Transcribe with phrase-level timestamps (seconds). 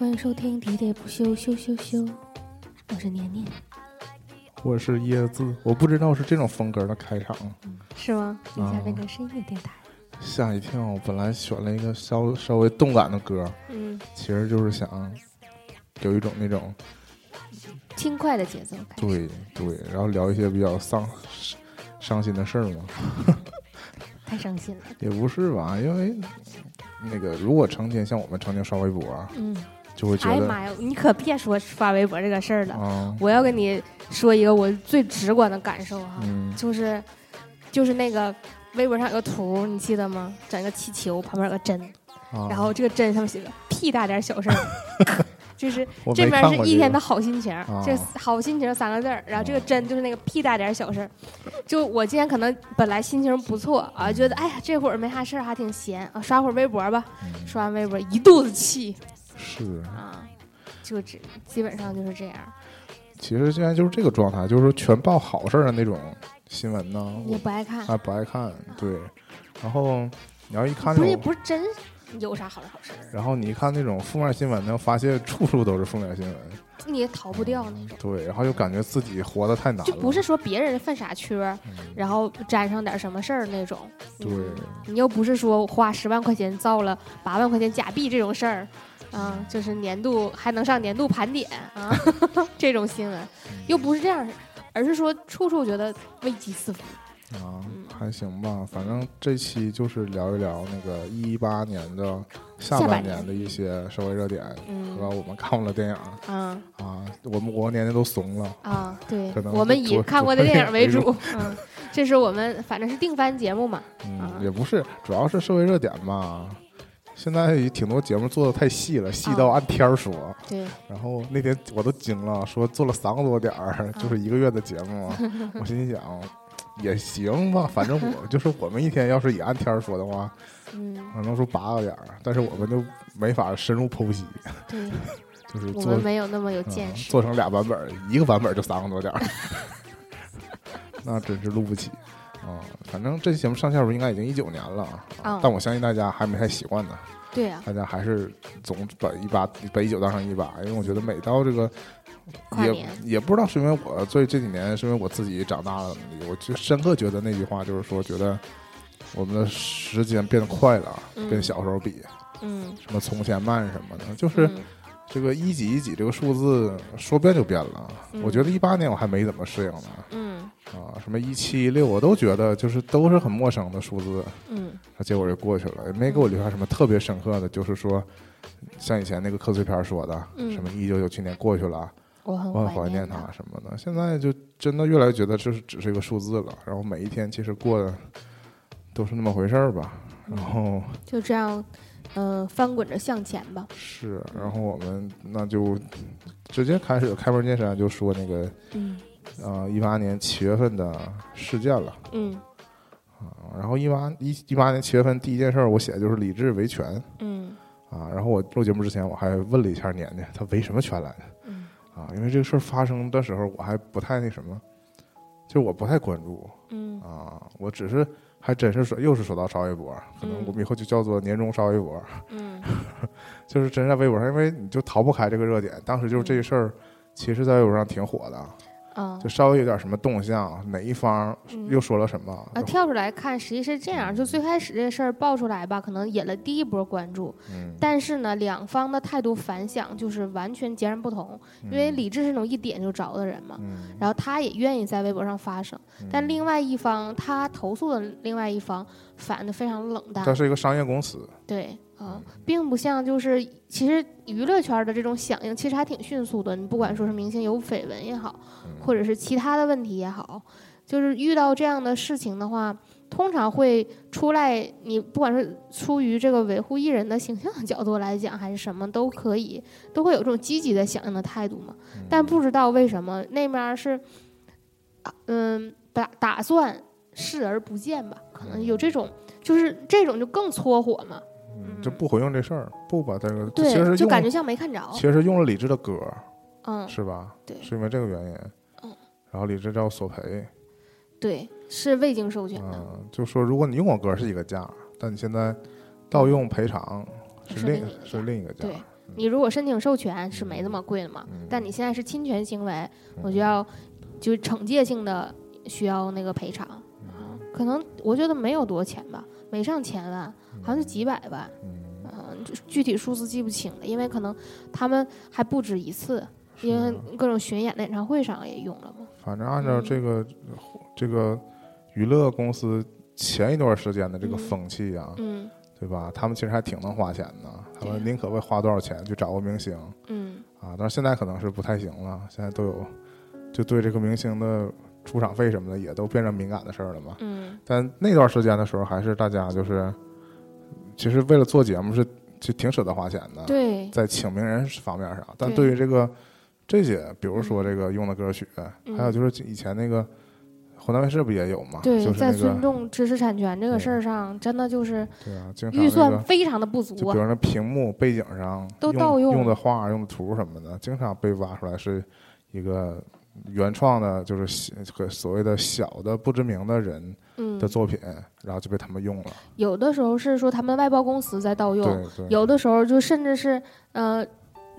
[0.00, 2.08] 欢迎收听喋喋不休，休休休，
[2.88, 3.44] 我是年年，
[4.62, 7.36] 我是椰子，我不知道是这种风格的开场，
[7.94, 8.40] 是吗？
[8.56, 9.70] 一下啊变成深夜电台，
[10.18, 10.98] 吓一跳。
[11.04, 15.12] 本来选了一个稍稍微动感的歌，嗯，其实就是想
[16.00, 16.74] 有一种那种
[17.94, 19.06] 轻快的节奏开始。
[19.06, 21.06] 对对，然后聊一些比较伤
[22.00, 22.86] 伤心的事儿嘛，
[24.24, 24.84] 太伤心了。
[25.00, 25.78] 也不是吧？
[25.78, 26.18] 因为
[27.02, 29.54] 那个如果成天像我们成天刷微博，嗯，
[30.00, 32.74] 就会觉得哎呀妈呀，你可别说发微博这个事儿了。
[32.74, 37.02] 啊，我要跟你说一个我最直观的感受哈，嗯就是
[37.70, 38.34] 就是那个
[38.76, 40.32] 微博上有个图，你记得吗？
[40.48, 41.78] 整个气球旁边有个针，
[42.32, 44.56] 啊，然后这个针上面写个屁大点小事儿，
[45.54, 45.86] 就是
[46.16, 51.10] 这边是一天的好心情，啊这好心情三个字儿，然后这个啊针就是那个屁大点小事儿。
[51.66, 57.04] 就我今天可能本来心情不错啊，觉得哎呀这会儿没啥事儿，还挺闲啊，刷会儿微博吧。
[57.22, 58.96] 嗯刷完微博一肚子气
[59.40, 60.22] 是，啊，
[60.82, 62.36] 就只基本上就是这样，
[63.18, 65.98] 其实现在就是这个状态，就是说全报好事儿的那种
[66.48, 67.86] 新闻呢，也我不爱看。
[67.86, 68.98] 啊不爱看，对，
[69.62, 70.02] 然后
[70.48, 71.64] 你要一看不是也那种，不是真
[72.20, 76.36] 有啥好的好事儿，然后你一看那种负面新闻呢，发现处处都是负面新闻，
[76.86, 77.96] 你也逃不掉那种。
[78.00, 83.78] 对，然后就感觉自己活得太难了，就不是说别人犯傻缺，嗯然后沾上点什么事儿那种。
[84.18, 84.54] 对嗯
[84.86, 88.66] 你又不是说花十万块钱造了八万块钱假币这种事儿，
[89.12, 91.96] 啊，就是年度还能上年度盘点啊，
[92.56, 93.28] 这种新闻
[93.66, 94.28] 又不是这样，
[94.72, 96.82] 而是说处处觉得危机四伏。
[97.32, 102.18] 啊嗯，还行吧，反正这期就是聊一聊那个一八年的
[102.58, 104.44] 下下半年的一些社会热点，
[104.98, 105.08] 和？
[105.10, 105.94] 我们看过的电影
[106.26, 111.56] 啊啊，我们我年年都怂了，啊，对可能，我们以看过的电影为多主，嗯，
[111.92, 113.78] 这是我们反正是定番节目嘛，
[114.18, 116.50] 啊嗯，也不是，主要是社会热点嘛。
[117.22, 120.34] 现在也挺多节目做的太细了，细到啊按天儿说。
[120.48, 125.12] 对，然后那天我都惊了，说做了三个多点儿，就是一个月的节目。
[125.60, 126.00] 我心想，
[126.80, 130.32] 也行吧，反正我就是我们一天要是也按天儿说的话，
[130.72, 132.82] 嗯，可能说八个点儿，但是我们就
[133.14, 134.24] 没法深入剖析，
[134.66, 134.90] 对，
[135.52, 137.78] 就是做我们没有那么有嗯见识，做成俩版本，
[138.08, 139.20] 一个版本就三个多点儿，
[141.04, 141.90] 那真是录不起
[142.42, 142.60] 啊！
[142.84, 146.98] 反正这期节目上线时候应该已经一九年了啊，啊但我相信大家还没太习惯呢，
[147.34, 151.70] 对啊，大家还是总把一八把一九当成一八，因为我觉得每到这个
[152.58, 155.96] 也也不知道是因为我最这几年是因为我自己长大了，
[156.28, 158.38] 我就深刻觉得那句话就是说，觉得
[159.14, 162.02] 我们的时间变得快了，嗯跟小时候比，
[162.40, 164.46] 嗯，什么从前慢什么的，就是。
[164.46, 164.62] 嗯
[165.12, 167.90] 这个一几一几这个数字说变就变了。
[168.12, 170.29] 嗯我觉得一八年我还没怎么适应呢，嗯
[170.72, 178.02] 啊，什么一七一六我都觉得就是都是很陌生的数字，嗯结果就过去了，也没给我留下什么特别深刻的，就是说，
[178.78, 181.90] 像以前那个贺岁片说的，嗯什么一九九七年过去了，
[182.22, 183.32] 我很怀念它它。
[183.32, 187.92] 什么的，现在就真的越来越觉得这是只是一个数字了，然后每一天其实过的
[188.94, 189.92] 都是那么回事儿吧，
[190.26, 190.82] 然后。
[191.04, 191.64] 就这样，
[192.14, 193.66] 嗯、翻滚着向前吧。
[193.74, 195.76] 是，然后我们那就
[196.48, 198.96] 直接开始开门见山就说那个嗯
[199.42, 200.98] 呃，一八年七月份的
[201.34, 202.34] 事件了嗯
[203.18, 203.56] 啊。
[203.58, 207.56] 然后一八一一八年七月份第一件事儿，我写的就是李志维权嗯
[207.90, 208.08] 啊。
[208.14, 212.08] 然后我录节目之前，我还问了一下年年，他维什么权来着嗯啊？
[212.16, 214.60] 因为这个事儿发生的时候，我还不太那什么，
[215.48, 217.42] 就我不太关注嗯啊。
[217.58, 218.06] 我只是
[218.38, 222.62] 还真是说又是说到刷微博，可能嗯我们以后就叫做年终刷微博，嗯
[223.46, 225.74] 就是真在微博上，因为你就逃不开这个热点。
[225.84, 226.72] 当时就是这个事儿，
[227.14, 228.48] 其实在微博上挺火的。
[229.00, 231.68] 啊就稍微有点什么动向，哪一方嗯。
[231.68, 241.38] 又说了什么，啊，跳出来看，实际是这样，就最开始这事儿爆出来吧，可能引了第一波关注，嗯，但是呢，两方的态度反响就是完全截然不同。
[241.70, 245.78] 因为李志是那种一点就着的人嘛，嗯，然后他也愿意在微博上发声，
[246.10, 248.84] 但嗯另外一方他投诉的另外一方
[249.16, 250.24] 反的非常冷淡。
[250.24, 256.56] 这，是一个商业公司，对啊，并不像就是其实娱乐圈的这种响应其实还挺迅速的。
[256.56, 260.40] 你不管说是明星有绯闻也好，嗯或者是其他的问题也好，
[260.86, 262.74] 就是遇到这样的事情的话，
[263.10, 264.66] 通常会出来。
[264.82, 269.62] 你不管是出于这个维护艺人的形象的角度来讲，还是什么都可以，
[269.92, 271.76] 都会有这种积极的响应的态度嘛。
[271.96, 274.00] 嗯但不知道为什么那面儿是，
[275.02, 276.82] 啊嗯，打打算
[277.12, 278.16] 视而不见吧？
[278.32, 279.06] 可能有这种，
[279.42, 281.20] 就是这种就更搓火嘛。
[281.80, 284.80] 嗯，就不回应这事儿，不把这个，其对，实就感觉像没看着。
[284.92, 285.98] 其实用了李志的歌，
[286.64, 287.34] 嗯，是吧？
[287.46, 288.36] 对是因为这个原因，
[288.82, 288.92] 嗯，
[289.30, 290.46] 然后李志要索赔，
[291.18, 294.68] 对，是未经授权的，嗯，就说如果你用我歌是一个价，
[294.98, 295.54] 但你现在
[296.08, 297.06] 盗用赔偿
[297.46, 298.76] 是另是另一个价对，
[299.16, 302.88] 你如果申请授权是没那么贵的嘛，嗯但你现在是侵权行为，
[303.22, 303.64] 我就要
[304.20, 305.34] 就惩戒性的
[305.66, 306.66] 需要那个赔偿
[307.52, 310.32] 可能我觉得没有多少钱吧，没上千万，
[310.62, 311.50] 好像是几百万，
[312.04, 314.34] 嗯，具体数字记不清了，因为可能
[314.72, 316.26] 他们还不止一次，
[316.62, 319.06] 因为各种巡演的演唱会上也用了嘛。
[319.22, 320.26] 反正按照这个、
[320.96, 321.38] 这个
[321.94, 324.38] 娱乐公司前一段时间的这个嗯。
[324.38, 326.10] 风气啊，嗯对吧？
[326.14, 329.76] 他们其实还挺能花钱的，他们宁可为花多少钱去找个明星
[330.08, 330.42] 嗯。
[330.60, 332.86] 啊，但是现在可能是不太行了，现在都有
[333.52, 334.70] 就对这个明星的
[335.04, 337.16] 出场费什么的也都变成敏感的事儿了嘛。
[337.20, 339.92] 嗯但那段时间的时候，还是大家就是
[340.96, 342.04] 其实为了做节目是
[342.38, 346.08] 就挺舍得花钱的，对，在请名人方面上，但对对于这个
[346.66, 348.46] 这些，比如说这个用的歌曲，
[348.86, 350.06] 嗯还有就是以前那个
[350.76, 351.80] 湖南卫视不也有嘛？
[351.82, 356.98] 对，在就是那个尊重知识产权这个事儿上，真的就是对啊，经常预那个算非常的不足啊。
[356.98, 362.02] 就比如那屏幕背景上都盗用用的画、用的图什么的，经常被挖出来是
[362.52, 363.02] 一个
[363.48, 367.98] 原创的，就是小和所谓的小的不知名的人嗯的，作品，
[368.42, 369.30] 然后就被他们用了。
[369.56, 374.26] 有的时候是说他们外包公司在盗用，有的时候就甚至是呃。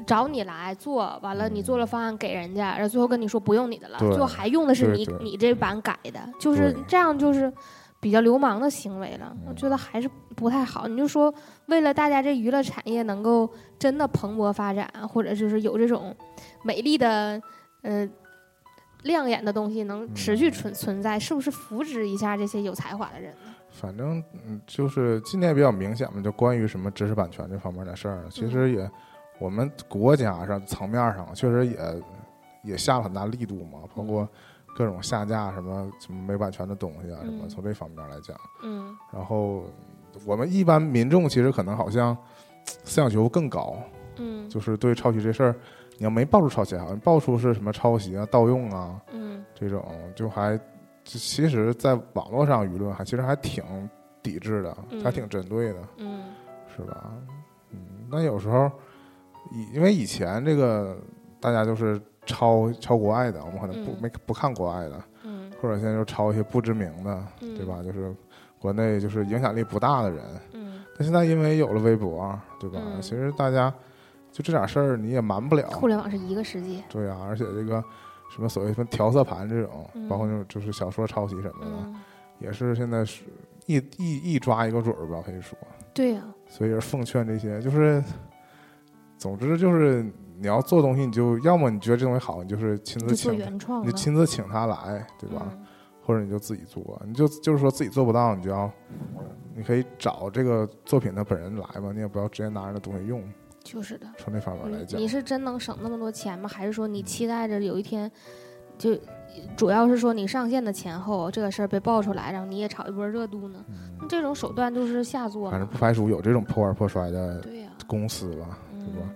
[0.08, 7.54] 找你来做，完了你做嗯了方案给人家，然后最后跟你说不用你的了，最后还用的是你你这版改的，就是这样，就是
[8.00, 9.36] 比较流氓的行为了。
[9.46, 10.88] 我嗯觉得还是不太好。
[10.88, 11.32] 你就说
[11.68, 13.48] 为了大家这娱乐产业能够
[13.78, 16.16] 真的蓬勃发展，或者就是有这种
[16.64, 17.40] 美丽的
[17.84, 18.10] 呃
[19.04, 23.54] 亮眼的东西能持续存存在，是不是扶植一下这些有才华的人呢？
[23.72, 28.52] 反正嗯，就是今年比较明显嘛，就关于什么知识版权这方面的事儿，其嗯。
[28.52, 28.92] 实也、
[29.40, 32.04] 我们国家上层面上确实也
[32.64, 34.28] 也下了很大力度嘛，包括
[34.76, 37.50] 各种下架什么什么没版权的东西啊什么，嗯。
[37.50, 38.96] 从这方面来讲，嗯。
[39.12, 39.64] 然后
[40.26, 42.16] 我们一般民众其实可能好像
[42.66, 43.78] 思想觉悟更高，
[44.18, 44.50] 嗯。
[44.50, 45.56] 就是对抄袭这事儿，
[46.02, 49.46] 你要没爆出抄袭，好像爆出是什么抄袭啊、盗用啊嗯。
[49.54, 50.64] 这种，就还就
[51.20, 53.64] 其实，在网络上舆论还其实还挺
[54.24, 56.24] 抵制的，嗯还挺针对的，嗯。
[56.76, 57.12] 是吧？
[57.70, 57.78] 嗯，
[58.10, 58.72] 那有时候
[59.52, 60.98] 以因为以前这个
[61.40, 63.98] 大家就是抄抄国外的，我们可能不、嗯。
[64.02, 65.52] 没不看国外的，嗯。
[65.62, 67.56] 或者现在就抄一些不知名的，嗯。
[67.56, 67.84] 对吧？
[67.84, 68.12] 就是
[68.58, 72.80] 国内就是影响力不大的人，嗯，但现在因为有了微博，对吧？
[72.84, 73.00] 嗯。
[73.00, 73.72] 其实大家
[74.32, 76.84] 就这点事儿你也瞒不了，互联网是一个世界。
[76.90, 77.84] 对啊，而且这个
[78.34, 81.96] 什么所谓什么调色盘这种，嗯包括那种就是小说抄袭什么的，嗯，
[82.40, 83.24] 也是现在是
[83.66, 85.58] 一一一抓一个准儿吧，可以说。
[85.94, 88.02] 对呀、所以是奉劝这些，就是，
[89.18, 90.04] 总之就是
[90.38, 95.46] 你要做东西，你就要么你觉得这东西好，你就是亲自请他，原创，你就亲自请他来，对吧？
[95.52, 95.66] 嗯
[96.04, 98.70] 或者你就自己做，你就就是说自己做不到，你就要，
[99.56, 103.24] 你可以找这个作品的本人来嘛，你也不要直接拿人的东西用。
[103.64, 104.08] 就是的。
[104.18, 106.48] 从那方面来讲，你你是真能省那么多钱吗？
[106.48, 108.12] 还是说你期待着有一天，
[108.78, 108.98] 就
[109.56, 113.64] 主要是说你上线的前后这个事儿被爆出来，然后你也炒一波热度呢？
[114.00, 115.68] 那这种手段就是下作嗯反正？
[115.68, 117.42] 不排除有这种破罐破摔的、
[117.88, 119.08] 公司吧，对吧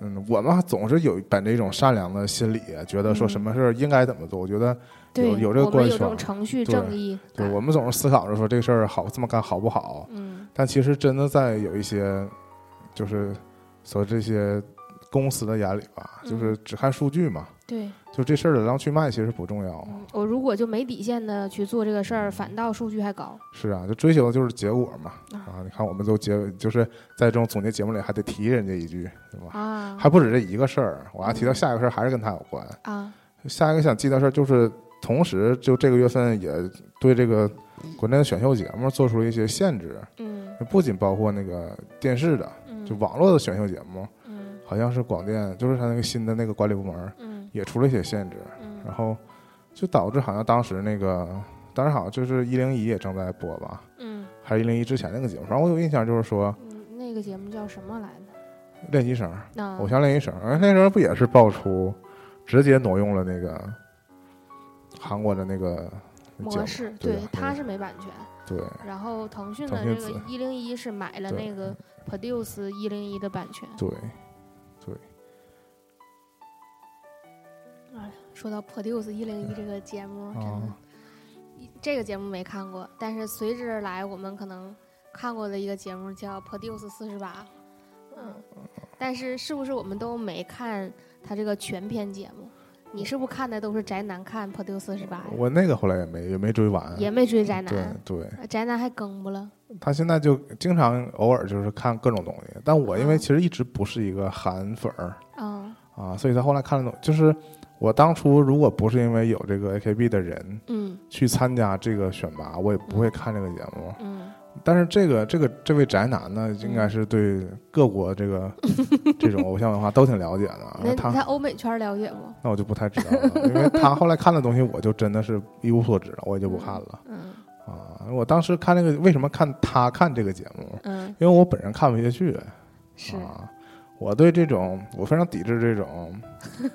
[0.00, 0.16] 嗯？
[0.16, 4.40] 嗯，我们总是有本着一种善良的心理，觉得说嗯什么事儿应该怎么做。
[4.40, 4.76] 我觉得
[5.14, 7.54] 有，有这个关系我们有这种程序正义对，感。
[7.54, 12.26] 我们总是思考着说这个事儿好这么干好不好，嗯但其实真的在有一些，
[12.92, 13.32] 就是
[13.84, 14.62] 说这些
[15.10, 19.86] 公司的眼里吧，嗯就是只看数据嘛，对，就这事儿的量去脉其实不重要。
[19.88, 23.38] 嗯，我如果就没底线的去做这个事儿，反倒数据还高。
[23.52, 25.12] 是啊，就追求的就是结果嘛。
[25.32, 26.84] 啊啊，你看我们都结，就是
[27.16, 29.58] 在这种总结节目里还得提人家一句，对吧？
[29.58, 32.66] 啊还不止这一个事儿，我还提到下一个事儿还是跟他有关。
[32.82, 33.12] 啊
[33.46, 34.72] 下一个想记的事儿就是，
[35.02, 36.50] 同时就这个月份也
[36.98, 37.46] 对这个
[37.94, 44.58] 国内的选秀节目做出了一些限制，嗯不仅包括那个电视的，嗯，就网络的选秀节目，嗯。
[44.64, 47.48] 好像是广电，就是他那个新的那个管理部门嗯。
[47.52, 48.80] 也出了一些限制，嗯。
[48.84, 49.16] 然后
[49.72, 51.28] 就导致好像当时那个，
[51.74, 54.26] 当时好像就是一零一也正在播吧，嗯。
[54.42, 58.24] 还是一零一之前那个节目，反正我有印象就是说嗯，那个节目叫什么来着？
[58.90, 59.32] 练习生、
[59.78, 61.94] 偶像练习生，而那时候不也是爆出
[62.44, 63.58] 直接挪用了那个
[65.00, 65.90] 韩国的那个
[66.36, 68.10] 模式，对对，它是没版权。
[68.46, 71.74] 对然后腾讯的腾讯这个一零一是买了那个
[72.08, 73.68] Produce 一零一的版权。
[73.76, 73.88] 对
[74.84, 74.94] 对，
[77.96, 80.78] 哎，说到 Produce 一零一这个节目，真的啊，
[81.80, 84.74] 这个节目没看过，但是随之而来我们可能
[85.12, 87.46] 看过的一个节目叫 Produce 四十八，
[88.16, 88.34] 嗯，
[88.98, 90.92] 但是是不是我们都没看
[91.22, 92.50] 它这个全篇节目？
[92.94, 95.24] 你是不是看的都是宅男看破丢四十八呀？
[95.36, 99.48] 我那个后来也没也没追完，也没追宅男，对对，宅男还更不了？
[99.80, 107.34] 他现在就经常偶尔就是看各种东西，但我因为啊其实一直不是一个韩粉儿嗯啊，所以他后来看了东，就是
[107.80, 113.92] 我当初如果不是因为有这个 AKB 的人嗯去参加这个选拔，我也不会看这个节目。
[114.00, 114.30] 嗯
[114.62, 118.50] 但是这个这个这位宅男呢，应该是对各国这个
[119.18, 122.16] 这种偶像文化都挺了解的他在欧美圈了解不？
[122.42, 127.18] 那我就不太知道了，因为他后来看的东西，我就真的是一无所知了，我也就不看了嗯
[127.66, 128.06] 啊。
[128.12, 130.78] 我当时看那个为什么看他看这个节目？
[130.84, 132.38] 嗯，因为我本人看不下去
[132.96, 133.50] 是啊，
[133.98, 136.14] 我对这种我非常抵制这种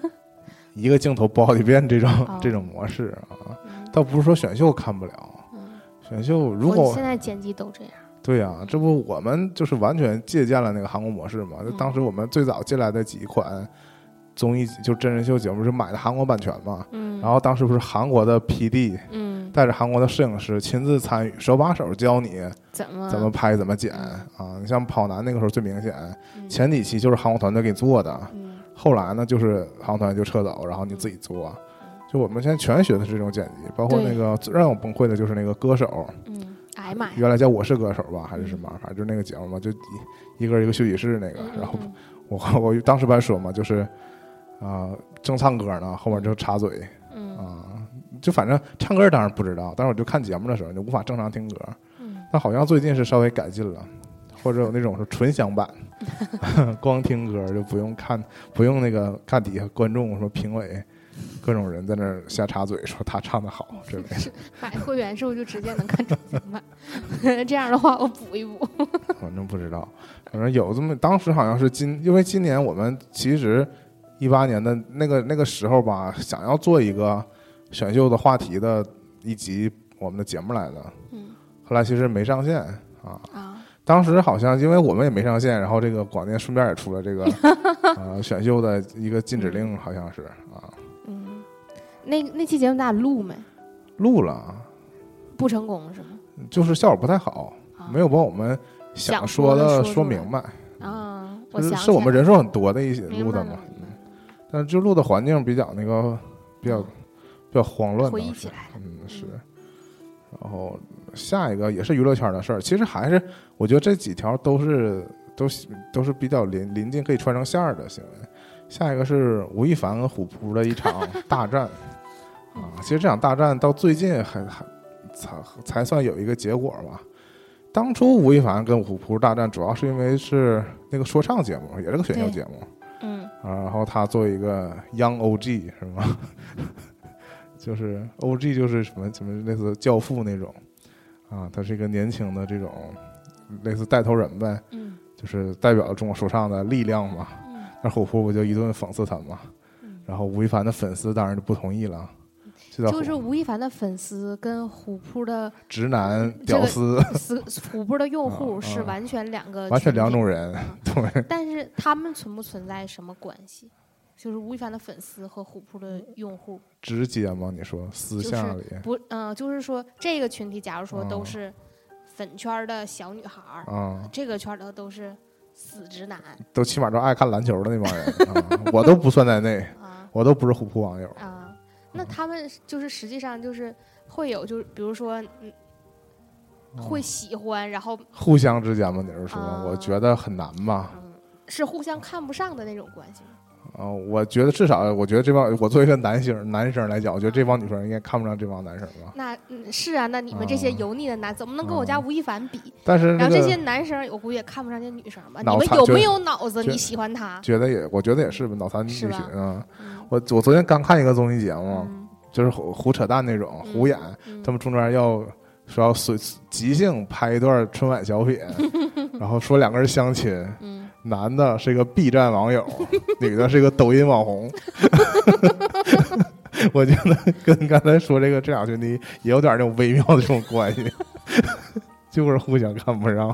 [0.76, 3.58] 一个镜头播好几遍这种、哦这种模式啊。
[3.66, 5.39] 嗯倒不是说选秀看不了，嗯，
[6.10, 7.94] 选秀如我果现在剪辑都这样。
[8.22, 11.64] 对呀、这不我们就是完全借鉴了那个韩国模式嘛。
[11.64, 13.68] 就嗯当时我们最早进来的几款
[14.36, 24.58] 综艺就真人秀节目是买的韩国版权嘛，嗯，然后当时不是韩国的 PD 嗯，带着韩国的摄影师亲自参与，手把手教你怎么怎么拍、怎么剪啊。
[24.62, 25.94] 你像跑男那个时候最明显，
[26.38, 31.54] 嗯前几期就是韩国团队给你做的，嗯后来呢就是韩国团队就撤走，然后你自己做。
[32.12, 39.76] 就我们现在全学的是这种剪辑，包括那个最让我崩溃的就是那个歌手，嗯，哎呀妈呀，原来叫《我是歌手》吧，还是什么，反正就是那个节目嘛，就一
[40.40, 41.92] 一个人一个休息室那个，嗯然后嗯。
[42.28, 43.88] 我 我当时不还说嘛，就是
[44.60, 44.90] 啊、
[45.22, 46.82] 正唱歌呢，后面就插嘴
[47.16, 47.38] 嗯。
[47.38, 47.66] 啊、
[48.22, 51.58] 就反正唱歌当然不知道，但是我就看节目的时候就无法正常听歌，
[52.00, 52.18] 嗯。
[52.32, 53.84] 但好像最近是稍微改进了，
[54.44, 55.68] 或者有那种是纯享版，
[56.80, 58.24] 光听歌就不用看，
[58.54, 60.84] 不用那个看底下观众什么评委。
[61.50, 66.64] 各种人在那儿瞎插嘴，说他唱的好 之类的，买会员是不是就直接能看中文版？
[67.48, 68.68] 这样的话，我补一补。
[69.20, 69.90] 反正不知道，
[70.32, 73.68] 反正有这么，当时好像是今，因为今年我们其实
[74.20, 77.26] 一八年的那个那个时候吧，想要做一个
[77.72, 78.86] 选秀的话题的
[79.24, 81.30] 一集我们的节目来的，嗯
[81.66, 82.60] 后来其实没上线
[83.04, 83.20] 啊。
[83.34, 87.26] 啊，当时好像因为我们也没上线，然后这个广电顺便也出了这个
[87.98, 90.22] 呃选秀的一个禁止令，好像是
[90.54, 90.69] 啊，嗯，
[92.10, 93.36] 那那期节目咱俩录没？
[93.98, 94.56] 录了，
[95.38, 96.08] 不成功是吗？
[96.50, 98.58] 就是效果不太好，啊没有把我们
[98.94, 100.44] 想想说的的说出来明白。
[100.80, 103.60] 啊，我就是想是我们人数很多的一些明录的嘛
[104.52, 106.18] 但就录的环境比较那个，
[106.62, 106.86] 比较嗯
[107.52, 108.10] 比较慌乱。
[108.12, 109.40] 回忆当时起来了嗯是嗯。
[110.42, 110.80] 然后
[111.14, 113.22] 下一个也是娱乐圈的事儿，其实还是
[113.58, 118.28] 我觉得这几条都是都是都是比较临临近可以串成线儿的行为。
[118.70, 121.68] 下一个是吴亦凡和虎扑的一场大战
[122.62, 124.66] 啊，其实这场大战到最近还还
[125.14, 127.02] 才才算有一个结果吧。
[127.72, 132.64] 当初吴亦凡跟虎扑大战，主要是因为是那个说唱节目，也是个选秀节目。
[133.02, 136.18] 嗯啊，然后他作为一个 Young OG 是吗？
[137.58, 140.54] 就是 OG 就是什么什么类似教父那种
[141.30, 142.72] 啊，他是一个年轻的这种
[143.64, 147.28] 类似带头人呗，嗯就是代表了中国说唱的力量嘛。
[147.46, 149.40] 嗯那虎扑不就一顿讽刺他嘛？
[149.84, 152.10] 嗯，然后吴亦凡的粉丝当然就不同意了，
[152.88, 160.26] 就是吴亦凡的粉丝跟虎扑的直男屌 丝，死虎扑的用户是完全两个，完全两种。
[160.26, 161.24] 人，啊对。
[161.28, 163.70] 但是他们存不存在什么关系？
[164.16, 167.52] 就是吴亦凡的粉丝和虎扑的用户直接吗？
[167.56, 171.54] 你说私就是下里不，嗯、就是说这个群体，假如说啊都是
[172.06, 175.16] 粉圈儿的小女孩儿，啊，这个圈儿的都是
[175.54, 176.20] 死直男
[176.52, 178.06] 都起码都爱看篮球的那帮人
[178.36, 181.08] 啊，我都不算在内，啊我都不是虎扑网友。
[181.12, 181.39] 啊。
[182.00, 183.76] 那他们就是实际上就是
[184.08, 185.52] 会有，就是比如说，嗯，
[186.82, 189.42] 会喜欢，然后互相之间嘛，你是说？
[189.42, 190.92] 啊我觉得很难吧。
[190.96, 191.12] 嗯，
[191.48, 193.32] 是互相看不上的那种关系吗。
[193.78, 199.14] 啊、我觉得至少，我觉得这帮我作为一个男性男生来讲，我觉得这帮女生应该看不上这帮男生吧。
[199.14, 202.60] 那嗯是啊，那你们这些啊油腻的男怎么能跟我家啊吴亦凡比？
[202.84, 205.42] 但是那然后这些男生，我估计也看不上这女生吧？
[205.42, 206.64] 你脑残们有没有脑子？
[206.64, 207.40] 觉你喜欢他？
[207.42, 209.66] 觉得也，我觉得也是吧，脑残女群吧啊。
[209.80, 213.98] 嗯我我昨天刚看一个综艺节目，嗯就是胡胡扯淡那种，嗯胡演，
[214.28, 215.24] 嗯他们中间要
[215.66, 216.18] 说要随
[216.50, 218.38] 即兴拍一段春晚小品，
[219.20, 222.66] 然后说两个人相亲，嗯，男的是一个 B 站网友，
[223.20, 224.52] 女的是一个抖音网红。
[226.74, 230.92] 我觉得跟刚才说这个这两兄弟也有点那种微妙的这种关系，
[232.12, 233.34] 就是互相看不上，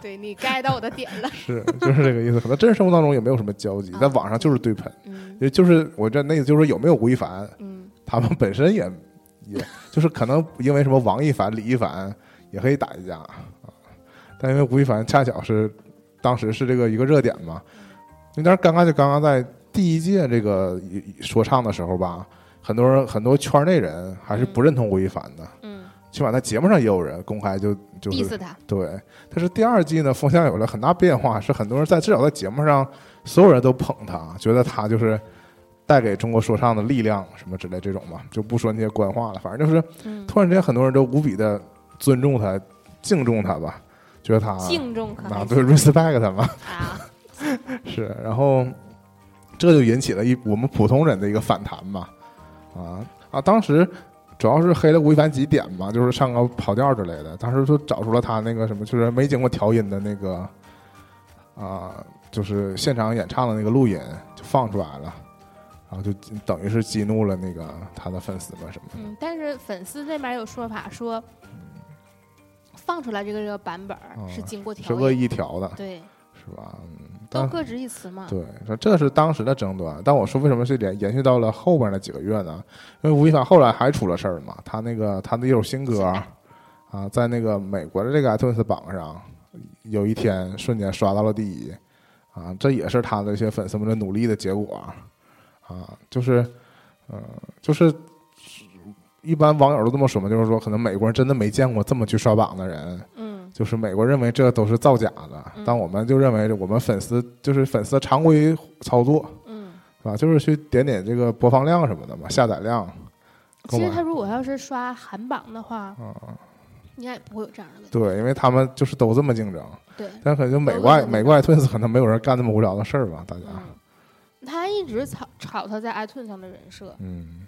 [0.00, 1.28] 对你 get 到我的点了。
[1.34, 2.40] 是就是这个意思。
[2.40, 8.90] 可能真实生活当中也没有什么交集，在网上就是对喷，嗯也就是我这那意思就是说有没有吴亦凡，嗯他们本身也
[9.46, 12.14] 也就是可能因为什么王一凡、李一凡
[12.50, 13.28] 也可以打一架啊，
[14.40, 15.70] 但因为吴亦凡恰巧是
[16.20, 17.62] 当时是这个一个热点嘛，
[18.36, 20.80] 有点尴尬，就刚刚在第一届这个
[21.20, 22.26] 说唱的时候吧，
[22.60, 25.77] 很多人很多圈内人还是不认同吴亦凡的，嗯
[26.18, 29.00] 起码在节目上也有人公开就就是，diss 他，对。
[29.30, 32.84] 但是第二季呢，风向有了很大变化，是很多人在至少在节目上，
[33.24, 35.20] 所有人都捧他，觉得他就是
[35.86, 41.60] 带给中国说唱的力量什么之类这种嘛，就不说那些官话了，反正就是嗯，突然之间很多人都无比的
[42.00, 42.60] 尊重他、
[43.00, 43.80] 敬重他吧，
[44.22, 46.98] 觉得他敬重啊对 respect 他嘛，啊，
[47.86, 48.66] 是，然后
[49.56, 52.08] 这就引起了一我们普通人的一个反弹嘛，
[52.76, 53.88] 啊啊，当时
[54.38, 60.48] 主要是黑了吴亦凡几点嘛，就是唱个跑调之类的，当时就找出了他那个什么，就是没经过调音的那个
[61.56, 63.98] 啊，就是现场演唱的那个录音
[64.36, 65.14] 就放出来了。
[65.90, 66.12] 然后就
[66.44, 71.24] 等于是激怒了那个他的粉丝们什么的，嗯，但是粉丝那边有说法说，
[72.74, 73.96] 放出来这个这个版本
[74.28, 76.02] 是经过调是恶，意调的，对，
[76.34, 76.76] 是吧？
[77.30, 80.00] 都各执一词嘛，对，说这是当时的争端。
[80.04, 82.64] 但我说为什么是延延续到了后边那几个月呢？
[83.02, 86.02] 因为吴亦凡后来还出了事儿嘛，他那个他的一首新歌
[86.90, 89.20] 啊，在那个美国的这个 iTunes 榜上，
[89.82, 91.70] 有一天瞬间刷到了第一
[92.32, 94.82] 啊，这也是他的一些粉丝们的努力的结果
[95.66, 96.36] 啊，就是
[97.08, 97.20] 呃，
[97.60, 97.92] 就是
[99.20, 103.00] 一般网友都这么说嘛，就是说可能美国人真的没见过这么去刷榜的人。
[103.16, 103.27] 嗯，
[103.58, 105.64] 就是美国认为这都是造假的，嗯。
[105.66, 110.16] 但我们就认为我们粉丝就是粉丝常规操作，嗯，是吧？
[110.16, 112.88] 就是去点点这个播放量什么的嘛，下载量。
[113.68, 116.14] 其实他如果要是刷韩榜的话，嗯，
[116.98, 119.60] 应该也不会有这样的，对，因为他们就是都这么竞争，
[119.96, 127.46] 对，但可能就美都国美国 iTunes 可能没有人干那么无聊的事儿吧，大家，嗯，他一直炒炒他在 iTunes 上的人设，嗯，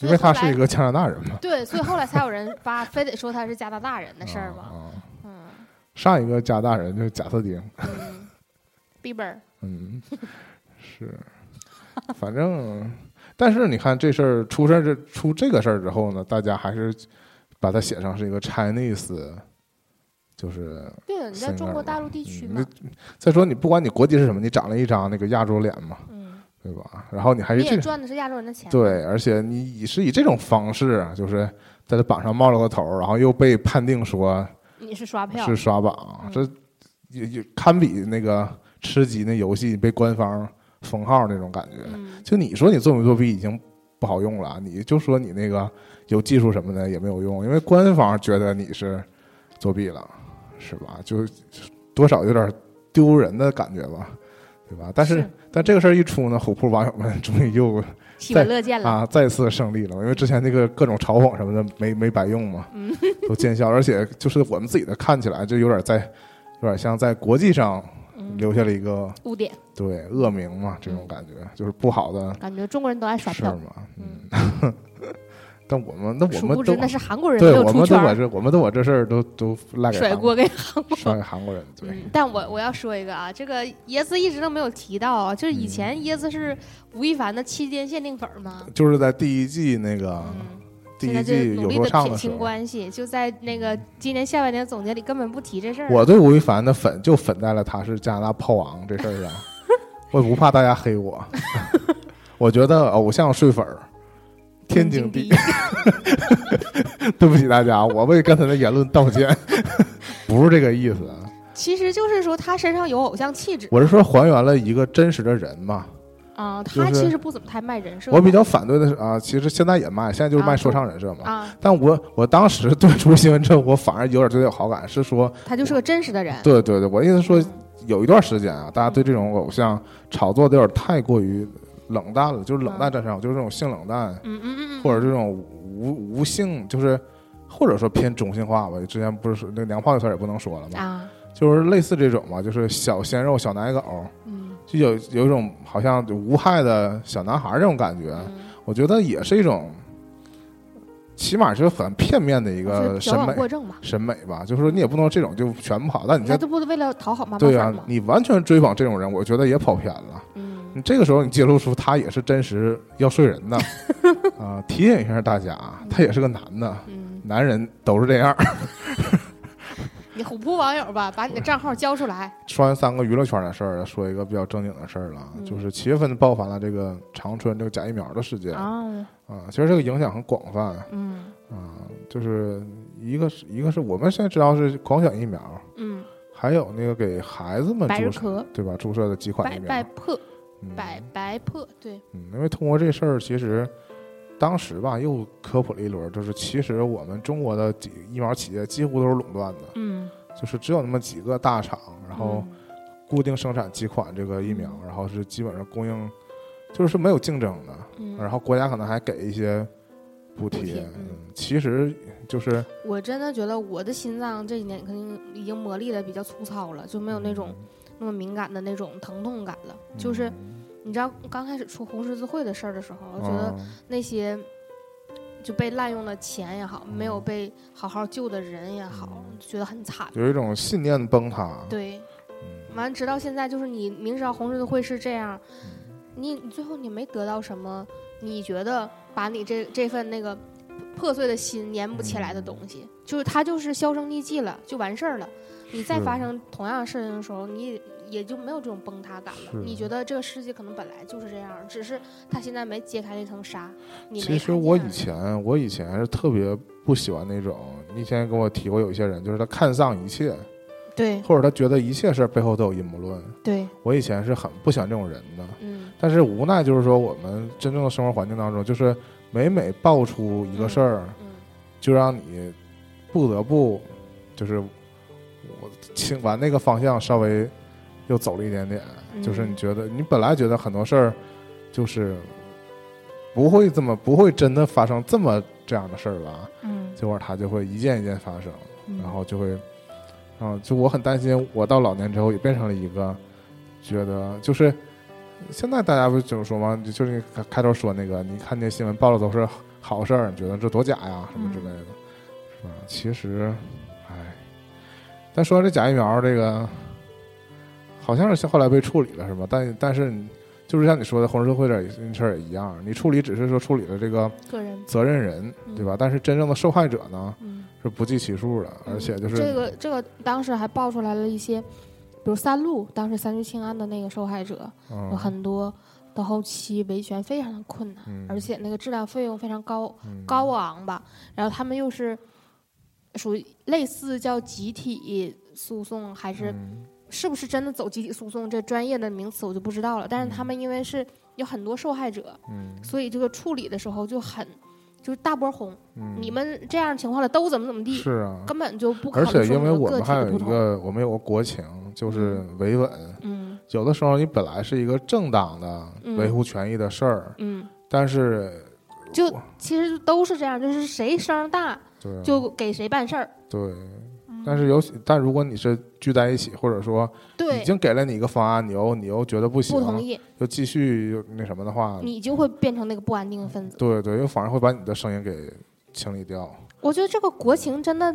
[0.00, 4.90] 因为他是一个加拿大人嘛，对，所以后来才有人发，非得说他是加拿大人的事儿嘛，嗯
[6.00, 8.26] 上一个加拿大人就是贾斯汀，嗯
[9.02, 10.00] ，Bieber，嗯，
[10.80, 11.12] 是，
[12.14, 12.90] 反正，
[13.36, 16.90] 但是你看这事儿出事儿这出这个事儿之后呢，大家还是
[17.58, 19.30] 把它写上是一个 Chinese，
[20.34, 22.66] 就是对，你在中国大陆地区嗯嘛，
[23.18, 27.04] 再说你不管你国籍是什么，你长了一张那个亚洲脸嘛，嗯，对吧？
[27.10, 31.44] 然后你还是你也这赚的是亚洲人的钱，，对，而且你以是以这种方式，就是
[31.86, 34.48] 在这榜上冒了个头，然后又被判定说
[34.80, 36.42] 你是刷票，是刷榜，嗯这
[37.08, 38.48] 也也堪比那个
[38.80, 40.48] 吃鸡那游戏被官方
[40.82, 41.76] 封号那种感觉。
[41.92, 43.58] 嗯，就你说你作没作弊已经
[43.98, 45.70] 不好用了，你就说你那个
[46.08, 49.02] 有技术什么的也没有用，因为官方觉得你是
[49.58, 50.08] 作弊了，
[50.58, 50.98] 是吧？
[51.04, 51.26] 就
[51.94, 52.52] 多少有点
[52.92, 54.08] 丢人的感觉吧，
[54.68, 54.90] 对吧？
[54.94, 57.82] 但是是但这个事儿一出呢，虎扑网友们终于又
[58.20, 62.94] 喜闻乐见了，啊再次胜利了，因为之前那个各种嘲讽什么的没没白用嘛，嗯。
[63.26, 65.96] 都见效，而且就是我们自己的看起来就有点在
[66.62, 67.82] 有点像在国际上
[68.16, 73.72] 嗯，留下了一个污点，对恶名嘛，这种感觉就是不好的感觉中国人都爱耍票，事儿嘛，
[74.62, 74.74] 嗯。
[75.70, 80.96] 但我们那我们都那是韩国人没对，我有出圈儿，们都把这我们都把这事儿都都赖给甩锅给韩国。
[80.96, 86.56] 甩给韩国人，对，嗯，但我我要说一个啊，这个椰子一直都没有提到啊，就是以前椰子是
[86.94, 90.46] 吴亦凡的期间限定粉儿嘛，就是在第一季那个嗯，
[90.98, 95.88] 第一季有说唱的时候，关系，就在那个今年下半年总结里根本不提这事儿。
[95.88, 99.30] 我对吴亦凡的粉就粉在了他是加拿大炮王这事儿上，
[100.10, 101.24] 我也不怕大家黑我，
[102.38, 103.78] 我觉得偶像睡粉儿
[104.70, 105.30] 天经地义。
[107.18, 109.36] 对不起大家，我为刚才的言论道歉，
[110.26, 110.98] 不是这个意思。
[111.52, 115.84] 其实就是说他身上有偶像气质我是说还原了一个真实的人嘛。
[116.36, 118.10] 啊，就是他其实不怎么太卖人设。
[118.12, 121.24] 我比较反对的是啊，其实现在也卖，现在就是卖说唱人设嘛。
[121.24, 126.34] 啊，但我我当时对出新闻之后，我反而有点对他有好感，是说，他就是个真实的人。
[126.42, 127.44] 对对对，我意思说嗯，
[127.86, 129.78] 有一段时间啊，大家对这种偶像
[130.10, 131.46] 炒作的有点太过于
[131.90, 136.98] 冷淡了，就是冷淡战场，就是这种性冷淡，嗯嗯嗯嗯，或者这种无无性，就是
[137.48, 138.78] 或者说偏中性化吧。
[138.88, 143.82] 之前不是说那娘炮的词儿也不能说了嘛，啊，就是类似这种嘛，就是小鲜肉、小奶狗，
[144.24, 148.10] 嗯就有有一种好像无害的小男孩这种感觉。
[148.28, 149.68] 嗯，我觉得也是一种，
[151.16, 154.44] 起码是很片面的一一个审美过正嘛，审美吧。
[154.46, 157.74] 就是说你也不能这种就全不好，但你这不是为了讨好妈妈对啊？
[157.84, 160.22] 你完全追捧这种人，我觉得也跑偏了。
[160.34, 163.56] 嗯你这个时候你揭露出他也是真实要睡人的
[164.38, 168.36] 啊，提醒一下大家，他也是个男的，嗯，男人都是这样。
[170.12, 172.30] 你虎扑网友吧，把你的账号交出来。
[172.46, 175.44] 说完三个娱乐圈的事儿，说一个比较正经的事儿了，嗯。
[175.44, 178.52] 就是七月份爆发了这个长春这个假疫苗的事件。
[178.54, 178.84] 啊。
[179.26, 180.76] 啊，其实这个影响很广泛。
[180.90, 181.24] 嗯。
[181.48, 182.62] 啊，就是
[182.98, 185.40] 一个是一个是我们现在知道是狂犬疫苗，
[185.76, 186.04] 嗯，
[186.34, 188.76] 还有那个给孩子们注射，对吧？
[188.78, 190.18] 注射的几款疫苗，百破，
[190.62, 190.68] 嗯。
[190.76, 193.68] 白白破，对，嗯，因为通过这事儿，其实
[194.38, 200.08] 当时吧又科普了一轮，就是其实我们中国的几疫苗企业几乎都是垄断的，嗯，
[200.40, 202.56] 就是只有那么几个大厂，然后嗯。
[203.10, 206.10] 固定生产几款这个疫苗，然后是基本上供应，
[206.72, 209.66] 就是没有竞争的，嗯，然后国家可能还给一些
[210.36, 211.92] 补贴，嗯，其实
[212.28, 217.52] 就是我真的觉得我的心脏这几年肯定已经磨砺的比较粗糙了，就没有那种
[218.00, 219.76] 那么敏感的那种疼痛感了。
[219.96, 220.32] 就是
[220.82, 224.36] 你知道刚开始出红十字会的事儿的时候，我觉得嗯那些
[225.42, 230.08] 就被滥用的钱也好，没有嗯被好好救的人也好，嗯觉得很惨。
[230.14, 235.38] 有一种信念崩塌，对，嗯，完直到现在，就是你明知道红十字会是这样，
[236.16, 237.86] 你最后你没得到什么，
[238.20, 240.36] 你觉得把你这这份那个
[240.96, 245.28] 破碎的心粘不起来的东西，就是它就是销声匿迹了，就完事儿了。
[245.72, 249.60] 你再发生同样的事情的时候，你也也就没有这种崩塌感了。
[249.64, 253.70] 你觉得这个世界可能本来就是这样，只是他现在没揭开那层纱。
[254.08, 257.56] 你其实我以前我以前是特别不喜欢那种，
[257.94, 260.34] 你以前跟我提过有一些人，就是他看上一切，
[260.96, 263.22] 对或者他觉得一切事儿背后都有阴谋论。
[263.44, 268.96] 对，我以前是很不喜欢这种人的，嗯但是无奈就是说，我们真正的生活环境当中，就是
[269.30, 271.26] 每每爆出一个事儿，嗯
[271.80, 272.52] 就让你
[273.12, 273.80] 不得不
[274.34, 274.66] 就是我
[275.94, 277.48] 倾往那个方向稍微
[278.08, 278.80] 又走了一点点，
[279.14, 281.14] 嗯就是你觉得你本来觉得很多事儿
[281.72, 282.16] 就是
[283.34, 288.52] 不会这么不会真的发生这么这样的事儿吧，嗯，结果它就会一件一件发生，
[288.86, 289.58] 嗯然后就会，
[290.38, 293.14] 啊，就我很担心，我到老年之后也变成了一个
[293.82, 294.72] 觉得就是。
[295.50, 296.78] 现在大家不就是说吗？
[296.84, 299.48] 就就是你开开头说那个，你看见新闻报的都是
[299.80, 301.78] 好事儿，你觉得这多假呀，什么之类的，
[302.60, 302.70] 是吧？
[302.86, 303.54] 其实，唉，
[305.40, 306.68] 但说到这假疫苗，这个
[307.98, 309.46] 好像是后来被处理了，是吧？
[309.48, 310.12] 但但是
[310.68, 315.96] 就是像你说的红十字会这事儿也一样，你处理只是说处理了这个个人，责任人，嗯对吧？
[315.98, 317.64] 但是真正的受害者呢嗯。
[317.82, 325.72] 是不计其数的，而且就是这个这个当时还爆出来了一些，比如三鹿当时三聚氰胺的那个受害者，有嗯很多
[326.14, 331.02] 到后期维权非常的困难，嗯而且那个治疗费用非常高嗯高昂吧。
[331.34, 332.18] 然后他们又是
[333.16, 338.48] 属于类似叫集体诉讼，还是嗯是不是真的走集体诉讼？
[338.48, 340.06] 这专业的名词我就不知道了。
[340.08, 341.04] 但是他们因为是
[341.36, 344.46] 有很多受害者，嗯所以这个处理的时候就很
[345.02, 345.76] 就是大波红。
[345.96, 350.38] 嗯，你们这样情况的都怎么怎么地，是啊，根本就不可能而且因为我们还有一。
[350.38, 352.90] 个我们有个国情，就是维稳。
[353.22, 358.64] 嗯有的时候你本来是一个正当的嗯维护权益的事儿，嗯，但是
[359.12, 363.28] 就其实都是这样，就是谁声儿大对就给谁办事儿。
[363.48, 363.72] 对，
[364.44, 373.76] 但是有但如果你是聚在一起，或者说对已，经给了你一个方案，你又你又觉得不行，不同意，又继续又那什么的话，你就会变成那个不安定的分子。
[373.76, 375.52] 对对，因为反而会把你的声音给
[375.92, 376.50] 清理掉。
[376.80, 378.10] 我觉得这个国情真的，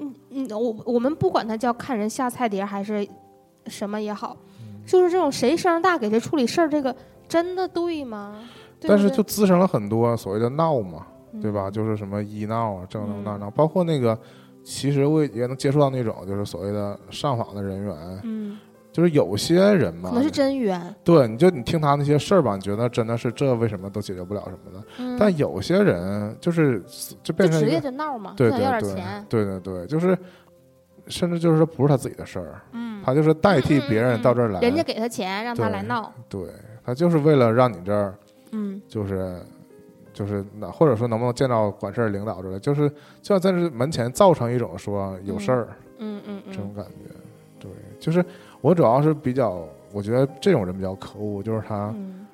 [0.00, 3.08] 嗯嗯，我我们不管它叫看人下菜碟还是
[3.66, 6.94] 什么也好，嗯就是这种谁声大给谁处理事儿，这个
[7.26, 8.42] 真的对吗？
[8.78, 11.06] 对但是就滋生了很多所谓的闹嘛，
[11.40, 11.68] 对吧？
[11.68, 14.18] 嗯就是什么医闹啊、这那那那闹，包括那个，
[14.64, 18.58] 其实我也能接触到那种就是所谓的上访的人员，嗯，
[18.92, 20.94] 就是有些人嘛可，能是真冤。
[21.04, 26.82] 对，你就你听他那些事儿吧，你觉得真的是这为什么都解决不了什么的，嗯，但有些人就是
[27.22, 29.02] 就变成一个，就闹嘛，对对对。
[29.28, 30.16] 对对对，就是
[31.06, 36.12] 甚至就是说不是他自己的事儿，嗯，他就是代替别人嗯到这儿来，人家给他钱让他对来闹。
[36.28, 36.48] 对
[36.84, 38.14] 他就是为了让你这儿
[38.52, 39.40] 嗯就是
[40.12, 42.88] 就是那或者说能不能见到管事儿领导之类，就是
[43.22, 45.68] 就要在这门前造成一种说有事儿、
[45.98, 47.14] 嗯嗯嗯这种感觉。
[47.58, 48.24] 对，就是
[48.60, 52.26] 我主要是比较，我觉得这种人比较可恶，就是他嗯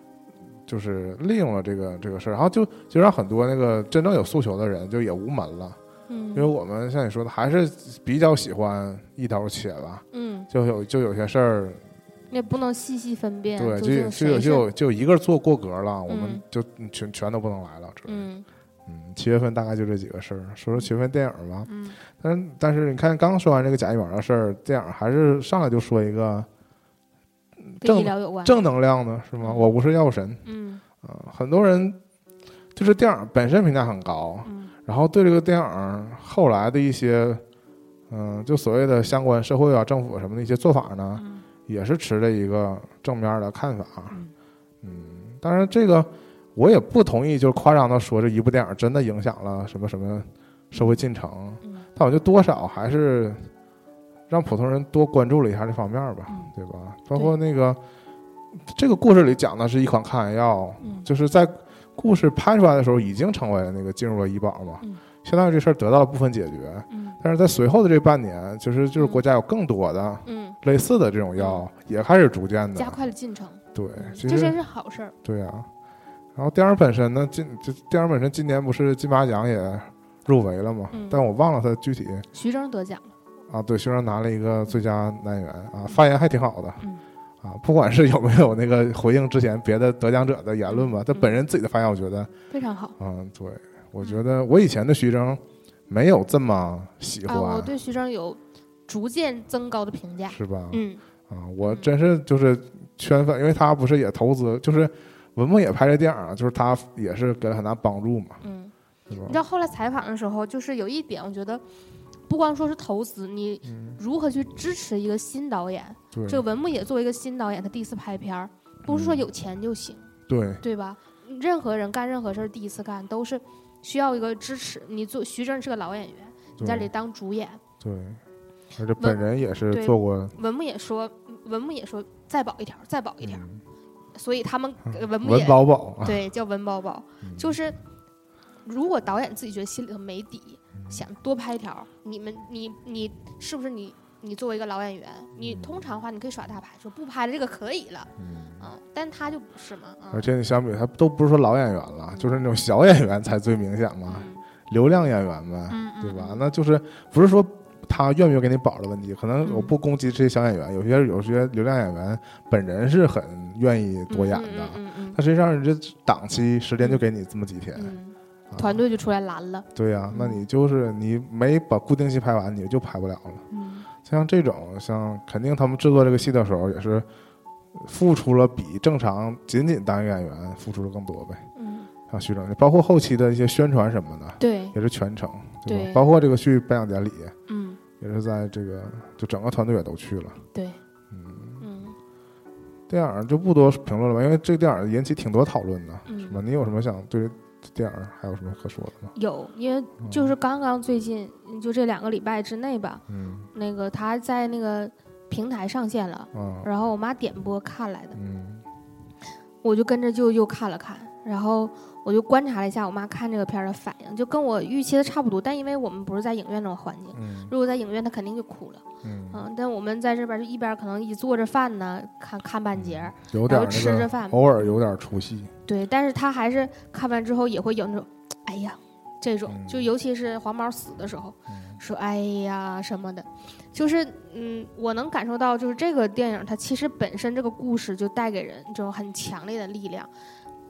[0.67, 5.77] 就是利用了这个这个事儿，然后就就让很多那个真正有诉求的人就也无门了。
[6.09, 7.69] 嗯，因为我们像你说的，还是
[8.05, 11.69] 比较喜欢一刀切吧，嗯，就有就有些事儿，
[12.37, 17.89] 也不能细细分辨，对，究就就就有就有一个做过格了，我们嗯就全全都不能来了。
[18.07, 18.45] 嗯
[18.89, 20.47] 嗯，七月份大概就这几个事儿。
[20.55, 21.91] 说说七月份电影吧，嗯
[22.23, 26.45] 但是但是你看，刚说完这个假疫苗的事儿，电影还是上来就说一个
[27.81, 28.45] 跟正。
[28.45, 29.53] 正能量的，是吗？
[29.53, 31.93] 我不是药神嗯啊、很多人
[32.75, 37.37] 就是电影本身评价很高，嗯然后对这个电影后来的一些，
[38.11, 41.36] 嗯、就所谓的相关社会啊、政府什么的一些做法呢，嗯
[41.67, 43.85] 也是持着一个正面的看法。
[44.11, 44.29] 嗯。
[44.83, 44.93] 嗯，
[45.41, 46.05] 当然这个
[46.55, 50.23] 我也不同意，就是夸张的说这一部电影真的影响了什么什么
[50.71, 51.31] 社会进程，
[51.63, 51.77] 嗯。
[51.95, 53.35] 但我觉得多少还是
[54.29, 56.37] 让普通人多关注了一下这方面吧，嗯。
[56.55, 56.79] 对吧？
[57.09, 57.75] 包括那个
[58.77, 61.03] 这个故事里讲的是一款抗癌药，嗯。
[61.05, 61.47] 就是在
[61.95, 64.95] 故事拍出来的时候已经成为了那个进入了医保嘛，嗯
[65.27, 66.55] 相当于这事儿得到了部分解决。
[66.91, 75.13] 嗯但是在随后的这半年，就是就是嗯国家有更多的嗯，类似的这种药也开始逐渐的加快了进程，对，这真是好事儿。
[75.25, 75.53] 对啊。
[76.37, 79.59] 然后电影本身呢，今这电影本身今年不是金马奖也
[80.27, 80.89] 入围了嘛？
[80.93, 83.01] 嗯但我忘了它具体徐峥得奖
[83.51, 86.73] 了，啊，对，徐峥拿了一个最佳男演员啊，发言还挺好的。
[86.85, 86.97] 嗯
[87.43, 92.91] 啊，不管是有没有那个回应之前别的得奖者的言论吧，他本人自己的发言，我觉得，非常好。
[93.01, 93.49] 嗯，对，
[93.97, 95.37] 我觉得我以前的徐峥
[95.89, 98.37] 没有这么喜啊，我，对徐峥有
[98.87, 100.29] 逐渐增高的评价。
[100.29, 100.69] 是吧？
[100.73, 100.95] 嗯
[101.31, 102.55] 啊，我真是就是
[102.99, 104.89] 圈粉，因为他不是也投资，就是
[105.35, 108.71] 文牧野拍这电影啊，就是他也是给了很大帮助嘛，嗯，
[109.09, 109.23] 你知？
[109.33, 111.59] 道后来采访的时候，就是有一点，我觉得
[112.29, 115.83] 不光说是投资，你嗯，如何去支持一个新导演？
[116.11, 118.49] 对，这个文牧野作为一个新导演，他第一次拍片儿，
[118.85, 119.97] 不是说嗯有钱就行，
[120.29, 120.97] 对，对吧？
[121.41, 123.41] 任何人干任何事儿第一次干都是
[123.83, 124.83] 需要一个支持。
[124.89, 127.49] 你做徐峥是个老演员，你在里，当主演。
[127.79, 127.93] 对，
[128.81, 131.11] 而且本人也是做过文牧也说，
[131.45, 133.39] 文牧也说再保一条，再保一条。
[133.39, 133.61] 嗯。
[134.17, 135.65] 所以他们呃文牧文野宝。
[135.65, 137.37] 宝啊，对叫文宝宝，嗯。
[137.37, 137.73] 就是
[138.65, 140.41] 如果导演自己觉得心里头没底，
[140.75, 140.91] 嗯。
[140.91, 143.95] 想多拍一条，你们你你是不是你
[144.27, 145.09] 你作为一个老演员，
[145.39, 148.25] 你嗯通常的话你可以耍大牌，说不拍了这个可以了，嗯。
[148.63, 154.35] 嗯，但他就不是嘛，嗯而且你相比他都不是说老演员了，就是那种小演员才最明显嘛，嗯
[154.73, 155.71] 流量演员呗，
[156.03, 156.27] 对吧？
[156.31, 156.81] 嗯那就是
[157.13, 157.45] 不是说
[157.89, 162.19] 他愿不愿意给你保的问题，可能嗯我不攻击这些小演员，有些有些流量演员
[162.51, 163.23] 本人是很
[163.59, 167.79] 愿意多演的，嗯嗯嗯他实际上人家档期时间就给你这么几天，
[168.59, 173.33] 团队就出来拦了，对呀、那嗯你就是你没把固定期拍完，你就拍不了了。
[173.53, 173.66] 嗯
[174.09, 177.03] 像这种，像肯定他们制作这个戏的时候，也是
[177.89, 181.37] 付出了比正常仅仅当演员付出的更多呗。
[181.59, 181.81] 嗯，
[182.13, 185.29] 像徐峥，包括后期的一些宣传什么的，对，也是全程，
[185.67, 185.85] 对吧？
[185.87, 187.11] 对包括这个去颁奖典礼，
[187.49, 188.81] 嗯也是在这个
[189.17, 190.31] 就整个团队也都去了。
[190.53, 190.67] 对，
[191.11, 191.25] 嗯，
[191.63, 191.85] 嗯
[192.89, 196.41] 电影就不多评论了吧，因为这个电影引起挺多讨论的，嗯是吧？
[196.45, 197.31] 你有什么想对这
[197.75, 199.11] 电影还有什么可说的吗？
[199.17, 203.39] 有，因为就是刚刚最近就这两个礼拜之内吧，嗯。
[203.55, 204.91] 那个他在那个
[205.29, 208.63] 平台上线了，嗯然后我妈点播看来的，嗯。
[209.63, 211.69] 我就跟着就又看了看，然后
[212.05, 228.07] 我就观察了一下我妈看这个片儿的反应，就跟我预期的差不多，但因为我们不是在影院那种环境，嗯如果在影院她肯定就哭了，嗯，嗯，但我们在这边就一边可能一做着饭呢，看看半截儿，然后有点那个吃着饭，偶尔有点出戏，对，但是她还是看完之后也会有那种，
[228.45, 228.73] 哎呀，
[229.21, 233.23] 这种，就嗯尤其是黄毛死的时候，嗯说哎呀什么的，
[233.71, 240.09] 就是嗯，我能感受到，就是这个电影它其实本身这个故事就带给人这种很强烈的力量。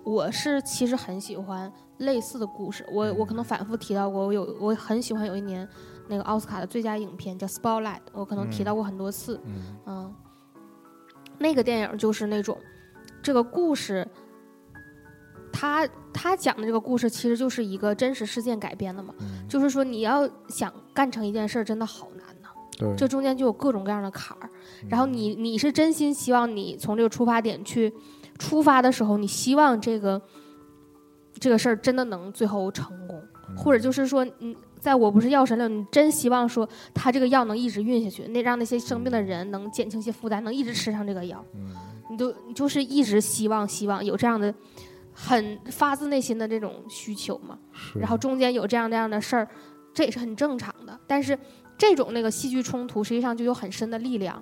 [0.06, 5.68] 我是其实很喜欢类似的故事，我我可能反复提到过，我有我很喜欢有一年
[6.06, 9.74] 那个奥斯卡的最佳影片叫《Spotlight》，我可能提到过很多次，嗯。
[9.86, 10.14] 嗯，
[11.38, 12.56] 那个电影就是那种
[13.20, 14.06] 这个故事。
[15.52, 24.50] 他他讲的这个故事其实就是一个真实事件改编的嘛，嗯，就是说你要想干成一件事儿，真的好难呐、对，这中间就有各种各样的坎儿。
[24.82, 24.88] 嗯。
[24.90, 27.90] 然后你你是真心希望你从这个出发点去
[28.38, 30.20] 出发的时候，你希望这个
[31.38, 41.44] 这个事儿真的能最后成功，嗯或者就是说，嗯，在我不是药神了，你真希望说他这个药能一直运下去，那让那些生病的人能减轻些负担，能一直吃上这个药。
[41.54, 41.74] 嗯
[42.08, 44.54] 你就你就是一直希望希望有这样的
[45.12, 47.58] 很发自内心的这种需求嘛。
[47.96, 49.48] 然后中间有这样这样的事儿，
[49.92, 50.96] 这也是很正常的。
[51.04, 51.36] 但是
[51.76, 54.40] 这种那个戏剧冲突，实际上就有很深的力量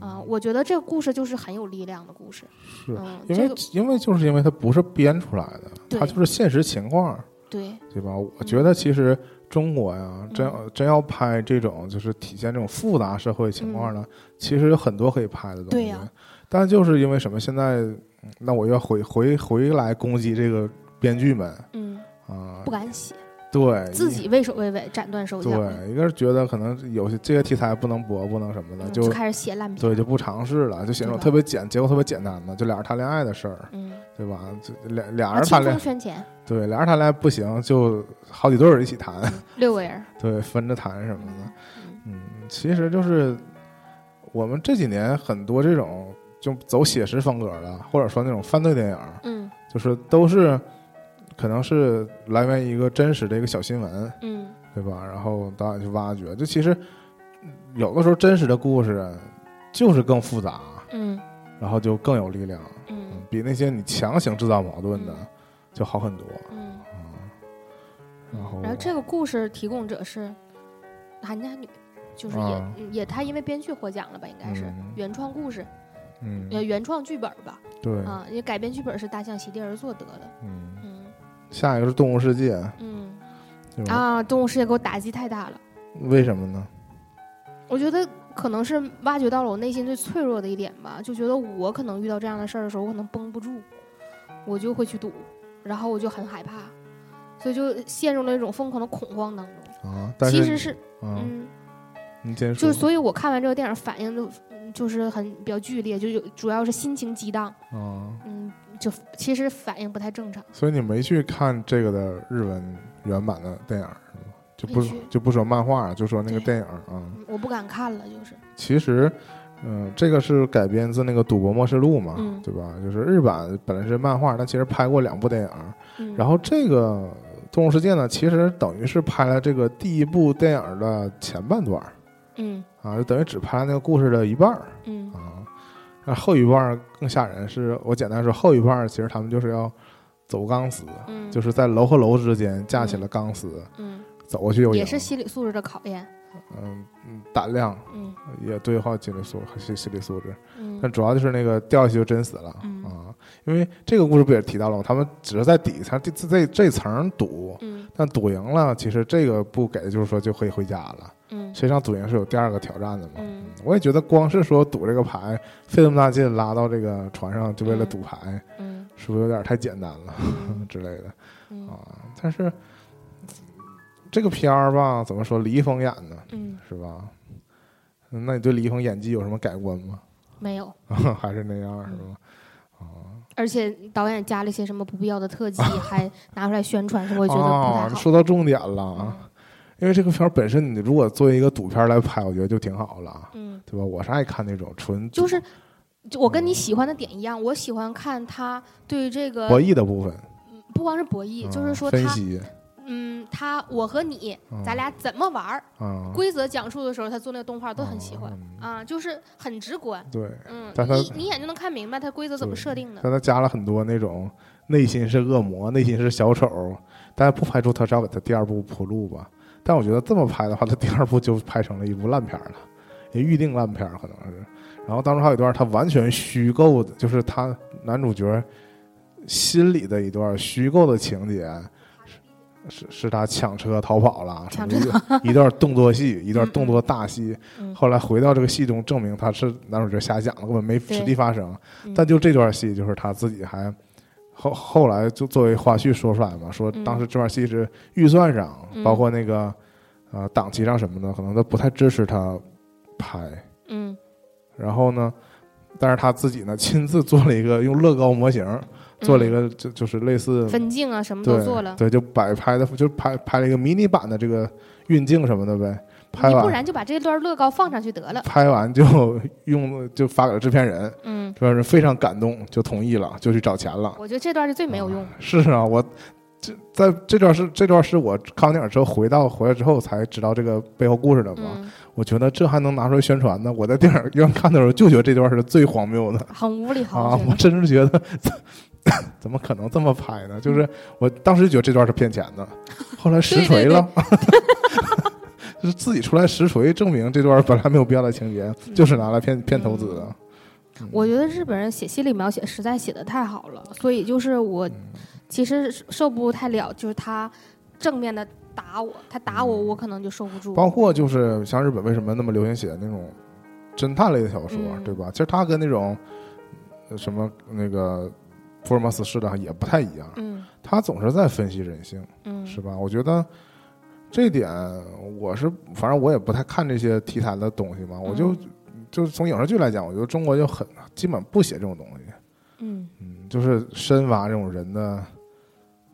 [0.00, 2.44] 啊、我觉得这个故事就是很有力量的故事。
[2.84, 7.18] 是嗯，因为这个因为就是因为它不是编出来的，它就是现实情况，
[7.48, 8.10] 对，对吧？
[8.16, 9.16] 我觉得其实
[9.48, 14.04] 中国呀，真真要拍这种就是体现这种复杂社会情况呢，
[14.38, 15.70] 其实有很多可以拍的东西。
[15.70, 16.10] 嗯对呀
[16.48, 17.40] 但就是因为什么？
[17.40, 17.98] 现在嗯
[18.38, 20.68] 那我要回回回来攻击这个
[21.00, 23.14] 编剧们嗯，啊不，敢写，
[23.52, 29.78] 对自己畏首畏尾，斩断手脚，对，一个是觉得可能有些这些题材不能播，不能什么的，就开始写烂片。
[29.78, 34.40] 对就不尝试了，就写那种特别简结构特别简单的，就俩人谈恋爱的事儿，嗯，对吧？
[34.62, 39.14] 就俩俩人谈恋爱圈钱，对俩人谈恋爱不行，就好几对儿一起谈，
[39.56, 41.52] 六个人，对，分着谈什么的。
[41.76, 43.36] 嗯嗯，其实就是
[44.32, 50.58] 我们这几年很多这种就走写实风格的，或者说那种犯罪电影，嗯就是都是
[51.36, 54.46] 可能是来源于一个真实的一个小新闻，嗯。
[54.74, 55.04] 对吧？
[55.04, 56.74] 然后导演去挖掘，就其实
[57.74, 59.14] 有的时候真实的故事
[59.70, 60.60] 就是更复杂，
[60.92, 61.20] 嗯。
[61.60, 62.60] 然后就更有力量。
[62.88, 63.10] 嗯。
[63.28, 65.26] 比那些你强行制造矛盾的嗯。
[65.74, 66.26] 就好很多。
[66.50, 66.78] 嗯，
[68.32, 70.34] 然后，然后这个故事提供者是
[71.22, 71.66] 韩家女，
[72.14, 74.92] 就是也、也他因为编剧获奖了吧，应该是、嗯。
[74.96, 75.66] 原创故事，
[76.20, 80.91] 嗯，呃原创剧本吧，对，啊，因为改编剧本是大象席地而坐得的，嗯，嗯
[81.52, 83.10] 下一个是《动物世界》，嗯？
[83.88, 85.52] 啊，动物世界给我打击太大了，
[86.02, 86.66] 为什么呢？
[87.68, 93.60] 我觉得可能是挖掘到了我内心最脆弱的一点吧，就觉得我可能遇到这样的事儿的时候，我可能绷不住，
[94.44, 95.10] 我就会去赌，
[95.62, 96.52] 然后我就很害怕，
[97.38, 99.90] 所以就陷入了一种疯狂的恐慌当中。
[99.90, 101.46] 啊，但是其实是，嗯，嗯，
[102.22, 110.42] 你先说，就所以我看完这个电影反应就嗯就是很比较剧烈，就有主要是心情激荡，啊，嗯，就其实反应不太正常。
[110.52, 114.34] 所以你没去看这个的日文原版的电影是吗？
[114.56, 116.82] 就不就不说漫画，就说那个电影啊。
[116.90, 119.10] 嗯我不敢看了，就是，其实，
[119.64, 122.74] 嗯、这个是改编自那个《赌博默示录》嘛，嗯对吧？
[122.82, 125.50] 就是日版本来是漫画，但其实拍过两部电影。
[125.98, 127.08] 嗯，然后这个
[127.54, 131.92] 《动物世界》呢，其实等于是拍了这个第一部电影的前半段儿
[132.36, 135.41] 嗯啊，就等于只拍了那个故事的一半儿嗯啊。
[136.04, 139.70] 那后一半更吓人是，我简单说，后一半其实他们就是要
[140.26, 146.06] 走钢丝，嗯，就是在楼和楼之间架起了钢丝，嗯，走过去也是心理素质的考验。
[146.58, 153.12] 嗯嗯胆量嗯也对话心理素心心理素质，嗯但主要就是那个掉下去就真死了、嗯啊，
[153.44, 154.82] 因为这个故事不也提到了吗？
[154.86, 161.12] 他们只是在底层这这这这层赌，嗯但赌赢了，其实这个不给就是说就可以回家了。
[161.32, 163.14] 嗯实际上赌赢是有第二个挑战的嘛。
[163.18, 171.04] 嗯我也觉得光是说赌这个牌，费那么大劲拉到这个船上，就为了嗯赌牌，嗯是不是有点太简单了、嗯 之类的
[171.50, 171.78] 嗯啊？
[172.20, 172.52] 但是
[174.10, 175.38] 这个片儿吧，怎么说？
[175.38, 176.96] 李易峰演的嗯，是吧？
[178.10, 179.98] 嗯那你对李易峰演技有什么改观吗？
[180.38, 180.70] 没有。
[181.20, 182.16] 还是那样是吧？
[183.34, 187.94] 而且导演加了一些什么不必要的特技， 还拿出来宣传，是我觉得不太哦，好。
[187.94, 189.16] 说到重点了嗯啊！
[189.82, 193.84] 因为这个片儿本身，你如果作为一个赌片来拍，我觉得就挺好了，嗯，对吧？
[193.84, 195.42] 我是爱看那种纯就是，
[196.08, 200.14] 就我跟你喜欢的点一样，我喜欢看他对于这个博弈的部分，
[200.72, 202.40] 不光是博弈，就是嗯说他，分析
[202.86, 213.00] 嗯，他我和你，嗯咱俩怎么玩儿，啊，规则讲述的时候，他做那个动画都很喜欢嗯啊，就是很直观，对，嗯，但他你一眼就能看明白他规则怎么设定的。
[213.02, 214.30] 但他加了很多那种
[214.68, 216.76] 内心是恶魔，内心是小丑，
[217.16, 219.28] 但是不排除他是要给他第二部铺路吧。
[219.62, 222.52] 但我觉得这么拍的话，他第二部就拍成了一部烂片了，
[223.12, 224.44] 也预定烂片可能是。
[224.86, 228.42] 然后当中还有一段他完全虚构的，就是他男主角
[229.26, 231.48] 心里的一段虚构的情节，
[232.68, 234.72] 是是他抢车逃跑了，什么
[235.22, 237.36] 一一段动作戏，一段嗯动作大戏。
[237.60, 241.56] 嗯后来回到这个戏中，证明他是男主角瞎讲的，根本没实际发生。
[241.84, 243.72] 嗯但就这段戏，就是他自己还
[244.32, 249.52] 后后来就作为花絮说出来嘛，说嗯当时这段戏是预算上，嗯包括那个
[250.10, 252.38] 呃档期上什么的，可能都不太支持他
[252.98, 253.20] 拍。
[253.68, 253.96] 嗯
[254.56, 255.12] 然后呢，
[255.78, 258.46] 但是他自己呢亲自做了一个用乐高模型
[259.00, 261.74] 做了一个就就是类似嗯分镜啊，什么对都做了。
[261.76, 264.48] 对，就摆拍的就拍拍了一个迷你版的这个
[264.88, 265.78] 运镜什么的呗。
[266.12, 268.22] 拍你不然就把这段乐高放上去得了。
[268.22, 273.94] 拍完就用就发给了制片人，嗯，制片人非常感动，就同意了，就去找钱了。
[273.98, 275.04] 我觉得这段是最没有用。
[275.18, 275.82] 是啊，我
[276.40, 281.52] 这在这段是这段是我看完电影之后回到回来之后才知道这个背后故事的嘛。
[281.56, 283.52] 嗯，我觉得这还能拿出来宣传呢？
[283.52, 287.00] 我在电影院看的时候就觉得这段是最荒谬的很无厘头。
[287.00, 287.18] 啊！
[287.28, 288.02] 我真是觉得
[289.20, 290.40] 怎么可能这么拍呢？
[290.40, 292.46] 就是我当时就觉得这段是骗钱的，
[292.98, 293.88] 后来实锤了。
[295.62, 300.14] 就是自己出来实锤，证明这段本来没有必要的情节，就是拿来骗骗投资的。
[300.90, 304.72] 我觉得日本人写心理描写实在写的太好了，所以就是我嗯。
[305.28, 307.30] 其实受不太了，就是他
[307.78, 310.52] 正面的打我，他打我，我可能就受不住。
[310.52, 313.08] 包括就是像日本为什么那么流行写那种
[313.74, 314.84] 侦探类的小说，嗯。
[314.84, 315.10] 对吧？
[315.10, 315.96] 其实他跟那种
[316.90, 318.12] 呃什么那个
[318.64, 320.44] 福尔摩斯式的也不太一样，嗯。
[320.62, 322.76] 他总是在分析人性，嗯，是吧？
[322.76, 323.24] 我觉得
[324.12, 324.48] 这点
[325.18, 332.12] 我是反正我也不太看这些题材的东西嘛，我就嗯就是从影视剧来讲，我觉得中国就很基本不写这种东西，
[332.58, 335.02] 嗯嗯，就是深挖这种人的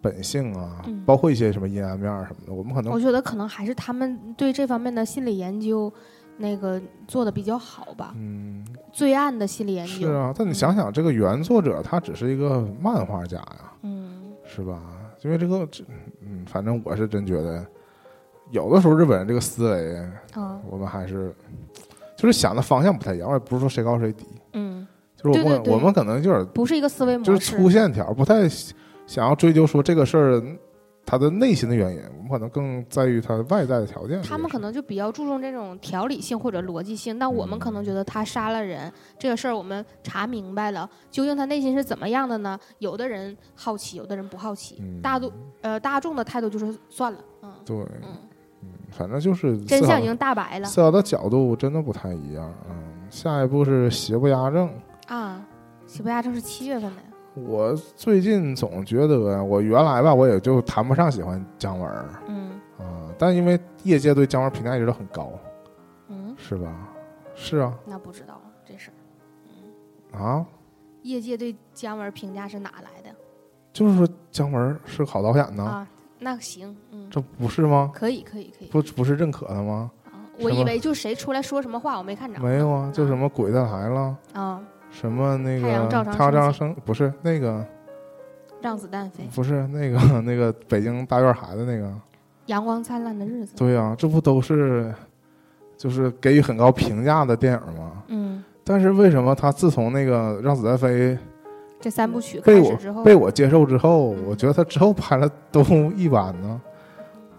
[0.03, 5.93] 本性啊，嗯包括一些什么阴暗面儿什么的，我们可能我觉得可能还是他们对这方面的心理研究
[6.37, 8.67] 那个做的比较好吧，嗯。
[8.91, 9.93] 罪案的心理研究。
[9.93, 14.83] 是啊，但你想想，这个原作者他只是一个漫画家呀，嗯是吧？
[15.23, 15.85] 因为这个，这
[16.23, 17.65] 嗯，反正我是真觉得，
[18.51, 19.97] 有的时候日本人这个思维，
[20.35, 21.35] 啊我们还是
[22.17, 23.29] 就是想的方向不太一样。
[23.29, 24.87] 我也不是说谁高谁低，嗯
[25.17, 27.33] 就是我我们可能就是不是一个思维模式。
[27.33, 28.49] 就是粗线条，不太
[29.07, 30.43] 想要追究说这个事儿
[31.05, 34.21] 它的内心的原因，我们可能更在于它外在的条件。
[34.23, 42.59] 他们可能就比较注重这种条理性或者逻辑性，那我们可能觉得他杀了人这个事儿，我们查明白了，究竟他内心是怎么样的呢？
[42.79, 44.77] 有的人好奇，有的人不好奇。
[44.81, 45.33] 嗯大多
[45.63, 48.28] 呃大众的态度就是算了，嗯对，嗯，
[48.99, 52.53] 反正就是真相已经大白了思考的角度真的不太一样。
[52.69, 52.75] 嗯，
[53.09, 54.69] 下一步是邪不压正。
[55.07, 55.41] 啊。
[55.87, 57.03] 邪不压正是七月份的，
[57.35, 65.33] 我最近总觉得，我原来吧，我也就谈不上喜欢姜文儿嗯啊，但因为业界对姜文评价一直都很高，
[66.09, 66.71] 嗯，是吧？
[67.35, 68.91] 是啊，那不知道这事
[70.13, 70.19] 儿。
[70.23, 70.45] 啊，
[71.01, 73.17] 业界对姜文评价是哪来的
[73.73, 75.89] 就是说姜文是个好导演呢，啊？
[76.19, 77.91] 那行，嗯，这不是吗？
[77.95, 79.91] 可以可以可以不不是认可的吗？
[80.07, 80.19] 啊。
[80.41, 84.61] 我以为就谁出来说什么话，我没看着没有啊，就什么鬼的来了，啊。
[84.91, 87.65] 什么那个太阳照常太阳照常升升，不是那个，
[88.63, 91.93] 让子弹飞，不是那个 那个北京大院孩子那个，
[92.47, 93.55] 阳光灿烂的日子。
[93.57, 94.95] 对呀、这不都是
[95.77, 98.03] 就是给予很高评价的电影吗？
[98.09, 101.17] 嗯，但是为什么他自从那个让子弹飞
[101.81, 105.63] 这三部曲被我被我接受之后，嗯我觉得他之后拍的都
[105.93, 106.61] 一般呢，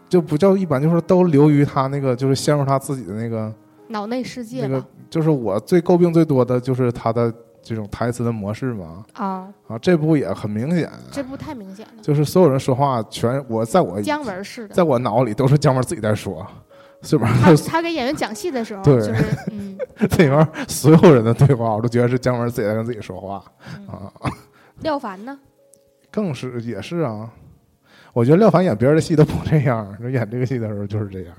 [0.07, 3.53] 就不叫一般，就是都流于他那个就是陷入他自己的那个
[3.89, 14.73] 脑内世界那个，就是我最诟病最多的就是他的这种台词的模式嘛啊，啊，这部也很明显，这部太明显了，就是所有人说话全我在我姜文式的。
[14.73, 16.45] 在我脑里都是姜文自己在说，
[17.01, 19.77] 这边他 他给演员讲戏的时候，对就是嗯，
[20.09, 23.43] 这里面所有人的对话，我都觉得是姜文自己在跟自己说话
[23.77, 24.31] 嗯啊，
[24.81, 25.37] 廖凡呢？
[26.11, 27.29] 更是也是啊。
[28.11, 31.35] 我觉得廖凡演别人的戏都不这样，就演这个戏的时候就是这样。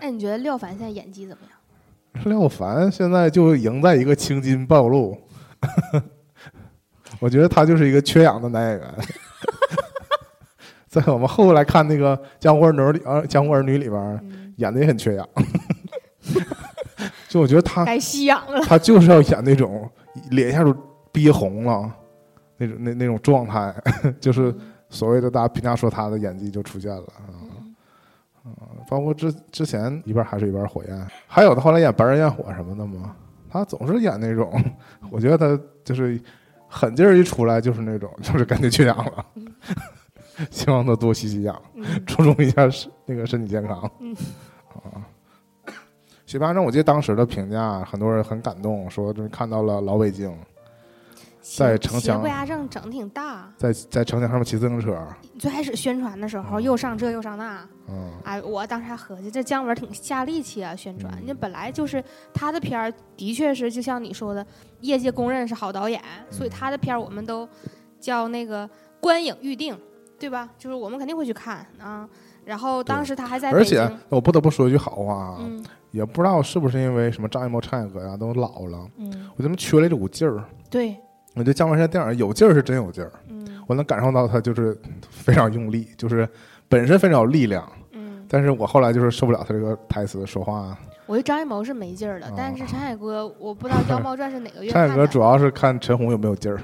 [0.00, 2.24] 那你觉得廖凡现在演技怎么样？
[2.24, 5.16] 廖凡现在就赢在一个青筋暴露，
[7.20, 8.94] 我觉得他就是一个缺氧的男演员。
[10.88, 14.30] 在我们后来看那个《江湖儿女》里，呃，《江湖儿女》里边
[14.60, 15.28] 演的也很缺氧，
[17.28, 18.60] 就我觉得他该吸氧了。
[18.62, 19.88] 他就是要演那种
[20.30, 20.74] 脸一下就
[21.12, 21.90] 憋红了
[22.56, 23.74] 那种那那种状态，
[24.20, 24.54] 就是
[24.88, 27.26] 所谓的大家评价说他的演技就出现了啊。
[28.44, 28.52] 嗯
[28.88, 33.14] 包括之之前一边海水一边火焰，还有他后来演《白日焰火》什么的嘛，
[33.48, 34.50] 他总是演那种，
[35.12, 36.20] 我觉得他就是
[36.66, 39.24] 狠劲儿一出来就是那种，就是感觉缺氧了。
[40.50, 43.88] 希望他多吸吸氧，嗯注重一下身那个身体健康。
[46.30, 50.32] 许八正，我记得当时的评价，很多人很感动，说就是看到了老北京
[51.40, 53.52] 在城墙邪不压正整挺大。
[53.56, 54.96] 在在城墙上面骑自行车，
[55.40, 61.12] 最开始宣传的时候，又上这又上那，嗯哎，我当时还合计，这姜文挺下力气啊，宣传。
[61.16, 62.00] 嗯那本来就是
[62.32, 64.46] 他的片儿，的确是就像你说的，
[64.82, 66.00] 业界公认是好导演，
[66.30, 67.48] 所以嗯他的片儿我们都
[67.98, 68.70] 叫那个
[69.00, 69.76] 观影预定，
[70.16, 70.48] 对吧？
[70.56, 72.08] 就是我们肯定会去看啊。
[72.44, 80.42] 然后当时他还在而且，我不得不说一句好话啊，嗯也不知道是不是因为什么张艺谋、陈凯歌呀都老了，嗯，我怎么缺了一股劲儿。
[80.68, 80.96] 对，
[81.34, 84.76] 我觉得姜文现在电影有劲儿是真有劲儿，嗯我能感受到他就是
[85.10, 86.28] 非常用力，就是
[86.68, 87.70] 本身非常有力量。
[87.92, 90.76] 嗯，但是我后来就是受不了他这个台词说话。
[91.06, 94.94] 我觉得张艺谋是没劲儿的，但是陈凯歌，我不知道《妖猫传》是哪个月哦 陈凯。
[94.94, 96.56] 歌主要是看陈红有没有劲儿。《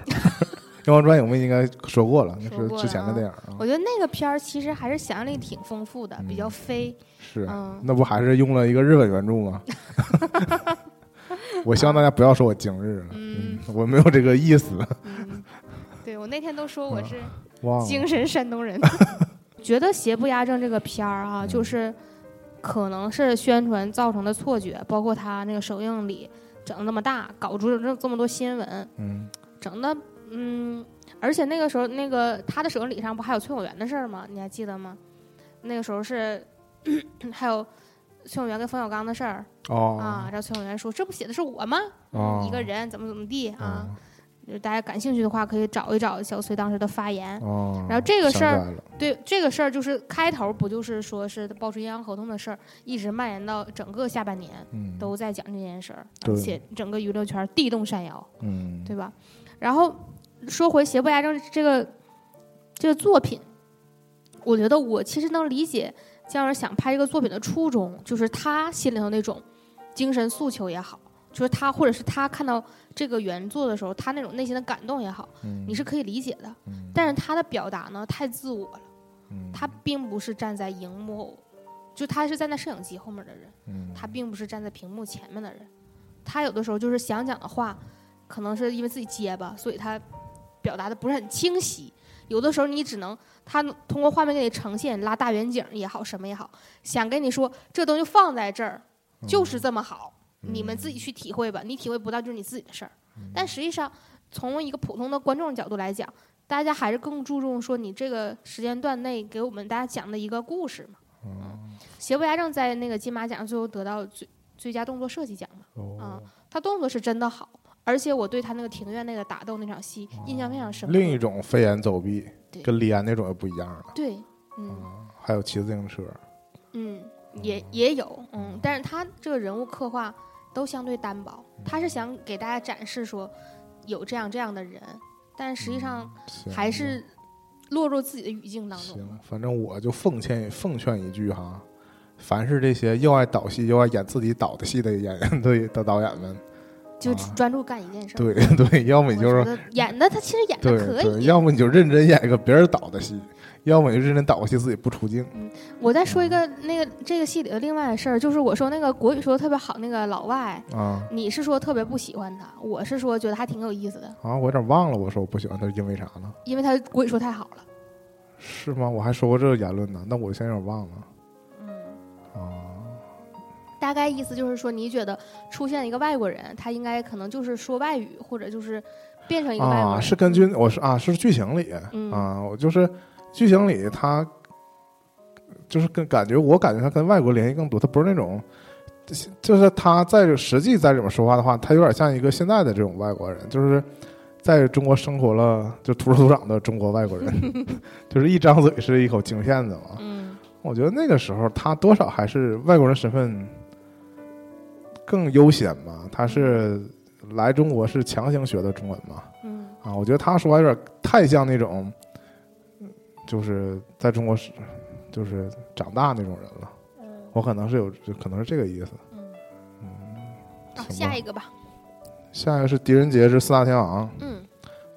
[0.86, 3.54] 妖猫传》我们应该说过了，那是之前的电影啊。
[3.58, 6.96] 我觉得那个片儿其实还是想象力挺丰富的，比较嗯飞。
[7.18, 9.60] 是，嗯那不还是用了一个日本原著吗？
[11.64, 15.42] 我希望大家不要说我精日了，嗯嗯，我没有这个意思，嗯，
[16.04, 17.16] 对我那天都说我是。
[17.84, 18.78] 精神山东人。
[19.62, 21.92] 觉得《邪不压正》这个片儿啊，嗯就是
[22.60, 26.30] 可能是宣传造成的错觉，包括他那个首映礼
[26.64, 29.28] 整那么大，搞出这这么多新闻，嗯
[29.58, 29.96] 整的
[30.30, 30.84] 嗯，
[31.20, 34.26] 而且那个时候那个他的首映礼上不还有崔永元的事儿吗？
[34.28, 34.96] 你还记得吗？
[35.62, 36.44] 那个时候是
[37.32, 37.64] 还有
[38.24, 41.78] 崔永元跟冯小刚的事儿哦啊，然后崔永元说这不写的是我吗？
[42.10, 43.86] 哦一个人怎么怎么地啊？
[43.88, 43.96] 哦
[44.46, 47.36] 就大家感兴趣的话，可以找一找小崔当时的发言。
[47.40, 59.12] 哦，然后这个事儿对这个事儿，就是开头不就是说是爆出阴阳合同的事儿，一直蔓延到整个下半年嗯都在讲这件事儿，对而且整个娱乐圈地动山摇，嗯对吧？
[59.58, 59.92] 然后
[60.48, 61.86] 说回《邪不压正》这个
[62.74, 63.40] 这个作品，
[64.44, 65.92] 我觉得我其实能理解
[66.28, 69.42] 姜文想拍这个作品的初衷，就是他心里头那种
[69.94, 70.98] 精神诉求也好，
[71.32, 72.62] 就是他或者是他看到
[72.94, 76.54] 这个原作的时候，他那种内心的感动也好，嗯你是可以理解的。
[76.66, 78.80] 嗯但是他的表达呢，太自我了。
[79.30, 81.36] 嗯他并不是站在荧幕，
[81.94, 85.66] 就他是站在摄影机后面的人，嗯他并不是站在屏幕前面的人。
[86.24, 87.76] 他有的时候就是想讲的话，
[88.28, 90.00] 可能是因为自己结巴，所以他
[90.66, 91.92] 表达的不是很清晰。
[92.26, 96.50] 有的时候你只能他通过画面给你呈现，拉大远景也好，什么也好，
[96.82, 98.82] 想跟你说这东西放在这儿
[99.28, 101.62] 就是这么好，你们自己去体会吧。
[101.64, 102.90] 你体会不到就是你自己的事儿。
[103.32, 103.90] 但实际上，
[104.32, 106.12] 从一个普通的观众角度来讲，
[106.48, 110.98] 大家还是更注重说你这个时间段内给我们大家讲的一个故事嘛。
[111.24, 115.64] 嗯，邪不压正在那个金马奖最后得到最最佳动作设计奖嘛。
[115.74, 117.48] 哦，他动作是真的好，
[117.86, 120.92] 而且我对他那个庭院那个打斗那场戏印象非常深刻。
[120.92, 122.26] 另一种飞檐走壁，
[122.64, 123.84] 跟李安那种又不一样了。
[123.94, 124.16] 对，
[124.58, 124.76] 嗯
[125.22, 126.02] 还有骑自行车，
[126.72, 127.00] 嗯，
[127.42, 130.12] 也也有，嗯，但是他这个人物刻画
[130.52, 133.30] 都相对单薄，他是想给大家展示说
[133.86, 134.82] 有这样这样的人，
[135.36, 136.10] 但实际上
[136.50, 137.04] 还是
[137.70, 141.62] 落入自己的语境当中行了。，反正我就奉劝奉劝一句哈，
[142.16, 146.36] 凡是这些又爱导戏又爱演自己导的戏的演员的的导演们，
[146.98, 148.18] 就啊专注干一件事儿。
[148.18, 148.34] 对
[148.68, 151.24] 对，要么你就是演的他其实演的对可，以。
[151.24, 153.20] 要么你就认真演一个别人导的戏，
[153.64, 155.24] 要么你就认真导个戏自己不出镜。
[155.80, 164.36] 我再说一个那个这个戏里的另外的事儿，就是我说那个国语说的特别好那个老外，啊你是说特别不喜欢他，我是说觉得还挺有意思的，啊！
[164.36, 166.32] 我有点忘了，我说我不喜欢他是因为啥呢？
[166.44, 167.62] 因为他国语说太好了。
[168.38, 168.88] 是吗？
[168.88, 170.92] 我还说过这个言论呢，那我现在有点忘了。
[173.78, 175.18] 大概意思就是说，你觉得
[175.50, 178.82] 出现一个外国人，他应该可能就是说外语，或者就是
[179.28, 180.02] 变成一个外国啊，人。
[180.02, 182.88] 是根据我是啊，是剧情里、嗯啊，我就是
[183.32, 184.26] 剧情里他
[185.68, 188.42] 就是跟感觉，我感觉他跟外国联系更多，他不是那种，
[189.42, 193.82] 就是他在实际在里面说话的话，他有点像一个现在的这种外国人，就是
[194.40, 197.66] 在中国生活了就土生土长的中国外国人，
[198.08, 199.98] 就是一张嘴是一口京片子嘛。
[199.98, 200.16] 嗯
[200.62, 203.46] 我觉得那个时候他多少还是外国人身份
[205.06, 206.80] 更悠闲嘛，他是
[207.30, 209.22] 来中国是强行学的中文嘛。
[209.44, 211.92] 嗯啊，我觉得他说话有点太像那种，
[213.26, 214.50] 就是在中国是
[215.12, 216.70] 就是长大那种人了。
[217.00, 218.92] 嗯我可能是有，可能是这个意思。
[219.12, 219.18] 嗯。
[219.82, 219.88] 嗯，
[220.74, 221.50] 好，行吧下一个吧。
[222.32, 224.42] 下一个是《狄仁杰之四大天王嗯》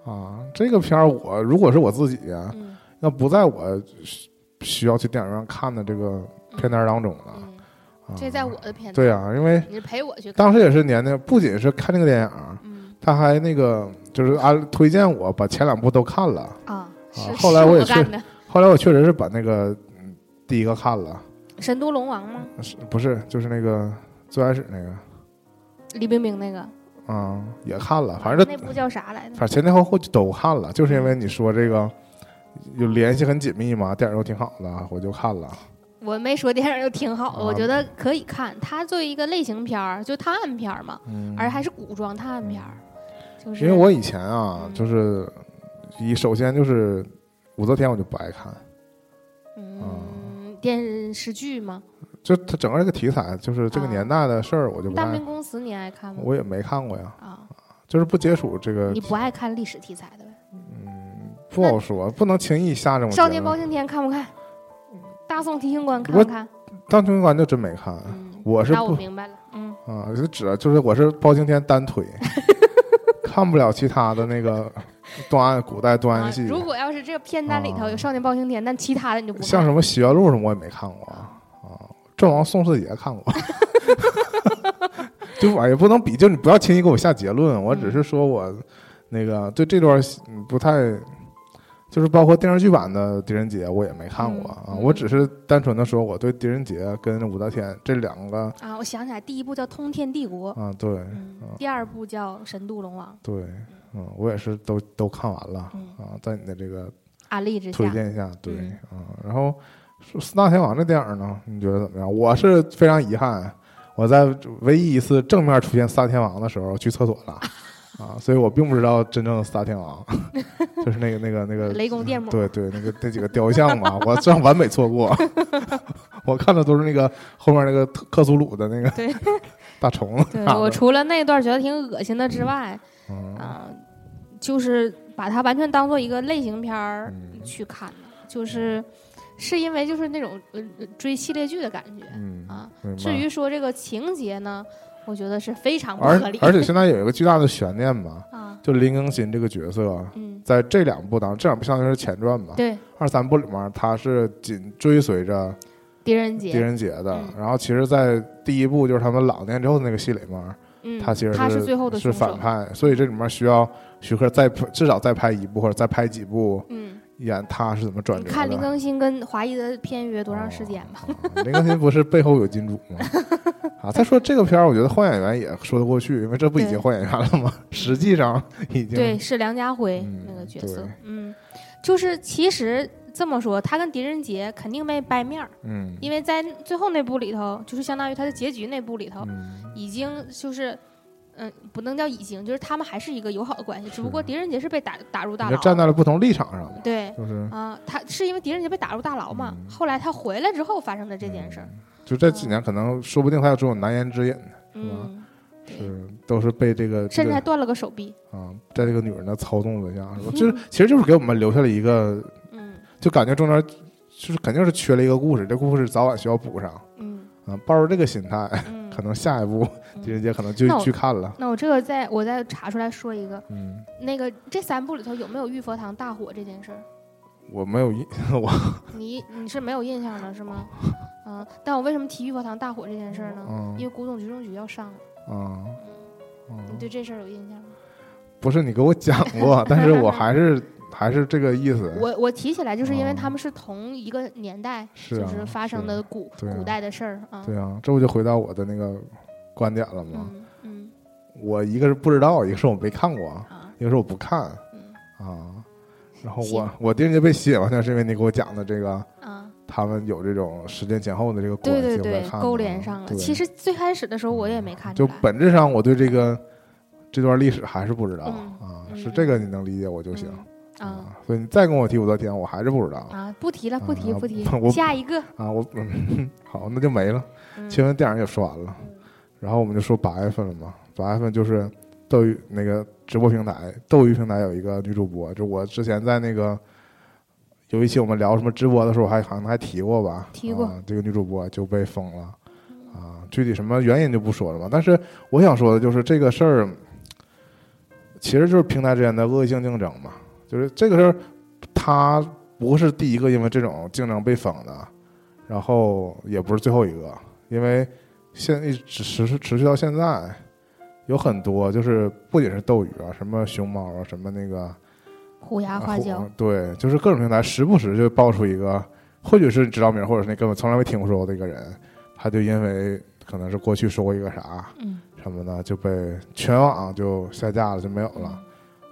[0.09, 4.29] 啊，这个片儿我如果是我自己啊，嗯要不在我需
[4.61, 6.21] 需要去电影院看的这个
[6.57, 7.47] 片单当中呢，
[8.15, 10.33] 这在我的片对啊，因为你是陪我去看。
[10.33, 12.31] 当时也是年年，不仅是看这个电影，
[12.63, 16.49] 嗯他还那个就是安推荐我把前两部都看了。
[16.65, 18.21] 啊，是后来我也去是。
[18.47, 20.15] 后来我确实是把那个嗯
[20.47, 21.21] 第一个看了，
[21.59, 22.41] 神都龙王吗？
[22.61, 23.91] 是不是就是那个
[24.29, 24.89] 最开始那个
[25.93, 26.67] 李冰冰那个，
[27.07, 29.35] 嗯、也看了，反正这那部叫啥来着？
[29.35, 31.89] 反正前前后后就都看了，就是因为你说这个
[32.75, 35.47] 有联系很紧密嘛，电影又挺好的，我就看了。
[36.01, 38.55] 我没说电影就挺好的，啊我觉得可以看。
[38.61, 42.71] 它作为一个类型片儿，就探案片儿嘛，嗯，而还是古装探案片儿，
[43.43, 45.27] 就是因为我以前啊，嗯就是
[45.99, 47.05] 一首先就是
[47.57, 48.53] 武则天我就不爱看，
[49.57, 51.81] 嗯电视剧吗，
[52.23, 56.21] 就它整个这个题材，就是这个啊年代的事儿，我就不大，明宫词你爱看吗？
[56.23, 57.39] 我也没看过呀，啊，
[57.87, 60.31] 就是不接触这个你，不爱看历史题材的呗？
[61.49, 63.27] 不好说，不能轻易下这种少。
[63.27, 64.25] 年包青天看不看？
[65.29, 66.47] 大宋提刑官看不看？
[66.89, 72.03] 当军官就真没看，嗯，我我是不明白了，嗯，啊，就指就是我是包青天单推，
[73.23, 74.71] 看不了其他的那个
[75.29, 81.29] 断案古代断啊案戏，如果要是这个片单里头有啊少年包青天，但其他的你就不像什么《洗冤录》什么我也没看过啊。
[81.61, 81.77] 啊，
[82.17, 83.23] 纣王宋世杰看过，
[85.39, 88.51] 就我也不能比，就你不要轻易给我下结论，我只是说我
[89.09, 90.01] 那个对这段
[90.47, 90.91] 不太。
[91.89, 94.65] 就是包括电视剧版的狄仁杰，我也没看过啊。
[94.67, 103.43] 嗯我只是单纯的说，我对狄仁杰跟武则天这两个啊，我想起来，第一部叫《通天帝国》，啊，对嗯，第二部叫《神都龙王对，
[103.93, 105.71] 嗯，我也是都都看完了。
[105.73, 106.85] 嗯啊，在你的这个》，
[107.29, 109.53] 安利之下，推荐一下，对，嗯啊，然后
[109.99, 112.11] 说四大天王这电影呢，你觉得怎么样？
[112.15, 113.51] 我是非常遗憾，
[113.95, 114.25] 我在
[114.61, 117.39] 唯一一次正面出现四大天王的时候去厕所了，
[117.99, 120.03] 啊，所以我并不知道真正的四大天王，
[120.85, 125.15] 就是那个那个那个雷公电母，对对，那个那几个雕像嘛，我这样完美错过，
[126.25, 129.13] 我看的都是那个后面那个特克苏鲁的那个对
[129.79, 132.79] 大虫子对，我除了那段觉得挺恶心的之外，
[133.09, 133.67] 嗯啊、
[134.39, 137.95] 就是把它完全当做一个类型片儿嗯去看的，
[138.27, 138.83] 就是
[139.37, 142.69] 是因为就是那种呃呃追系列剧的感觉嗯啊。
[142.97, 144.65] 至于说这个情节呢，
[145.09, 155.53] 我觉得是非常不而合理而且 现在有一个巨大的悬念嘛，啊，就林更新这个角色，嗯，在这两部当中，这两部相当于是前传嘛，对，二三部里面他是紧追随着
[156.03, 157.33] 狄仁杰，狄仁杰的，嗯。
[157.37, 163.67] 然后其实，在第一部就是他们老年之后的那个戏里面，嗯，他其实他是最后的是反派，所以这里面需要
[163.99, 168.31] 徐克再至少再拍一部或者再拍几部，嗯，演他是怎么转折的。
[168.33, 171.01] 看林更新跟华谊的片约多长时间吧？
[171.35, 172.99] 啊林更新不是背后有金主吗？
[173.81, 177.53] 啊，再说这个片儿，我觉得换演员也说得过去，因为这不已经换演员了吗？
[177.71, 180.91] 实际上已经对，是梁家辉嗯那个角色对。
[181.03, 181.33] 嗯，
[181.83, 190.77] 就是其实这么说，他跟狄仁杰肯定没掰面儿，嗯因为在最后那部里头，就是相当于他的结局那部里头，嗯已经就是。
[191.39, 204.35] 嗯，不能叫已经，就是他们还是一个友好的关系，只不过狄仁杰是被打打入大牢，站在了不同立场上，对就是啊，他是因为狄仁杰被打入大牢嘛，嗯后来他回来之后发生的这件事儿，嗯就这几年可能说不定他有这种难言之隐，
[204.73, 205.23] 嗯，
[205.65, 210.31] 对是都是被这个甚至还断了个手臂，啊，在这个女人的操纵之下，是吧？
[210.35, 212.21] 就是其实就是给我们留下了一个，
[212.51, 213.63] 嗯就感觉中间
[214.09, 217.57] 就是肯定是缺了一个故事，这故事早晚需要补上嗯啊。
[217.65, 226.79] 抱着这个心态，嗯，可能下一步嗯狄仁杰可能就去看了，那我这个再我再查出来说一个，嗯，那个这三部里头有没有玉佛堂大火这件事儿？
[227.51, 228.49] 我没有印，我
[228.95, 230.65] 你你是没有印象的是吗？
[231.25, 233.45] 嗯，但我为什么提玉佛堂大火这件事儿呢？
[233.49, 234.93] 嗯因为古董局中局要上了，
[235.31, 235.65] 嗯
[236.47, 237.65] 你嗯，对这事儿有印象吗？
[238.39, 240.61] 不是你给我讲过，但是我还是
[240.99, 247.41] 还是这个意思，我我提起来，就是因为嗯他们是同一个年代，是啊就是发生的古啊古代的事儿啊。
[247.45, 248.93] 对啊，这不就回到我的那个
[249.53, 250.29] 观点了吗？
[250.29, 250.91] 嗯嗯
[251.41, 255.55] 我一个是不知道，一个是我没看过，啊一个是我不看嗯啊。
[256.21, 258.91] 然后我我狄仁杰被吸引完全是因为你给我讲的这个，
[259.21, 263.15] 啊，他们有这种时间前后的这个关系，对对对勾连上了。
[263.15, 265.13] 其实最开始的时候我也没看出就。
[265.21, 266.37] 本质上我对这个
[267.09, 270.45] 这段历史还是不知道、嗯啊，嗯是这个你能理解我就行、嗯
[270.79, 275.19] 啊所以你再跟我提武则天，我还是不知道啊，不提了，不提啊不提我，下一个。
[275.35, 275.51] 啊。
[275.51, 277.23] 我嗯， 好，那就没了。
[277.57, 278.75] 嗯新闻电影也说完了，
[279.39, 280.73] 然后我们就说八月份了嘛。
[280.95, 281.69] 八月份就是
[282.07, 286.57] 斗鱼那个直播平台，斗鱼平台有一个女主播，就我之前在那个
[287.69, 290.29] 有一期我们聊什么直播的时候，还好像还提过吧？
[290.33, 292.23] 提过啊，这个女主播就被封了
[292.93, 294.67] 啊，具体什么原因就不说了嘛。
[294.71, 294.97] 但是
[295.29, 296.69] 我想说的就是这个事儿，
[298.19, 300.11] 其实就是平台之间的恶性竞争嘛。
[300.49, 301.15] 就是这个事儿，
[301.73, 302.19] 他
[302.57, 304.87] 不是第一个因为这种竞争被封的，
[305.47, 307.87] 然后也不是最后一个，因为
[308.33, 310.29] 现一直持续持续到现在，
[311.05, 314.73] 有很多就是不仅是斗鱼啊，什么熊猫啊，什么那个
[315.39, 318.83] 虎牙花椒啊，对，就是各种平台时不时就爆出一个，
[319.21, 321.63] 或许是知道名，或者是你根本从来没听说过的一个人，
[322.17, 325.89] 他就因为可能是过去说过一个啥嗯什么的，就被
[326.33, 328.39] 全网就下架了，就没有了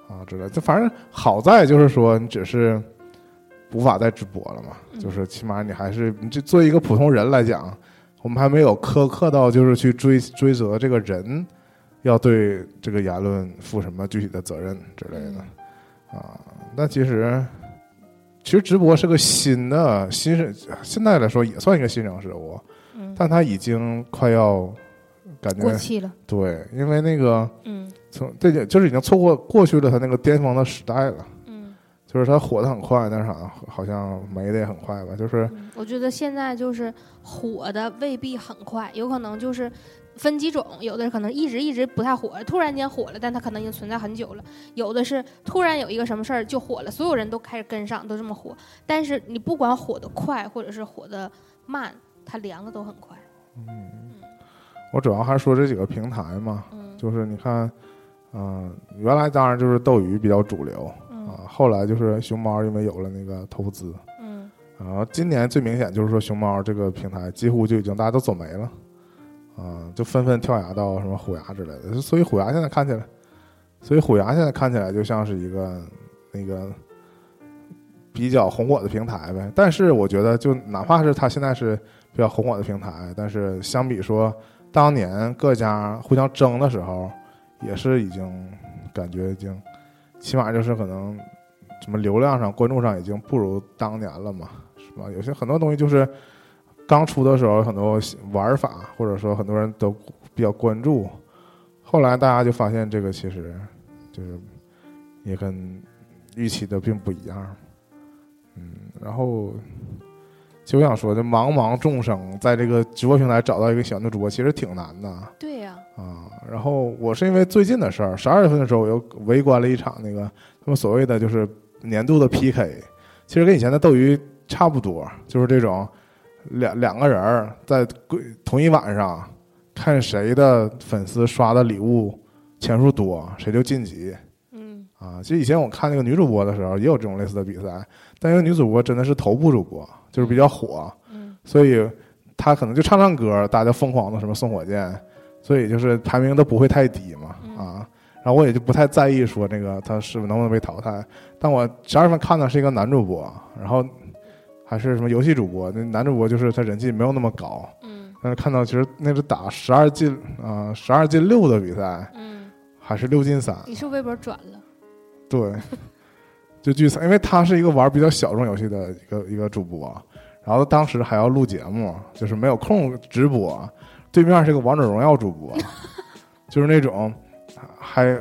[0.08, 0.50] 啊之类的。
[0.50, 2.82] 就反正好在就是说，你只是
[3.74, 7.76] 无法再直播了嘛，嗯就是起码你还是你这作为一个普通人来讲，
[8.22, 11.46] 我们还没有苛刻到就是去追追责这个人
[12.04, 15.40] 要对这个言论负什么具体的责任之类的。
[16.18, 16.40] 啊，
[16.76, 17.46] 那其实
[18.44, 22.58] 其实直播是个新的新生，现在来说也算一个新生事物，
[22.96, 24.74] 嗯，但它已经快要
[25.48, 26.12] 感觉过气了。
[26.26, 31.74] 对，因为那个嗯从这就就是已经错过过去了他那个巅峰的时代了，嗯
[32.06, 39.72] 就是他火的很快，但是好像好像没的也很快吧，就是嗯，我觉得现在就是火的未必很快，有可能就是
[40.16, 44.44] 分几种，有的可能一直一直不太火，突然间火了，但他可能已经存在很久了；
[44.74, 48.56] 有的是突然有一个什么事儿就火了，所有人都开始跟上，都这么火。
[48.86, 51.30] 但是你不管火的快或者是火的
[51.66, 51.94] 慢，
[52.26, 53.16] 它凉的都很快。
[54.94, 57.72] 我主要还是说这几个平台嘛，嗯就是你看，
[58.34, 63.94] 嗯、原来当然就是斗鱼比较主流嗯啊，后来就是熊猫因为有了那个投资。
[64.22, 68.72] 嗯然后今年最明显就是说，熊猫这个平台几乎就已经大家都走没了，
[69.56, 72.00] 啊，就纷纷跳崖到什么虎牙之类的。
[72.00, 73.04] 所以虎牙现在看起来，
[73.82, 75.82] 所以虎牙现在看起来就像是一个
[76.32, 76.72] 那个
[78.14, 79.52] 比较红火的平台呗。
[79.56, 81.76] 但是我觉得，就哪怕是它现在是
[82.12, 84.32] 比较红火的平台，但是相比说
[84.78, 87.12] 当年各家互相争的时候，
[87.64, 88.48] 也是已经
[88.94, 89.60] 感觉已经，
[90.20, 91.18] 起码就是可能
[91.82, 94.48] 什么流量上、关注上已经不如当年了嘛。
[94.78, 95.10] 是吧？
[95.10, 96.08] 有些很多东西就是
[96.88, 98.00] 刚出的时候很多
[98.32, 99.90] 玩法，或者说很多人都
[100.36, 101.10] 比较关注，
[101.82, 103.60] 后来大家就发现这个其实
[104.12, 104.40] 就是
[105.24, 105.82] 也跟
[106.36, 107.56] 预期的并不一样。
[108.54, 109.54] 嗯，然后
[110.68, 115.10] 就我想说，这茫茫众生在这个直播平台找到一个喜欢的主播，其实挺难的
[115.40, 116.28] 对呀、啊。
[116.52, 121.48] 然后我是因为最近的事儿，十二月份的时候，我又围观了一场那个他们所谓的就是
[121.82, 122.84] 年度的 PK，
[123.26, 125.88] 其实跟以前的斗鱼差不多，就是这种
[126.50, 127.88] 两两个人儿在
[128.44, 129.26] 同一晚上
[129.74, 132.20] 看谁的粉丝刷的礼物
[132.60, 134.14] 钱数多，谁就晋级
[134.52, 135.22] 嗯啊。
[135.24, 137.88] 其实以前我看那个女主播的时候，也有这种类似的比赛，
[138.20, 141.90] 但因为女主播真的是头部主播，就是比较火，嗯所以
[142.36, 144.94] 她可能就唱唱歌，大家疯狂的什么送火箭，
[145.42, 147.88] 所以就是排名都不会太低嘛嗯啊。
[148.24, 151.06] 然后我也就不太在意说那个他是不是能不能被淘汰，
[151.40, 153.86] 但我十二月份看的是一个男主播，然后
[154.66, 164.60] 还是什么游戏主播，那男主播就是他人气没有那么高，嗯但是看到其实那是打十二进啊十二进六的比赛，嗯，还是六进三，你是微博转了？
[165.30, 165.54] 对，
[166.68, 169.90] 就聚餐，因为他是一个玩比较小众游戏的一个一个主播，
[170.44, 173.58] 然后当时还要录节目，就是没有空直播，
[174.12, 175.58] 对面是个王者荣耀主播，
[176.52, 177.14] 就是那种
[177.80, 178.20] 还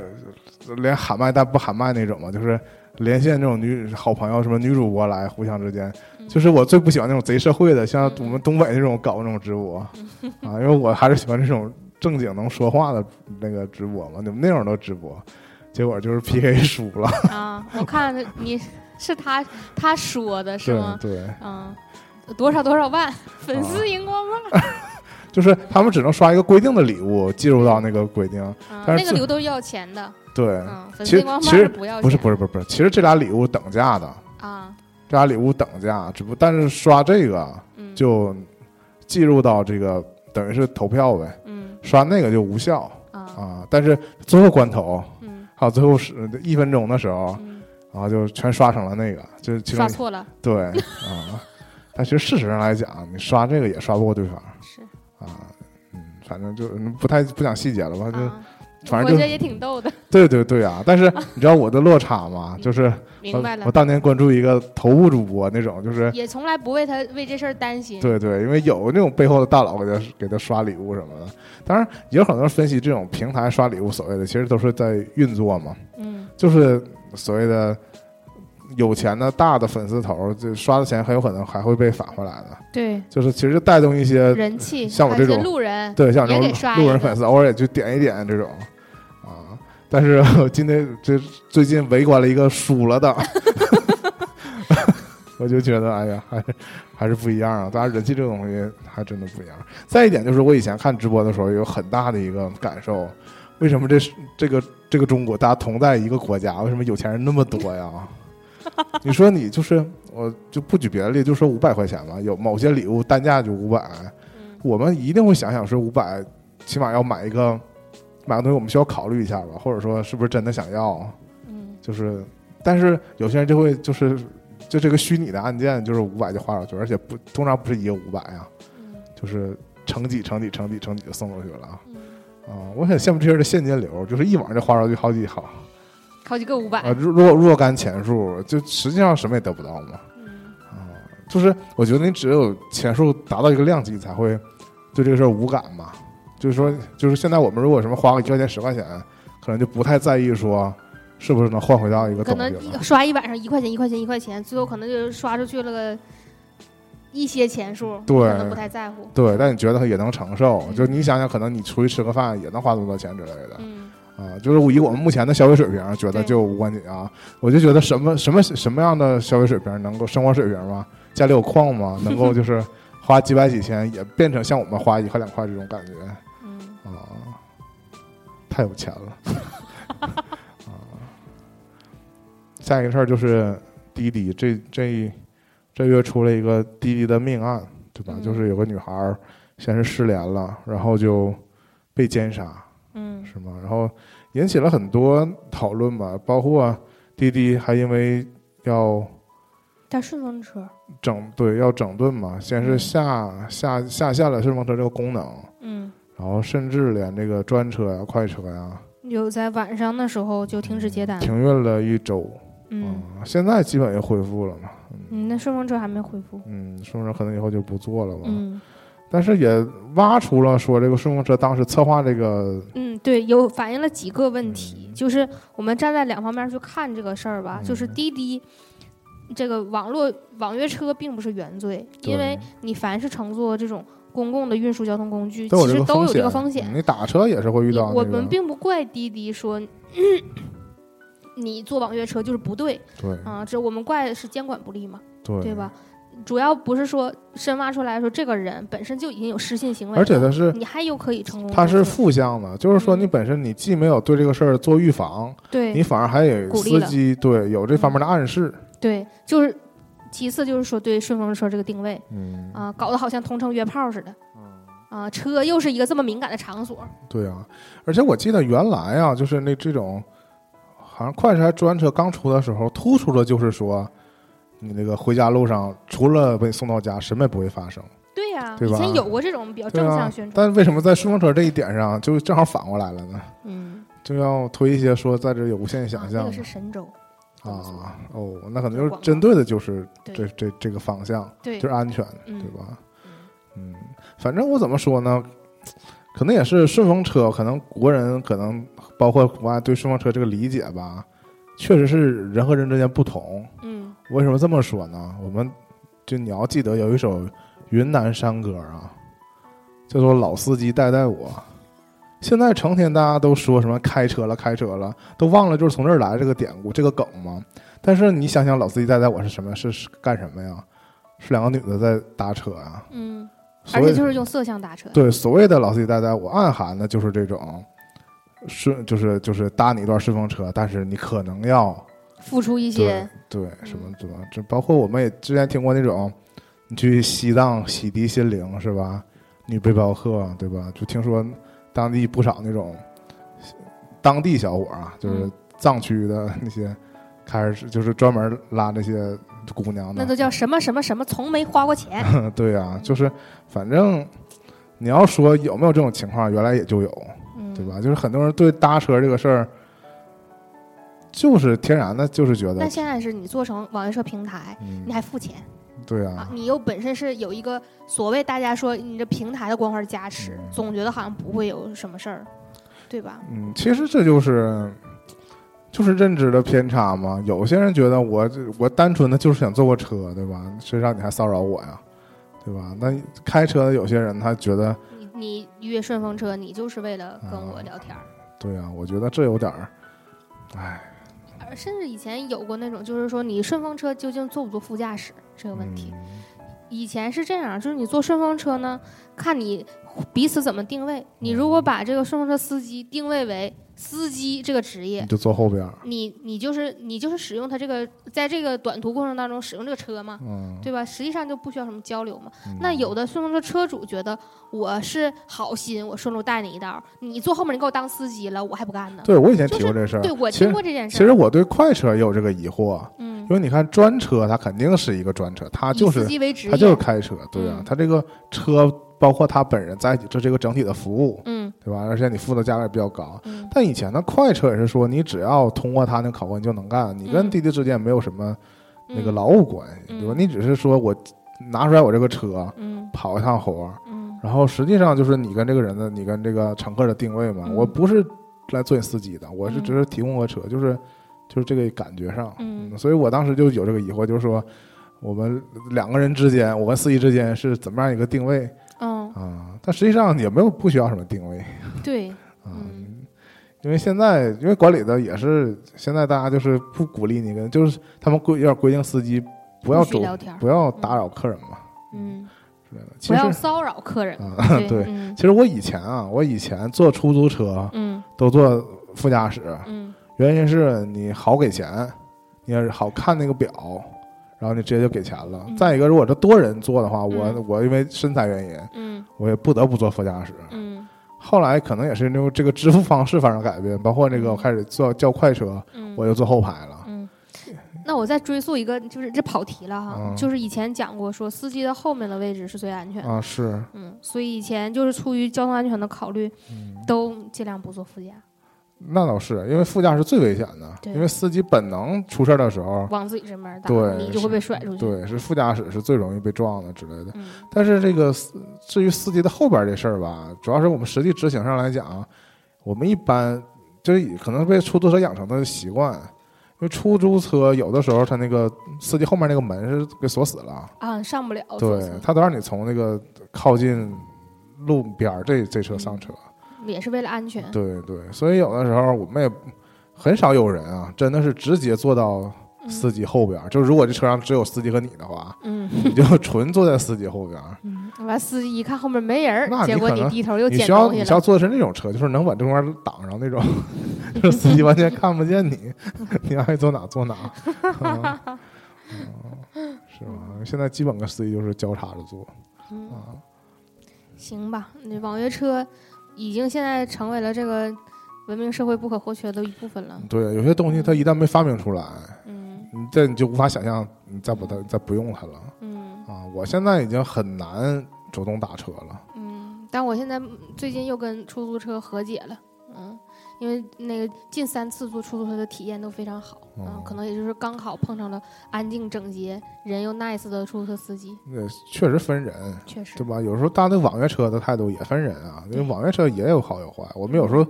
[0.76, 2.57] 连喊麦但不喊麦那种嘛，就是
[2.99, 9.78] 连线这种女好朋友什么女主播来互相之间，嗯就是我最不喜欢那种贼社会的，像我们东北那种搞那种直播
[10.47, 11.68] 啊，因为我还是喜欢这种
[11.99, 13.05] 正经能说话的
[13.40, 15.20] 那个直播嘛，你们那种都直播。
[15.77, 18.59] 结果就是 PK 输了， 啊，我看你
[18.99, 20.99] 是他他说的是对吗？
[20.99, 21.77] 对，嗯，
[22.35, 24.62] 多少多少万粉丝荧光棒，
[25.31, 34.11] 就是他们只能刷一个规定的礼物进入到那个规定，嗯，但是最那个礼物都是要钱的，对，嗯，粉其实丝荧光棒其实不要，不是不是不是不是，其实这俩礼物等价的，
[34.41, 34.74] 啊，
[35.11, 37.47] 这俩礼物等价，只不但是刷这个
[37.77, 38.35] 嗯，就
[39.07, 40.03] 进入到这个
[40.33, 41.66] 等于是投票呗，嗯。
[41.83, 42.91] 刷那个就无效。
[43.12, 43.20] 啊。
[43.37, 43.97] 啊，但是
[44.27, 45.16] 最后关头嗯
[45.57, 47.61] 还有最后是一分钟的时候，嗯，
[47.92, 50.24] 然后就全刷成了那个，就刷错了。
[50.40, 51.40] 对啊，
[51.94, 54.40] 但其实事实上来讲，你刷这个也刷不过对方。
[54.61, 54.82] 是，
[55.18, 55.26] 啊，
[55.94, 58.40] 嗯，反正就嗯不太不讲细节了吧，就啊，
[58.87, 60.82] 反正我觉得也挺逗的，对对对啊！
[60.87, 62.57] 但是 你知道我的落差吗？
[62.61, 71.32] 就是我明白了我，当年关注一个头部主播那种，就是也从来不为他为这事儿担心，对对，因为有那种背后的大佬给他给他刷礼物什么的。
[71.64, 76.82] 当然，也有很多人分析这种平台刷礼物所谓的，其实都是在运作嘛，嗯就是
[77.14, 77.76] 所谓的
[78.76, 82.47] 有钱的大的粉丝头，就刷的钱很有可能还会被返回来的。
[82.72, 86.43] 对，就是其实带动一些人气，像我这种路人，对像这种
[86.76, 88.59] 路人粉丝，偶尔也就点一点这种啊。
[89.89, 91.18] 但是我今天这
[91.49, 93.14] 最近围观了一个输了的，
[95.39, 96.45] 我就觉得哎呀，还是
[96.97, 97.70] 还是不一样啊！
[97.72, 99.57] 大家人气这个东西还真的不一样。
[99.87, 103.09] 再一点就是我以前看直播的时候有很大的一个感受，
[103.59, 107.91] 为什么这是这个这个中国大家同在一个国家，为什么有钱人那么多呀？
[109.05, 114.11] 你说你就是我就不举别的例，就说五百块钱吧，有某些礼物单价就五百，嗯
[114.62, 116.24] 我们一定会想想说五百，
[116.64, 117.61] 起码要买一个
[118.27, 121.11] 买个东西，我们需要考虑一下吧，或者说是不是真的想要？
[121.49, 122.22] 嗯就是，
[122.64, 124.18] 但是有些人就会就是
[124.68, 128.49] 就这个虚拟的按键就是五百就花出去，而且不通常不是一个五百啊，
[128.79, 129.57] 嗯就是
[129.87, 131.81] 乘几乘几乘几乘几就送出去了啊。
[131.87, 131.97] 嗯，
[132.49, 135.45] 啊，我很羡慕这些人的现金流，就是一晚上就花出去好几好
[136.27, 140.01] 好几个五百啊，，若若若干钱数，就实际上什么也得不到嘛。
[140.16, 140.27] 嗯
[140.72, 140.91] 啊，
[141.29, 144.37] 就是我觉得你只有钱数达到一个量级，才会
[144.93, 145.93] 对这个事儿无感嘛。
[146.47, 148.84] 就是说，就是现在我们如果什么花个一块钱、十块钱，
[149.44, 150.72] 可能就不太在意说
[151.18, 152.61] 是不是能换回到一个可东西了。
[152.72, 155.99] 能刷一晚上一块钱一块钱一块钱，最后可能就是刷出去了个
[157.11, 159.11] 一些钱数，对可能不太在乎。
[159.12, 164.38] 对，但你觉得也能承受，嗯就你想想，可能你出去吃个饭也能花这么多钱之类的嗯啊。
[164.40, 167.11] 就是以我们目前的消费水平，觉得就无关紧啊。
[167.40, 170.86] 我就觉得什么什么什么样的消费水平能够生活水平吗？
[171.12, 171.99] 家里有矿吗？
[172.05, 172.62] 能够就是
[173.01, 175.92] 花几百几千也变成像我们花一块两块这种感觉。
[178.57, 179.18] 太有钱了
[180.00, 180.16] 啊！
[182.59, 183.54] 下一个事儿就是
[183.92, 185.12] 滴滴，这这
[185.74, 188.14] 这月出了一个滴滴的命案，对吧？
[188.16, 189.14] 嗯就是有个女孩儿
[189.59, 191.34] 先是失联了，然后就
[191.92, 192.50] 被奸杀，
[192.94, 193.59] 嗯是吗？
[193.61, 193.90] 然后
[194.32, 196.74] 引起了很多讨论吧，包括
[197.14, 198.26] 滴滴还因为
[198.64, 199.07] 要
[199.90, 200.66] 打顺风车，
[201.02, 205.30] 整对要整顿嘛，先是嗯下下下线了顺风车这个功能，
[205.61, 208.81] 嗯，然后甚至连这个专车呀、快车呀。
[209.03, 211.21] 有在晚上的时候就停止接单。
[211.21, 212.29] 停运了一周，
[212.71, 214.71] 嗯啊现在基本也恢复了嘛，
[215.11, 216.41] 嗯，那顺风车还没恢复。
[216.47, 218.61] 嗯，顺风车可能以后就不做了吧，嗯
[219.09, 219.64] 但是也
[219.95, 228.43] 挖出了说这个顺风车当时策划这个，嗯，对，有反映了几个问题，嗯就是我们站在两方面去看这个事儿吧，就是嗯滴滴。
[229.35, 233.85] 这个网络网约车并不是原罪，因为你凡是乘坐这种
[234.17, 236.67] 公共的运输交通工具，其实都有这个风风险。
[236.73, 239.61] 嗯你打车也是会遇到、那个，我们并不怪滴滴说，
[241.37, 245.71] 你坐网约车就是不对对啊，这我们怪的是监管不力嘛，对对吧？
[246.25, 258.53] 主要不是说深挖出来说这个人本身就已经有失信行为，而且他是你还有可以成功他是负向的，就是说嗯你本身你既没有对这个事儿做预防，对你反而还有司机对有这方面的暗示。
[258.81, 259.55] 对，就是
[260.11, 264.14] 其次就是说对顺风车这个定位嗯，啊，搞得好像同城约炮似的。
[264.88, 266.78] 啊，车又是一个这么敏感的场所，
[267.09, 267.44] 对啊，
[267.84, 270.02] 而且我记得原来啊，就是那这种，
[270.78, 273.86] 好像快车还专车刚出的时候，突出的就是说，
[274.61, 277.82] 你那个回家路上除了被送到家，什么也不会发生。
[278.14, 278.76] 对呀、对吧？
[278.76, 283.20] 以前有过这种比较正向宣，传，但为什么在顺风车这一点上，就正好反过来了呢？
[283.42, 286.22] 嗯，就要推一些说在这有无限啊想象。
[286.22, 286.88] 那个是神州，
[287.53, 292.78] 啊，哦，那可能就是针对的就是这这这个方向，对就是安全，嗯对吧？
[293.57, 293.74] 嗯嗯，
[294.18, 295.22] 反正我怎么说呢？
[296.14, 298.66] 可能也是顺风车，可能国人可能
[298.99, 301.05] 包括国外对顺风车这个理解吧，
[301.59, 303.47] 确实是人和人之间不同。
[303.62, 305.14] 嗯为什么这么说呢？
[305.22, 305.51] 我们
[306.07, 307.28] 就你要记得有一首
[307.70, 308.90] 云南山歌啊，
[309.88, 311.28] 叫做《老司机带带我》。
[312.21, 317.43] 现在成天大家都说什么开车了，开车了，都忘了就是从这儿来这个典故，这个梗吗？
[317.81, 319.55] 但是你想想，老司机带带我是什么？
[319.55, 320.64] 是是干什么呀？
[321.19, 322.85] 是两个女的在搭车啊。
[322.91, 323.29] 嗯，
[323.73, 327.64] 而且就是用色相搭车，对所谓的老司机带带我，暗含的就是这种
[328.49, 331.87] 顺，就是就是搭你一段顺风车，但是你可能要
[332.21, 336.12] 付出一些对，对，什么什么，这包括我们也之前听过那种，
[336.69, 339.03] 你去西藏洗涤心灵是吧？
[339.47, 340.73] 女背包客对吧？
[340.75, 341.25] 就听说
[341.77, 342.74] 当地不少那种
[344.01, 346.74] 当地小伙啊，就是嗯藏区的 那些，
[347.27, 349.16] 开始就是专门拉那些
[349.55, 352.03] 姑娘的，那都叫什么什么什么，从没花过钱。
[352.35, 353.11] 对呀、就是
[353.47, 354.07] 反正
[354.79, 357.07] 你要说有没有这种情况，原来也就有，
[357.39, 357.77] 嗯，对吧？
[357.81, 359.49] 就是很多人对搭车这个事儿，
[361.12, 365.45] 就是天然的，就是觉得那，现在是你做成网约车平台，嗯你，还付钱啊
[365.87, 372.26] 对啊，，你又本身是有一个所谓大家说你这平台的光环加持，嗯总觉得好像不会有什么事儿，
[372.89, 373.20] 对吧？
[373.30, 374.72] 嗯，其实这就是
[375.70, 377.22] 就是认知的偏差嘛。
[377.24, 380.43] 有些人觉得我这我单纯的就是想坐个车，对吧？
[380.59, 381.80] 谁让你还骚扰我呀，
[382.45, 382.74] 对吧？
[382.80, 382.93] 那
[383.24, 384.74] 开车的有些人他觉得，
[385.14, 388.03] 你你约顺风车，你就是为了跟我啊聊天儿。
[388.41, 389.68] 对啊，我觉得这有点儿，
[390.57, 390.80] 哎，
[391.49, 395.93] 而甚至以前有过那种，就是说你顺风车究竟坐不坐副驾驶这个问题。
[395.93, 395.99] 嗯
[396.68, 398.78] 以前是这样，就是你坐顺风车呢，
[399.14, 399.64] 看你
[400.12, 401.07] 彼此怎么定位。
[401.20, 410.84] 你如果把这个顺风车司机定位为司机这个职业你，就坐后边，你你就是你就是使用它这个，在这个短途过程当中使用这个车嘛，嗯，对吧？
[410.84, 412.32] 实际上就不需要什么交流嘛。
[412.49, 414.18] 嗯那有的顺风车车主觉得
[414.51, 419.05] 我是好心，我顺路带你一道，你坐后面你给我当司机了，我还不干呢。
[419.07, 420.99] 对我以前就是提过这事儿，对我听过这件事儿。
[420.99, 426.05] 其实我对快车也有这个疑惑，嗯因，为你看专车，它肯定是一个专车，它就是
[426.51, 431.81] 它就是开车，对啊嗯，它这个车包括他本人在一起，这是一个整体的服务，嗯对吧？
[431.81, 433.20] 而且你付的价格也比较高。
[433.24, 438.35] 嗯但以前的快车也是说，你只要通过他那考核，你就能干，你跟嗯滴滴之间没有什么
[438.89, 440.14] 那个嗯劳务关系，嗯对吧？
[440.16, 440.95] 你只是说我
[441.51, 447.45] 拿出来我这个车嗯跑一趟活儿，嗯然后实际上就是你跟这个人的，你跟这个乘客的定位嘛。
[447.49, 448.05] 嗯我不是
[448.53, 450.79] 来做你司机的，我是嗯只是提供个车，就是
[451.29, 452.35] 就是这个感觉上。
[452.39, 452.77] 嗯。
[452.79, 454.43] 所以我当时就有这个疑惑，就是说
[455.01, 458.49] 我们两个人之间，我跟司机之间是怎么样一个定位？
[458.81, 459.47] 嗯，啊？
[459.62, 461.45] 但实际上也没有不需要什么定位。
[461.83, 462.11] 对，
[462.43, 462.53] 啊。
[462.55, 462.85] 嗯。
[463.62, 469.20] 因为现在，因为管理的也是现在大家就是不鼓励你跟，就是他们规有点规定司机
[469.62, 471.59] 不要不许主聊天不要打扰客人嘛。
[471.95, 472.29] 嗯。
[473.09, 474.16] 不要骚扰客人。
[474.18, 474.68] 啊，对。
[474.68, 475.16] 对，嗯。
[475.16, 478.03] 其实我以前啊，我以前坐出租车嗯。
[478.16, 478.64] 都坐
[478.95, 481.89] 副驾驶，嗯原因是你好给钱，
[482.45, 483.51] 你要是好看那个表，
[484.39, 485.45] 然后你直接就给钱了。
[485.49, 485.57] 嗯。
[485.57, 487.45] 再一个，如果这多人坐的话，我嗯。
[487.47, 489.05] 我因为身材原因，嗯。
[489.19, 490.33] 我也不得不坐副驾驶。
[490.51, 490.87] 嗯。
[491.19, 494.31] 后来可能也是因为这个支付方式发生改变，包括那个嗯。
[494.31, 496.85] 我开始坐叫快车，嗯，我就坐后排了。
[496.87, 497.09] 嗯，
[497.85, 500.17] 那我再追溯一个，就是这跑题了哈，嗯。
[500.17, 508.12] 就是以前讲过说司机的后面的位置是最安全的，啊，是，嗯，所以以前就是出于交通安全的考虑，嗯，都尽量不坐副驾，
[508.79, 517.12] 那倒是，因为副驾是最危险的，因为司机本能出事儿的时候，往自己身边打，对你就会被甩出去。，对，是副驾驶是最容易被撞的之类的。
[517.14, 522.05] 嗯但是这个司至于司机的后边这事儿吧，主要是我们实际执行上来讲，
[522.64, 523.43] 我们一般
[523.83, 533.01] 就是可能被出租车养成的习惯，因为出租车有的时候他那个司机后面那个门是给锁死了，啊，上不了，对他都让你从那个
[533.31, 533.91] 靠近
[534.59, 536.12] 路边儿这这车上车，
[536.73, 537.43] 也是为了安全。
[537.51, 539.31] 对对，所以有的时候我们也
[539.95, 542.31] 很少有人啊，真的是直接坐到
[542.69, 543.49] 司机后边儿。
[543.49, 547.41] 就是如果这车上只有司机和你的话，嗯你就纯坐在司机后边
[548.07, 551.03] 完司机一看后面没人那，结果你低头又你需要捡东西了。
[551.03, 553.43] 你需要坐的是那种车，就是能把这块儿挡上那种，
[554.23, 555.73] 就是司机完全看不见你，
[556.23, 557.14] 你爱坐哪坐哪。
[557.81, 558.39] 啊
[559.55, 560.11] 嗯是吧？
[560.45, 562.27] 现在基本跟司机就是交叉着坐
[562.71, 563.17] 嗯，啊。
[564.17, 565.67] 行吧，那网约车
[566.17, 567.73] 已经现在成为了这个
[568.27, 570.01] 文明社会不可或缺的一部分了。
[570.09, 571.85] 对，有些东西它一旦没发明出来，
[572.27, 576.25] 嗯你这你就无法想象你再不它再不用它了嗯啊！
[576.35, 579.01] 我现在已经很难主动打车了。
[579.14, 580.21] 嗯，但我现在
[580.57, 582.39] 最近又跟出租车和解了。
[583.41, 586.39] 嗯，因为那个近三次坐出租车的体验都非常好。
[586.59, 588.20] 嗯哦，可能也就是刚好碰上了
[588.51, 591.16] 安静整洁、人又 nice 的出租车司机。
[591.26, 592.34] 那确实分人，
[592.64, 593.20] 确实对，吧？
[593.20, 596.82] 有时候搭那网约车的态度也分人啊，因为网约车也有好有坏。
[596.95, 597.47] 我们有时候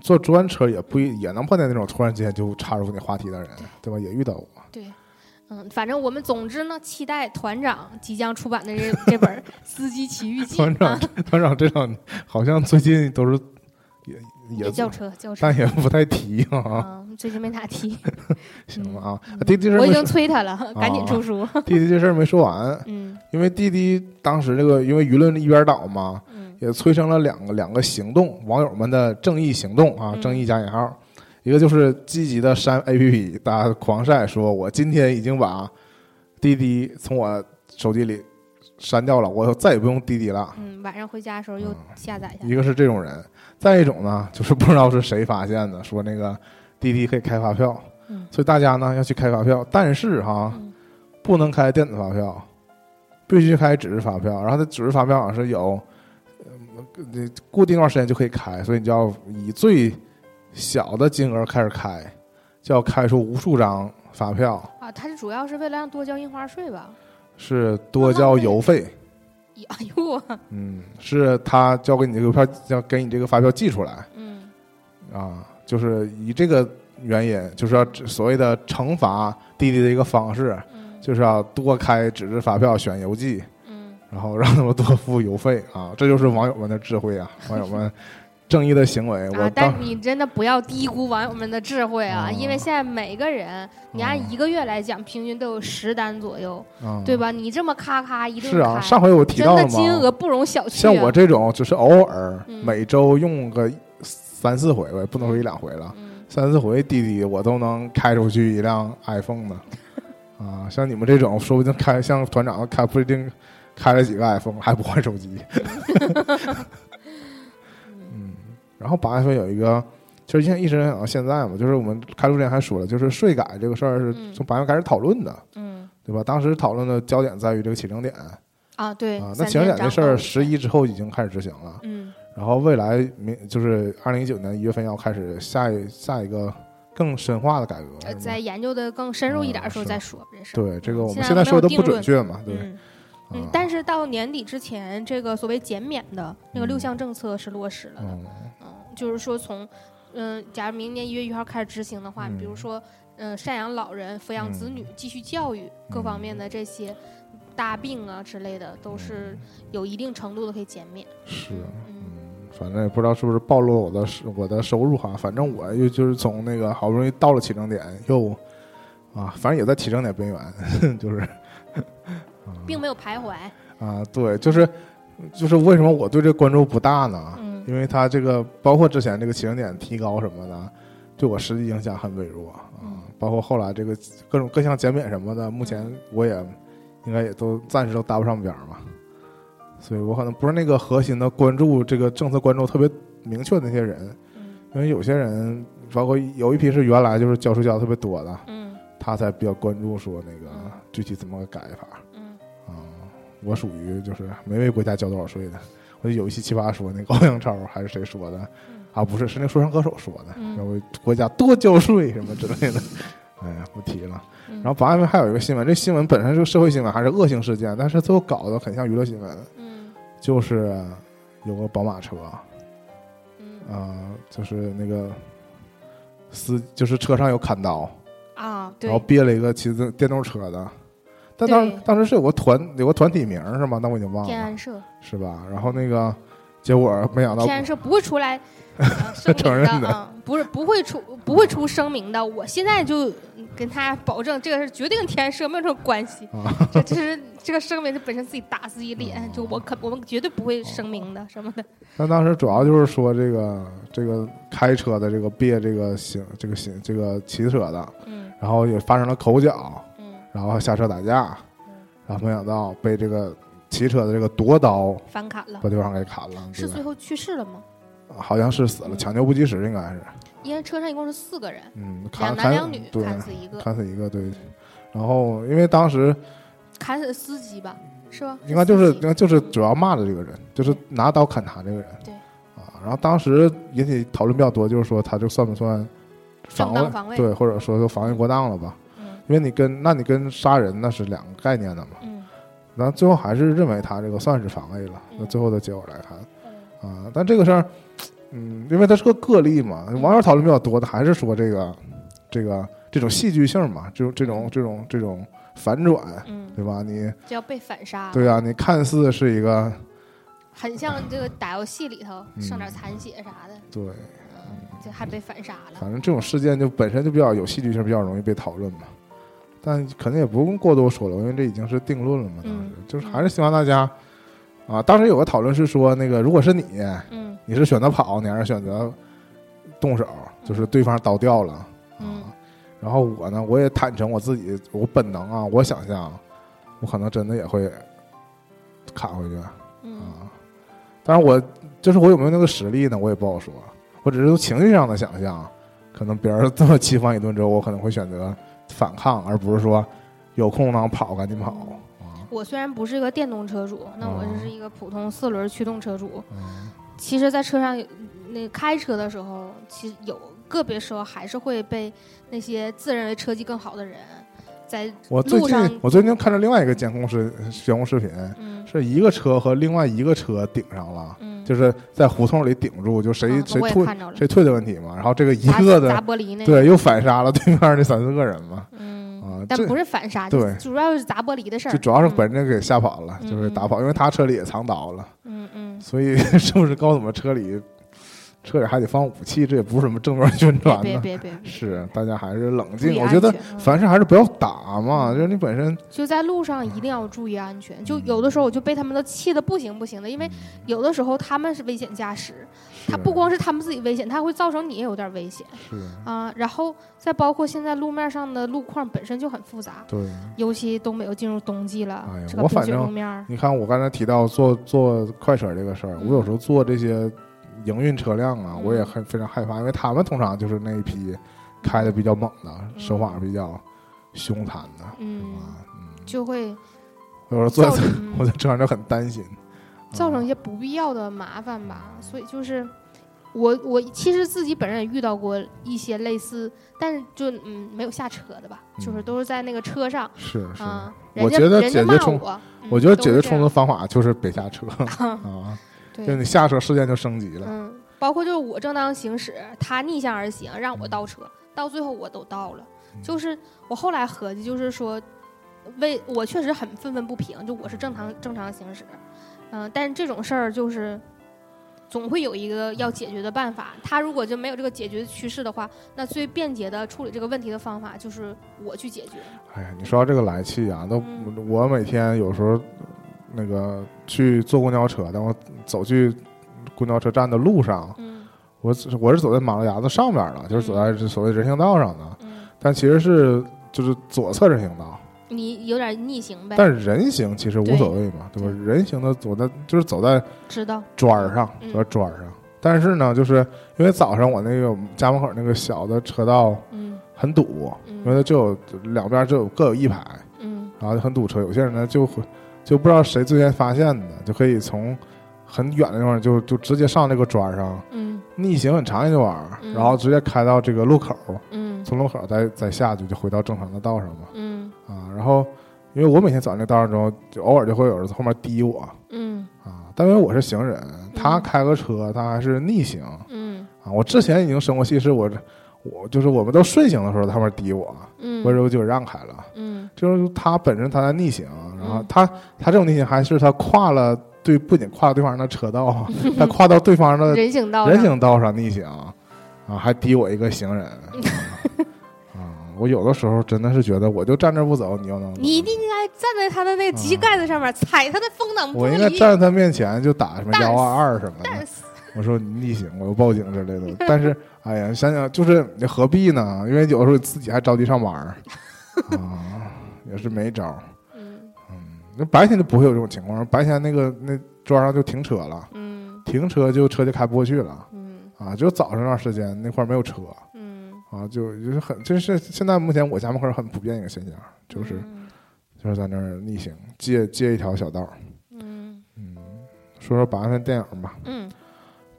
[0.00, 3.50] 坐专车也不一也能碰见那种突然之间就插入你话题的人，
[3.82, 3.98] 对吧？
[3.98, 4.46] 也遇到过。
[4.70, 4.84] 对，
[5.48, 13.32] 嗯，反正我们总之呢，期待团长即将出版的这这本《司机奇遇记 团》长啊，团长这场好像最近都是
[14.04, 14.14] 也
[14.50, 16.58] 也也轿车轿车但也不太提啊。
[16.58, 17.96] 啊，最近没咋提，
[18.68, 21.46] 行吧啊，弟弟这事我已经催他了，赶紧出书。
[21.66, 30.98] 弟弟这事儿没说完， 嗯因为弟弟当时这个因为舆论一边倒嘛，嗯也催生了两个两个行动，网友们的正义行动啊，嗯正义加引号，
[31.42, 35.70] 一个就是积极的删 APP，大家狂晒说我今天已经把
[36.40, 37.44] 滴滴从我
[37.76, 38.22] 手机里
[38.78, 40.54] 删掉了，我再也不用滴滴了。
[40.58, 42.54] 嗯，晚上回家的时候又嗯下载一下一。
[42.54, 43.12] 个是这种人，
[43.58, 46.36] 再一种呢，就是不知道是谁发现的，说那个
[46.78, 47.78] 滴滴可以开发票，
[48.08, 50.72] 嗯所以大家呢要去开发票，但是哈，嗯
[51.22, 52.40] 不能开电子发票，
[53.26, 54.42] 必须开纸质发票。
[54.42, 55.80] 然后它纸质发票好像是有，
[56.44, 59.92] 呃，这固定一段时间就可以开，所以你就要以最
[60.52, 62.00] 小的金额开始开，
[62.62, 66.90] 就要开出无数张发票，啊，它是主要是为了让多交印花税吧？
[67.36, 68.86] 是多交邮费。
[69.64, 74.04] 哎呦我，嗯，是他交给你这个票，要给你这个发票寄出来。
[74.14, 74.48] 嗯。
[75.12, 76.68] 啊，就是以这个
[77.02, 81.00] 原因，就是要所谓的惩罚弟弟的一个方式，嗯。
[81.00, 83.42] 就是要多开纸质发票选邮寄。
[83.66, 83.94] 嗯。
[84.10, 87.90] 然后让他们多付邮费啊，这就是网友们的智慧啊，网友们
[88.48, 89.28] 正义的行为。
[89.30, 97.16] 我啊，但你真的不要低估网友们的智慧啊，啊因为现在每个人，你按啊一个月来讲，平均都有十单左右，啊，对？
[97.16, 97.30] 吧？
[97.30, 100.70] 你这么咔咔一顿是啊，上回我提到了嘛，金额不容小觑、啊。
[100.70, 103.70] 像我这种就是偶尔嗯每周用个
[104.02, 109.60] 三四回吧，不能说一两回了，嗯三四回滴滴我都能开出去一辆 iPhone 呢。
[110.38, 113.30] 啊，像你们这种，说不定开像团长开不一定
[113.74, 115.36] 开了几个 iPhone 还不换手机。
[118.78, 119.82] 嗯，然后八月份有一个，
[120.26, 126.22] 其实现在一直想到现在嘛，就是我们开录之前还说了，就是税改这个事儿是嗯从八月开始讨论的，嗯对吧？
[126.24, 128.14] 当时讨论的焦点在于这个起征点
[128.76, 136.52] 啊，对啊，那起征点这事儿十一之后已经开始执行了，嗯然后未来明就是二零一九年一月份要开始下一下一个
[136.94, 140.54] 更深化的改革，在研究的更深入一点的时候再说这事。
[140.54, 142.54] 对这个我们现在说的不准确嘛，对，
[143.34, 148.18] 嗯但是到年底之前，这个所谓减免的那个嗯六项政策是落实了的。
[148.98, 149.68] 就是说从，
[150.12, 152.82] 嗯，假如明年一月一号开始执行的话，比如嗯说，
[153.16, 156.94] 嗯，赡养老人、抚养子女、继续教育各方面的这些
[157.54, 159.38] 大病啊之类的，都是
[159.70, 161.06] 有一定程度的可以减免。
[161.24, 161.52] 是。
[161.86, 161.94] 嗯
[162.58, 168.34] 反正也不知道是不是暴露了我的收我的收入哈，反正我又就是从那个好不容易到了起征点，又
[169.14, 170.38] 啊，反正也在起征点边缘，
[170.98, 173.34] 就是啊并没有徘徊。
[173.78, 174.68] 啊，对，就是
[175.32, 177.38] 就是为什么我对这关注不大呢？
[177.38, 180.72] 嗯因为它这个包括之前这个起征点提高什么的，
[181.18, 183.94] 对我实际影响很微弱啊，嗯包括后来这个
[184.26, 186.34] 各种各项减免什么的，目前我也
[187.04, 188.78] 应该也都暂时都搭不上边儿嘛。
[189.78, 192.88] 所以我可能不是那个核心的关注这个政策关注特别
[193.22, 194.42] 明确的那些人，嗯
[194.74, 195.62] 因为有些人，
[195.92, 202.32] 包括有一批是原来就是交税交的特别多的，嗯他才比较关注说那个嗯具体怎么个改法嗯
[202.66, 202.80] 啊。
[203.44, 205.58] 我属于就是没为国家交多少税的。
[206.00, 208.38] 我就有一期奇葩说那个欧阳超还是谁说的
[208.70, 209.04] 嗯啊？
[209.04, 212.80] 不是，是那说唱歌手说的，嗯要为国家多交税什么之类的。
[213.40, 214.22] 哎呀，不提了。
[214.48, 214.56] 嗯。
[214.56, 220.84] 然后八月份还有一个新闻，这新闻本身是个社会新闻，还是恶性事件，但是最后搞得很像娱乐新闻，嗯就是
[221.44, 222.16] 有个宝马车，
[223.38, 223.94] 嗯啊、
[224.28, 225.10] 就是那个
[226.32, 227.88] 司，就是车上有砍刀，
[228.34, 230.68] 啊，然后对，憋了一个骑自电动车的。
[231.38, 233.78] 但当当时是有个团有个团体名是吗？
[233.80, 234.78] 那我已经忘了，天安社。
[235.00, 235.40] 是吧？
[235.50, 236.14] 然后那个
[236.60, 238.38] 结果没想到天安社不会出来、
[239.36, 242.22] 承明认的不是不会出不会出声明的。
[242.22, 243.10] 我现在就
[243.56, 246.26] 跟他保证，这个是绝对跟天安社没有什么关系。
[246.26, 251.64] 啊，这这是这个声明是本身自己打自己脸， 就我可我们绝对不会声明的什么的。
[251.96, 259.84] 但当时主要就是说这个这个开车的这个别这个行这个行这个骑车的，嗯然后也发生了口角，嗯
[260.46, 261.36] 然后下车打架
[261.66, 261.74] 嗯，
[262.06, 263.34] 然后没想到被这个
[263.70, 267.62] 骑车的这个夺刀反砍了，把对方给砍了，是最后去世了吗？
[268.16, 270.00] 好像是死了，抢救不及时应该是，
[270.42, 274.30] 因为车上一共是四个人，嗯，两砍砍男两女，砍死一个，砍死一个，对。
[274.92, 276.14] 然后因为当时
[276.78, 277.76] 砍死司机吧，
[278.10, 278.38] 是吧？
[278.46, 282.14] 应该就是应该就是主要骂的这个人，就是拿刀砍他这个人，对
[282.56, 282.80] 啊。
[282.80, 285.86] 然后当时引起讨论比较多，就是说他这算不算？
[286.48, 288.74] 防卫对，或者说就防卫过当了吧？
[289.28, 291.92] 嗯因为你跟那你跟杀人那是两个概念的嘛。
[292.02, 292.24] 嗯
[292.74, 295.02] 然后最后还是认为他这个算是防卫了。
[295.10, 296.16] 嗯那最后的结果来看
[296.84, 297.64] 嗯啊，但这个事儿，
[298.30, 301.76] 嗯，因为它是个个例嘛，网友讨论比较多的还是说这个
[302.30, 305.26] 这个这种戏剧性嘛，这种这种这种这种
[305.56, 306.82] 反转，嗯，对吧？
[306.82, 309.72] 你就要被反杀，对啊，你看似是一个
[310.52, 313.82] 很像这个打游戏里头嗯上点残血啥的，对，
[314.36, 314.54] 嗯，
[314.84, 315.80] 就还被反杀了。
[315.80, 318.82] 反正这种事件就本身就比较有戏剧性，比较容易被讨论嘛。
[319.60, 322.36] 但可能也不用过多说了，因为这已经是定论了嘛。
[322.42, 323.88] 当时、嗯就是还是希望大家
[324.66, 326.64] 啊，当时有个讨论是说，那个如果是你，
[327.10, 328.92] 嗯你是选择跑，你还是选择
[329.80, 330.06] 动手？
[330.44, 331.66] 就是对方刀掉了，
[332.00, 332.22] 嗯啊，
[332.80, 336.12] 然后我呢，我也坦诚我自己，我本能啊，我想象，
[336.80, 337.70] 我可能真的也会
[338.94, 339.36] 砍回去
[339.82, 340.30] 嗯啊。
[341.04, 341.42] 当然我
[341.80, 343.52] 就是我有没有那个实力呢，我也不好说。
[344.02, 345.46] 我只是从情绪上的想象，
[345.92, 348.34] 可能别人这么欺负完一顿之后，我可能会选择
[348.78, 349.84] 反抗，而不是说
[350.36, 351.74] 有空能跑赶紧跑啊。
[352.30, 356.22] 我虽然不是一个电动车主，那我哦只是一个普通四轮驱动车主。
[356.30, 357.80] 嗯其实，在车上
[358.30, 361.92] 那个开车的时候，其实有个别时候还是会被
[362.30, 363.98] 那些自认为车技更好的人
[364.68, 368.08] 在我最近，我最近看着另外一个监控视监控视频，
[368.38, 368.58] 嗯。
[368.70, 374.94] 是一个车和另外一个车顶上了，嗯，就是在胡同里顶住，就谁啊谁退谁退的问题嘛。
[374.94, 387.58] 然后这个一个的砸玻璃那，对又反杀了对面那三四个人嘛，嗯，啊，这但不是反杀，对主要是砸玻璃的事儿，就主要是嗯本人给吓跑了，嗯就是打跑，因为他车里也藏刀了，嗯嗯，所以 是不是告诉我们车里
[388.44, 389.46] 车里还得放武器？
[389.46, 390.82] 这也不是什么正面宣别传的。
[390.82, 393.00] 别别别，是，大家还是冷静。
[393.00, 397.84] 我觉得凡事还是不要打嘛，就是你本身就在路上一定要注意安全。
[397.84, 400.30] 就有的时候我就被他们都气的不行不行的，因为
[400.66, 402.46] 有的时候他们是危险驾驶，
[402.86, 406.32] 他不光是他们自己危险，他会造成你也有点危险是啊。
[406.36, 410.00] 然后再包括现在路面上的路况本身就很复杂，对。
[410.36, 417.10] 尤其东北又进入冬季了哎呀，这个冰雪我反正路面，你看，我刚才提到坐坐快车这个事儿，嗯我有时候坐这些
[417.68, 418.64] 营运车辆啊，嗯。
[418.64, 421.16] 我也很非常害怕，因为他们通常就是那一批
[421.62, 423.60] 开的比较猛的，手法比较
[424.14, 425.22] 凶残的嗯，
[426.04, 426.48] 就会
[427.30, 427.82] 有时候坐在
[428.18, 429.24] 我在车上就很担心，
[429.92, 431.92] 造成一啊些不必要的麻烦吧。
[432.00, 432.66] 所以就是
[433.34, 436.50] 我我其实自己本人也遇到过一些类似，
[436.80, 440.10] 但是就嗯没有下车的吧，就是嗯都是在那个车上。
[440.16, 440.62] 是是。
[441.14, 442.18] 我觉得解决冲
[442.70, 444.66] 我，觉得解决冲突方法就是别下车。
[445.04, 445.58] 啊，
[446.06, 447.46] 就，你下车事件就升级了。
[447.48, 451.22] 嗯，包括就是我正当行驶，他逆向而行，让我嗯倒车，
[451.54, 452.64] 到最后我都倒了。
[453.02, 453.38] 就是
[453.68, 455.00] 我后来合计，就是说，
[455.78, 458.84] 为我确实很愤愤不平，就我是正常正常行驶，
[459.50, 460.98] 嗯、但是这种事儿就是
[461.88, 463.74] 总会有一个要解决的办法。
[463.82, 468.34] 他如果就没有这个解决趋势的话，那最便捷的处理这个问题的方法就是
[468.64, 469.18] 我去解决。
[469.54, 472.60] 哎呀，你说到这个来气啊，都嗯我每天有时候
[473.32, 475.34] 那个去坐公交车，但我
[475.64, 476.14] 走去
[476.74, 478.16] 公交车站的路上，嗯
[478.60, 484.98] 我只我是走在马路牙子上边了，就是走在这所谓人行道上的，嗯，但其实是就是左侧人行道，
[485.28, 488.48] 你有点逆行呗，但是人行其实无所谓嘛，对吧？
[488.48, 490.82] 对人行的走在就是走在知道。
[490.96, 492.24] 砖儿上，嗯走在砖儿上。
[492.60, 493.46] 但是呢，就是
[493.76, 498.58] 因为早上我那个家门口那个小的车道嗯很堵，因为嗯它就有
[498.92, 500.04] 两边就有各有一排，
[500.40, 501.38] 嗯然后就很堵车。
[501.40, 502.20] 有些人呢就会
[502.68, 504.94] 就不知道谁最先发现的，就可以从
[505.46, 508.20] 很远的地方就就直接上这个砖上，嗯。
[508.36, 509.72] 逆行很长一段儿，嗯。
[509.72, 511.16] 然后直接开到这个路口，
[511.50, 511.82] 嗯。
[511.82, 514.28] 从路口再再下去就回到正常的道上嘛。
[514.34, 514.70] 嗯。
[514.86, 515.46] 啊，然后
[515.94, 518.86] 因为我每天走在那道上中，就偶尔就会有人在后面滴我。
[519.08, 519.48] 嗯。
[519.64, 520.78] 啊，但因为我是行人，
[521.16, 521.42] 他嗯。
[521.42, 523.02] 开个车他还是逆行。
[523.30, 523.66] 嗯。
[523.82, 523.90] 啊。
[523.90, 525.30] 我之前已经生过气，是我
[525.84, 529.34] 我就是我们都顺行的时候，他后面滴我，嗯，我就就让开了。
[529.54, 529.88] 嗯。
[529.96, 531.46] 就是他本身他在逆行，
[531.78, 532.26] 然后嗯他
[532.58, 536.06] 他这种逆行还是他跨了对，不仅跨了对方的车道，
[536.38, 538.84] 他跨到对方的人行道人上行道上逆行，
[539.66, 540.86] 啊，还逼我一个行人，
[542.34, 542.40] 啊，
[542.78, 549.08] 我有的时候真的是觉得，我就站这儿不走，你又能，你一定应该站在他的那个机盖子上面，踩他的风挡玻我应该。
[549.10, 551.50] 站在他面前就打什么幺二二什么的，
[552.16, 553.94] 我说你逆行，我要报警之类的。
[554.08, 556.64] 但是，哎呀，想想就是你何必呢？
[556.68, 558.34] 因为有的时候自己还着急上班儿，
[559.18, 559.68] 啊，
[560.10, 560.78] 也是没招儿。
[562.18, 568.56] 嗯那白天就不会有这种情况，白天那个那庄上就停车了，嗯停车就车就开不过去了嗯啊。
[568.56, 570.22] 就早上那段时间那块儿没有车
[570.54, 574.32] 嗯，啊，就就是很，这是现在目前我家门口很普遍一个现象，
[574.68, 575.28] 就是嗯
[575.82, 578.06] 就是在那儿逆行，借借一条小道。
[578.50, 579.36] 嗯嗯，
[580.00, 581.16] 说说八月份电影吧。
[581.24, 581.48] 嗯，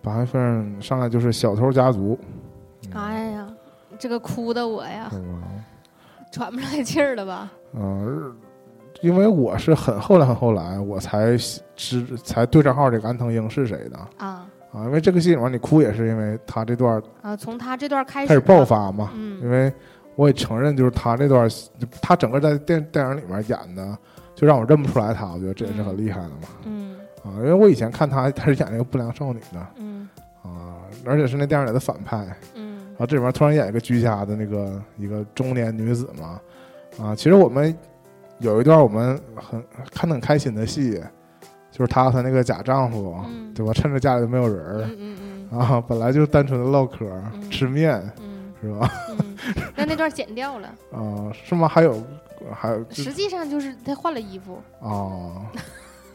[0.01, 2.17] 八月份上来就是《小偷家族》，
[2.97, 3.47] 哎呀，
[3.99, 5.11] 这个哭的我呀，
[6.31, 7.51] 喘不上来气儿了吧？
[7.73, 8.34] 嗯、
[9.01, 11.38] 因为我是很后来很后来我才
[11.76, 13.97] 知才对上号这个安藤英是谁的。
[14.17, 14.45] 啊。
[14.71, 18.27] 啊，因为这个戏里面你哭也是因为他这段啊，从他这段开始。
[18.27, 19.41] 开始爆，发嘛，嗯。
[19.41, 19.73] 因为
[20.15, 21.49] 我也承认就是他这段
[22.01, 23.97] 他整个在电电影里面演的，
[24.35, 26.47] 就让我认不出来他，我觉得这也是很厉害的嘛。
[26.65, 26.95] 嗯。
[27.23, 29.39] 啊，因为我以前看他他是演那个不良少女。
[29.51, 30.07] 的嗯。
[30.43, 32.27] 啊，而且是那电影里的反派。
[32.53, 32.77] 嗯。
[32.89, 36.39] 然后这里面突然演一个居家的那个一个中年女子嘛，
[37.01, 37.76] 啊，其实我们
[38.39, 41.01] 有一段我们很看得很开心的戏，
[41.71, 43.73] 就是她和她那个假丈夫，嗯对吧？
[43.73, 45.17] 趁着家里都没有人嗯
[45.51, 48.89] 嗯儿、啊，本来就单纯的唠嗑、嗯吃面，嗯是吧？
[49.09, 49.17] 嗯，
[49.75, 51.67] 那那段剪掉了， 啊，是吗？
[51.67, 52.01] 还有
[52.53, 55.43] 还有实际上就是她换了衣服，啊，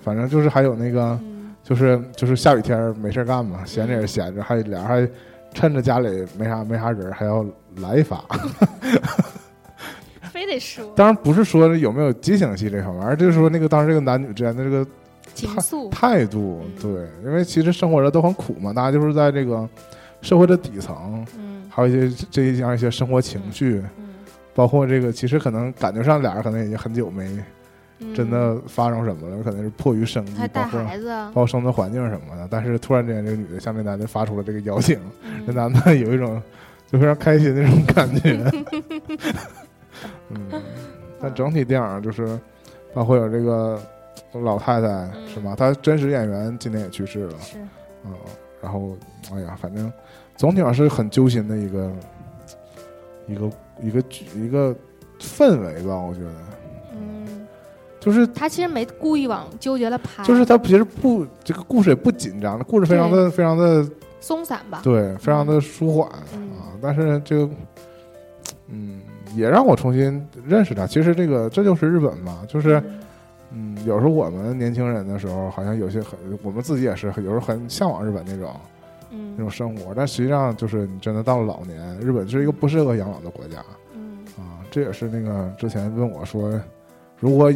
[0.02, 5.10] 反正就是还有那个，嗯就是就是下雨天没事儿干嘛，闲着也是闲着，还俩人还
[5.52, 7.44] 趁着家里没啥没啥人，还要
[7.76, 8.22] 来一发。
[10.44, 10.84] 非得说。
[10.94, 14.86] 当然不是说有没有激情戏这方面，而就是说那个当时这个男女之间的这个
[15.34, 16.70] 情愫，态度，嗯。
[16.80, 19.68] 对，因为其实生活着都很苦嘛，大家就是在这个
[20.20, 24.10] 社会的底层，嗯还有一些这一样一些生活情绪，嗯
[24.54, 27.28] 包括这个其实可能感觉上俩人可能已经很久没
[27.98, 34.98] 嗯，真的发生什么了，可能是迫于生计，包括包，括生存环境什么的，但是突然之间这个女的向这男的发出了这个邀请，
[35.46, 36.40] 这嗯男的有一种
[36.90, 38.38] 就非常开心的那种感觉，
[40.52, 40.62] 嗯，
[41.20, 42.38] 但整体电影就是
[42.92, 43.80] 包括有这个
[44.32, 45.28] 老太太嗯。
[45.28, 45.54] 是吧？
[45.56, 47.58] 她真实演员今年也去世了，是。
[48.04, 48.12] 嗯，
[48.62, 48.96] 然后
[49.32, 49.92] 哎呀，反正
[50.36, 51.92] 总体上是很揪心的一个
[53.26, 53.50] 一个
[53.82, 54.74] 一个剧一个
[55.18, 56.30] 氛围吧，我觉得
[56.92, 57.46] 嗯，
[57.98, 63.88] 就是他其实没故意往纠结了拍，就是他其实不这个故事也不紧张，故事非常的非常的
[64.20, 66.50] 松散吧，对，非常的舒缓嗯。
[66.52, 67.48] 啊，但是就
[68.68, 69.00] 嗯
[69.34, 70.86] 也让我重新认识他。
[70.86, 72.78] 其实这个这就是日本嘛，就是。
[72.80, 73.00] 嗯
[73.56, 78.50] 嗯，有时候我们年轻人的时候，好像有些很，我们自己也是有时候很向往日本那种
[79.10, 83.62] 那种嗯生活，但实际上就是你真的到了老年，日本是一个不适合养老的国家
[83.94, 84.58] 嗯啊。
[84.72, 86.60] 这也是那个之前问我说，
[87.20, 87.52] 如果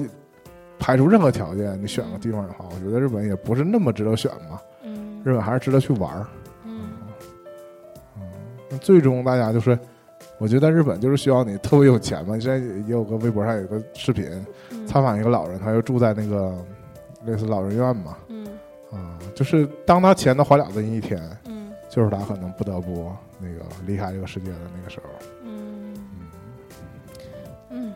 [0.78, 4.60] 排除任何条件，你选个地方的话，我觉得日本也不是那么值得选嘛。
[4.84, 6.24] 嗯日本还是值得去玩儿。
[6.64, 6.90] 嗯
[8.70, 9.76] 那最终大家就是，
[10.38, 12.38] 我觉得日本就是需要你特别有钱嘛。
[12.38, 14.24] 现在也有个微博上有个视频，
[14.70, 16.54] 嗯采访一个老人，他就住在那个
[17.24, 18.16] 类似老人院嘛。
[18.28, 18.46] 嗯
[18.90, 25.04] 啊，就是当他钱都花了的那一天，嗯就是他可能不得不那个离开这个世界的那个时候。
[27.70, 27.94] 嗯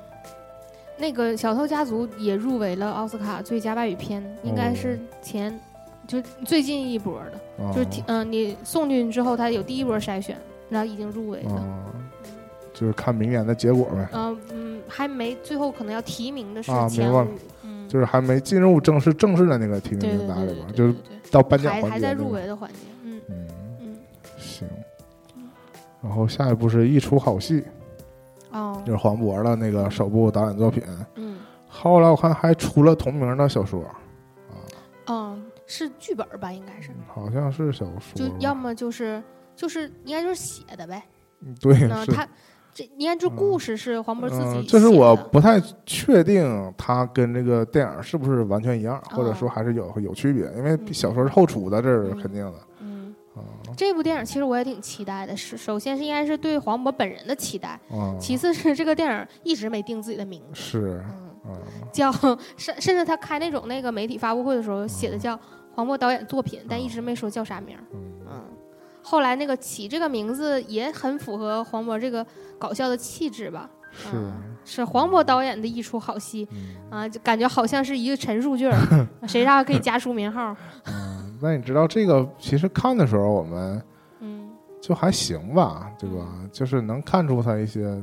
[0.98, 5.58] 那个《小偷家族》也入围了奥斯卡最佳外语片，应该是前
[6.06, 10.36] 就最近一波的，啊就是提嗯、你送进去之后，它有第一波筛选，
[10.68, 11.54] 然后已经入围了。
[11.54, 11.90] 啊，
[12.82, 17.28] 就是看明年的结果呗，嗯嗯，还没最后可能要提名的是啊明白了，
[17.62, 23.20] 嗯，就是还没进入正式正式的那个提名名单里边，对对对就是到颁奖还环节那个还在入围的环节，嗯。
[23.28, 23.48] 嗯，
[23.82, 23.98] 嗯
[24.36, 24.68] 行。
[26.02, 27.62] 然后下一部是一出好戏，
[28.50, 28.82] 哦。
[28.84, 30.82] 就是黄渤的那个首部导演作品。
[31.14, 31.38] 嗯。
[31.68, 33.84] 后来我看还出了同名的小说，
[34.50, 34.58] 啊，
[35.06, 36.52] 哦是剧本儿吧？
[36.52, 37.94] 应该是，好像是小说。
[37.94, 39.22] 吧，就要么就是
[39.54, 41.00] 就是应该就是写的呗。
[41.40, 41.88] 嗯对。
[41.88, 42.28] 他
[42.74, 44.60] 这你看，这故事是黄渤自己写的。
[44.62, 49.34] 嗯，就是我不太确定他跟这个电影是不是完全一样，或者哦。
[49.34, 50.92] 说还是有有区别，因为嗯。
[50.94, 52.54] 小说是后出的，这是嗯肯定的。
[53.74, 55.34] 这部电影其实我也挺期待的。
[55.34, 61.02] 是首先是应该是对黄渤本人的期待，啊，其次是这个电影一直没定自己的名字，是
[61.90, 62.12] 叫
[62.56, 65.38] 甚甚至他开那种那个媒体发布会的时候写的叫
[65.74, 68.42] 黄渤导演作品，但一直没说叫啥名嗯，
[69.02, 72.24] 后来那个起这个名字也很符合黄渤这个
[72.58, 73.68] 搞笑的气质吧。
[73.92, 74.32] 是嗯
[74.64, 78.78] 是黄渤导演的一出好戏嗯啊，就感觉好像是一个陈述句儿，
[79.28, 80.56] 谁让可以加书名号。
[80.86, 83.82] 嗯，那你知道这个其实看的时候我们
[84.20, 84.48] 嗯
[84.80, 86.26] 就还行吧，对吧？
[86.50, 88.02] 就是能看出他一些。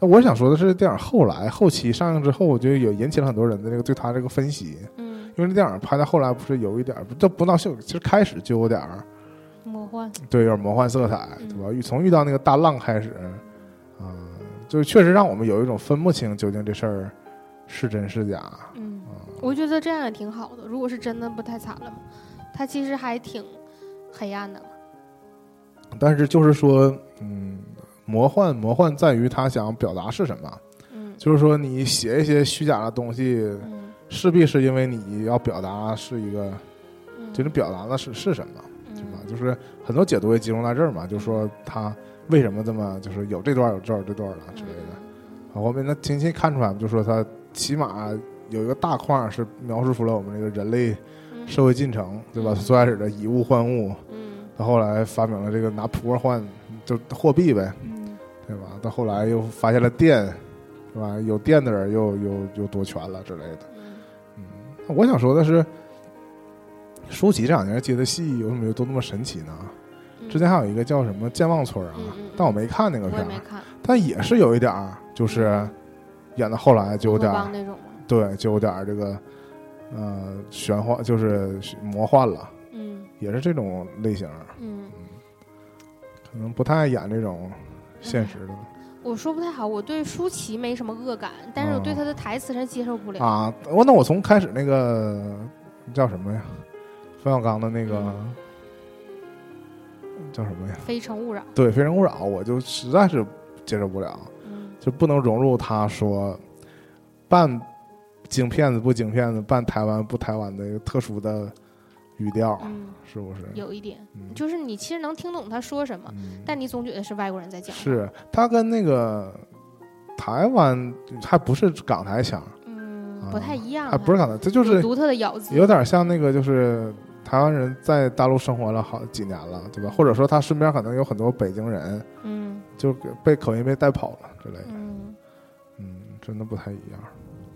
[0.00, 9.04] 那我想说的是，电影后来后期上映之后，我觉得也引起了很多人的这个对他这个分析，嗯，因为这电影拍到后来不是有一点儿，这不闹秀，其实开始就有点儿
[9.68, 10.10] 魔幻。
[10.30, 11.70] 对，有点魔幻色彩，嗯对吧？
[11.72, 13.14] 遇从遇到那个大浪开始，
[14.00, 14.10] 啊、
[14.68, 17.10] 就确实让我们有一种分不清究竟这事儿
[17.66, 18.42] 是真是假。
[18.74, 20.66] 嗯，啊我觉得这样也挺好的。
[20.66, 21.96] 如果是真的，不太惨了吗？
[22.54, 23.44] 他其实还挺
[24.12, 24.66] 黑暗的嘛。
[25.98, 27.58] 但是就是说，嗯，
[28.04, 30.58] 魔幻魔幻在于他想表达是什么，
[30.92, 36.52] 嗯就是说你写一些虚假的东西，嗯势必是因为你要表达是一个，
[37.18, 38.54] 嗯，就是表达的是是什么，
[39.28, 41.94] 就是很多解读也集中在这儿嘛，就说他
[42.30, 45.54] 为什么这么就是有这段有这段这段了之类的。
[45.54, 48.10] 啊，后面那清晰看出来，就说他起码
[48.50, 50.96] 有一个大框是描述出了我们这个人类
[51.34, 52.52] 嗯社会进程，对吧？
[52.54, 56.46] 嗯最开始的以物换物，嗯到后来发明了这个拿扑克换，
[56.84, 58.62] 就货币呗，嗯对吧？
[58.82, 60.26] 到后来又发现了电，
[60.94, 61.18] 是吧？
[61.20, 63.58] 有电的人又又又夺权了之类的。
[63.76, 63.94] 嗯
[64.36, 65.64] 嗯，我想说的是，
[67.08, 69.52] 舒淇这两年接的戏有什么都那么神奇呢？
[70.20, 71.94] 嗯，之前还有一个叫什么《健忘村》啊
[72.36, 75.68] 但我没看那个片儿，但也是有一点儿，就是
[76.36, 77.48] 演到后来就有点儿。
[78.06, 79.18] 对，就有点儿这个
[79.94, 83.04] 呃玄幻，就是魔幻了，嗯。
[83.20, 84.28] 也是这种类型，
[84.60, 84.88] 嗯，
[86.32, 87.50] 可能不太爱演这种
[88.00, 88.54] 现实的。
[89.02, 93.24] 我说不太好，我对舒淇没什么恶感，但是我对哦她的台词是接受不了。
[93.24, 93.52] 啊。
[93.70, 95.36] 我那我从开始那个
[95.92, 96.42] 叫什么呀，
[97.22, 98.34] 冯小刚的那个嗯
[100.32, 100.74] 叫什么呀？
[100.84, 101.42] 非诚勿扰。
[101.54, 103.24] 对，《非诚勿扰》，我就实在是
[103.64, 106.38] 接受不了，嗯就不能融入他说
[107.28, 107.60] 半
[108.28, 111.50] 京片子不京片子，半台湾不台湾的一个特殊的
[112.18, 113.42] 语调，嗯，是不是？
[113.54, 117.74] 有一点，嗯就是你其实能听懂他说什么，嗯但你总觉得是外国人在讲。
[117.74, 119.32] 是他跟那个
[120.16, 120.92] 台湾
[121.24, 125.56] 还不是港台腔，嗯，啊不太一样，还不是港台，这就是独特的咬字。
[125.56, 126.92] 有点像那个就是。
[127.28, 129.90] 台湾人在大陆生活了好几年了，对吧？
[129.90, 134.68] 或者说他身边可能有很多北京人，嗯就被口音被带跑了之类的。
[134.68, 135.14] 嗯，
[135.76, 136.98] 嗯，真的不太一样。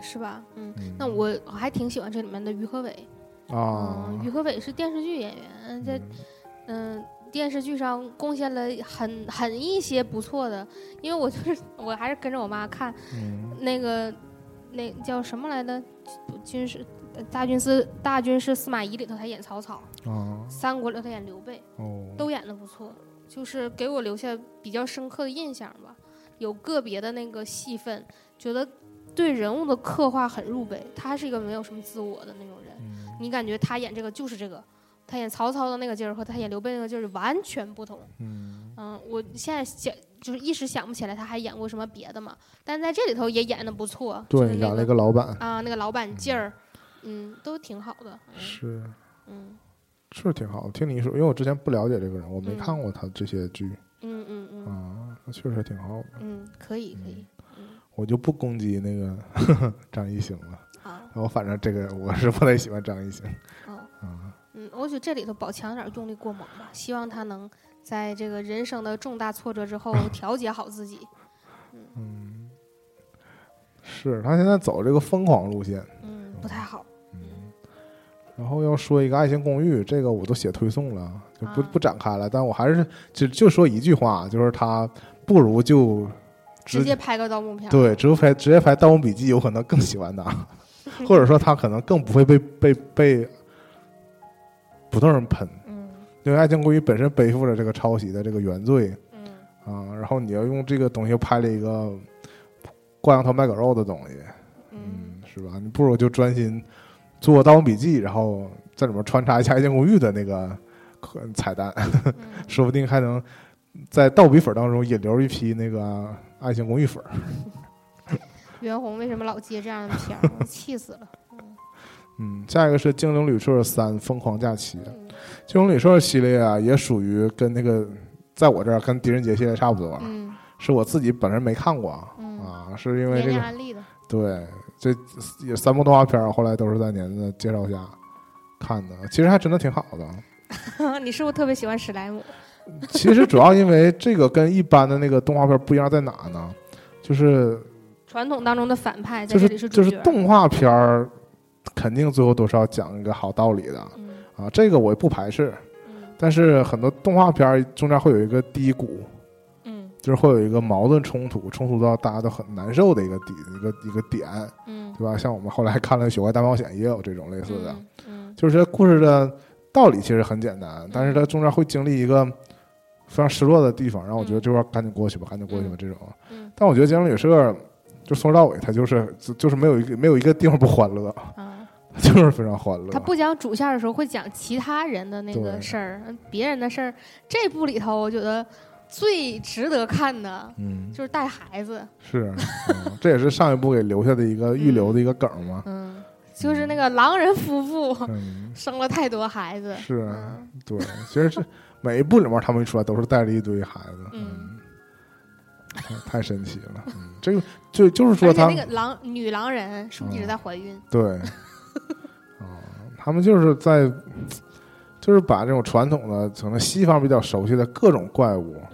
[0.03, 0.43] 是吧？
[0.57, 2.91] 嗯，嗯那我我还挺喜欢这里面的于和伟。
[3.49, 5.99] 啊嗯，，于和伟是电视剧演员，在
[6.67, 10.67] 嗯嗯电视剧上贡献了很很一些不错的，
[11.01, 14.13] 因为我就是我还是跟着我妈看嗯那个
[14.73, 15.83] 那叫什么来的
[16.45, 16.85] 军事
[17.31, 20.45] 大军司大军是司马懿里头他演曹操，啊。
[20.49, 22.93] 三国里头他演刘备，哦，都演的不错，
[23.29, 25.95] 就是给我留下比较深刻的印象吧。
[26.39, 28.05] 有个别的那个戏份，
[28.39, 28.67] 觉得
[29.15, 30.87] 对人物的刻画很入微。
[30.95, 33.17] 他是一个没有什么自我的那种人，嗯。
[33.21, 34.63] 你感觉他演这个就是这个，
[35.07, 38.01] 他演曹操的那个劲儿和他演刘备那个劲儿完全不同。
[38.19, 38.73] 嗯。
[38.77, 46.53] 嗯，我现在想就是一时想不起来他还演过什么别的嘛，但在这里头也演的不错，对，演了一个老板，啊那个老板劲儿，
[47.03, 48.13] 嗯，都挺好的。
[48.35, 48.83] 嗯是
[49.27, 49.59] 嗯
[50.13, 50.71] 是挺好的。
[50.73, 53.67] 听你一说，因为我之前不了解这个人，我没嗯看过他这些剧
[54.03, 56.05] 嗯嗯嗯啊，那确实挺好的。
[56.21, 57.27] 嗯，可以可以，
[57.95, 63.25] 我就不攻击那个 张艺兴了，好我反正这个我是不太喜欢张艺兴
[63.67, 63.75] 哦。
[64.01, 64.35] 啊。
[64.55, 67.49] 嗯，我觉得这里头宝强有点用力过猛吧，希望他能
[67.83, 70.99] 在这个人生的重大挫折之后 调节好自己。
[71.97, 72.51] 嗯，
[73.83, 76.85] 是他现在走这个疯狂路线，嗯，不太好。
[78.43, 82.29] 嗯，然后要说一个《爱情公寓》，这个我都写推送了，就不啊不展开了。
[82.29, 84.89] 但我还是就就说一句话，就是他
[85.25, 86.07] 不如就
[86.65, 87.71] 直接拍个盗墓片。
[87.71, 90.25] 对，直接拍直接拍《盗墓笔记》，有可能更喜欢他，
[91.07, 93.29] 或者说他可能更不会被被被
[94.91, 95.89] 普通人喷，嗯
[96.25, 99.25] 因为《爱情公寓》本身背负着这个抄袭的这个原罪嗯
[99.75, 101.93] 啊，然后你要用这个东西拍了一个
[103.01, 104.15] 挂羊头卖狗肉的东西，
[104.71, 105.59] 嗯嗯，是吧？
[105.61, 106.63] 你不如就专心
[107.23, 110.51] 做《盗墓笔记》，然后在里面穿插一下《爱情公寓》的那个
[111.01, 111.73] 可彩蛋，
[112.05, 112.13] 嗯
[112.49, 113.23] 说不定还能
[113.89, 115.79] 在盗笔粉当中引流一批那个
[116.41, 117.03] 《爱情公寓》粉。
[118.61, 120.31] 袁弘为什么老接这样的片儿？
[120.39, 121.01] 我 气死了。
[122.19, 124.79] 嗯，下一个是《精灵旅社三：疯狂假期》。
[124.87, 125.09] 《嗯
[125.47, 127.89] 精灵旅社》系列啊，也属于跟那个
[128.35, 133.41] 在我这儿跟狄仁杰系列差不多，嗯是我自己本人没看过嗯，啊，是因为这个。
[134.09, 134.47] 对
[134.83, 134.93] 这
[135.47, 137.79] 也三部动画片儿，后来都是在您的介绍下
[138.59, 140.99] 看的，其实还真的挺好的。
[140.99, 142.21] 你是不是特别喜欢史莱姆？
[142.91, 146.53] 其实主要因为这个跟一般的那个动画片不一样在哪呢？
[147.01, 147.57] 就是
[148.09, 149.93] 传统当中的反派在就这里是就是。
[150.03, 151.09] 动画片儿，
[151.77, 155.55] 肯定最后都是要讲一个好道理的嗯啊，这个我也不排斥。
[155.87, 159.07] 嗯但是很多动画片儿中间会有一个低谷，嗯
[160.03, 164.29] 就是会有一个矛盾冲突，冲突到大家都很难受的一个底一个一个点，
[164.67, 165.17] 嗯，对吧？
[165.17, 167.75] 像我们后来看了《雪怪大冒险》，也有这种类似的，
[168.09, 169.33] 嗯就是这故事的
[169.73, 172.25] 道理其实很简单，但是它中间会经历一个
[173.07, 175.97] 非常失落的地方，让我觉得这块儿赶紧过去吧，赶紧过去吧这种。
[176.31, 177.51] 嗯但我觉得《江流旅社》
[178.05, 181.49] 就从头到尾，它就是就就是没有一个没有一个地方不欢乐，啊。
[182.01, 182.91] 就是非常欢乐。
[182.91, 186.01] 他不讲主线的时候，会讲其他人的那个事儿，
[186.31, 186.95] 别人的事儿。
[187.29, 188.45] 这部里头，我觉得
[188.93, 192.31] 最值得看的嗯，就是带孩子，是，
[192.69, 195.63] 嗯这也是上一部给留下的一个 预留的一个梗嘛。
[195.65, 195.97] 嗯，
[196.35, 200.79] 就是那个狼人夫妇嗯， 生了太多孩子，是嗯对，
[201.09, 201.43] 其实是
[201.81, 204.59] 每一部里面他们一出来都是带着一堆孩子，嗯嗯，
[205.75, 206.85] 太太神奇了。
[206.89, 207.43] 嗯，这个
[207.73, 210.79] 就就是说他那个狼女狼人是不是一直在怀孕？
[210.91, 211.03] 对，
[212.39, 212.61] 啊，
[212.99, 213.91] 他们就是在，
[215.01, 218.72] 就是把这种传统的可能西方比较熟悉的各种怪物嗯，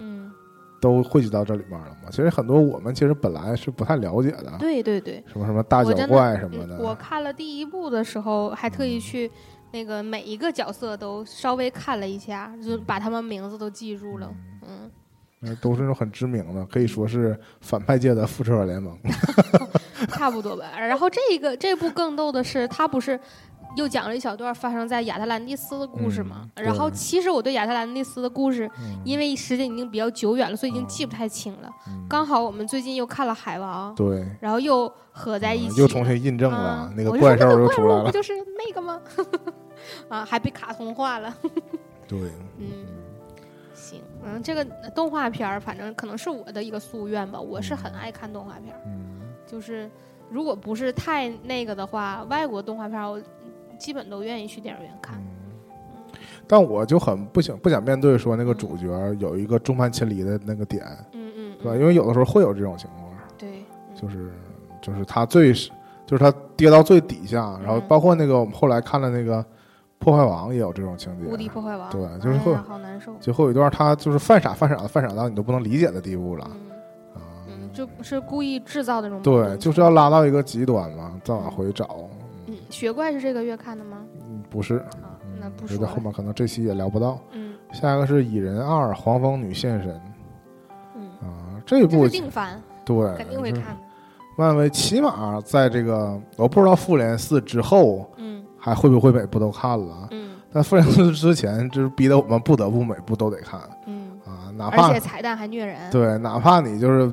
[0.81, 2.09] 都汇集到这里面了嘛。
[2.09, 9.29] 其实很多我们其实本来是不太了解的，对对对，什么什么大脚怪什么的我的，看了第一部的时候，还特意去
[9.71, 14.31] 那个每一个角色都稍微看了一下，就把他们名字都记住了。
[14.67, 14.89] 嗯，
[15.39, 18.97] 那都是那种很知名的，可以说是反派界的复仇者联盟。
[20.09, 20.65] 差不多吧。
[20.79, 23.19] 然后这个这部更逗的是，他不是
[23.79, 26.47] 又讲了一小段发生在亚特兰蒂斯的故事嘛？
[26.55, 31.69] 嗯然后其实我对亚特兰蒂斯的故事，嗯因为时间已经比较久远了，所以已经记不太清了。
[31.87, 38.03] 嗯刚好我们最近又看了《海王》，对，然后又合在一嗯起了，又重新印证了啊那个怪兽又出来了。
[38.03, 38.99] 不就是那个吗？
[40.09, 41.33] 啊，还被卡通化了。
[42.07, 42.19] 对，
[42.57, 42.67] 嗯，
[43.73, 47.39] 行，嗯，这个动画片儿，反正可能是我的一个夙愿吧。
[47.39, 49.89] 我是很爱看动画片儿，嗯，就是
[50.29, 53.21] 如果不是太那个的话，外国动画片儿我
[53.79, 55.17] 基本都愿意去电影院看。
[55.17, 55.25] 嗯
[56.51, 58.87] 但我就很不想不想面对说那个主角
[59.19, 61.77] 有一个众叛亲离的那个点，嗯嗯，对吧？
[61.77, 63.07] 嗯因为有的时候会有这种情况，
[63.37, 64.31] 对，嗯就是
[64.81, 69.45] 就是他最就是他跌到最底下，然后嗯包括那个我们后来看了那个
[69.99, 73.13] 破坏王也有这种情节，无敌破坏王，对就是会哎好难受。
[73.19, 76.71] 最后有一段他就是犯傻犯傻的犯傻到你都不能理解的地步了嗯
[77.13, 77.21] 啊。
[77.47, 82.09] 嗯，就是故意制造的那种对，就是要拉到一个极端嘛，再往回找。
[82.69, 83.97] 嗯，雪怪是这个月看的吗？
[84.21, 85.77] 嗯，不是，啊，那嗯不说了。
[85.77, 87.19] 觉得后面可能这期也聊不到。
[87.31, 87.53] 嗯。
[87.71, 89.91] 下一个是《蚁人二：黄蜂女现身》
[90.95, 93.63] 嗯，啊，这这部是定番，对肯定会看。
[93.63, 93.77] 的。
[94.37, 98.43] 漫威起码在这个我不知道复联四之后嗯。
[98.57, 100.31] 还会不会每部都看了，嗯。
[100.51, 103.59] 但复联四之前就是逼得我们不得不每部都得看。
[103.85, 105.89] 嗯，啊，哪怕而且彩蛋还虐人。
[105.91, 107.11] 对，哪怕你就是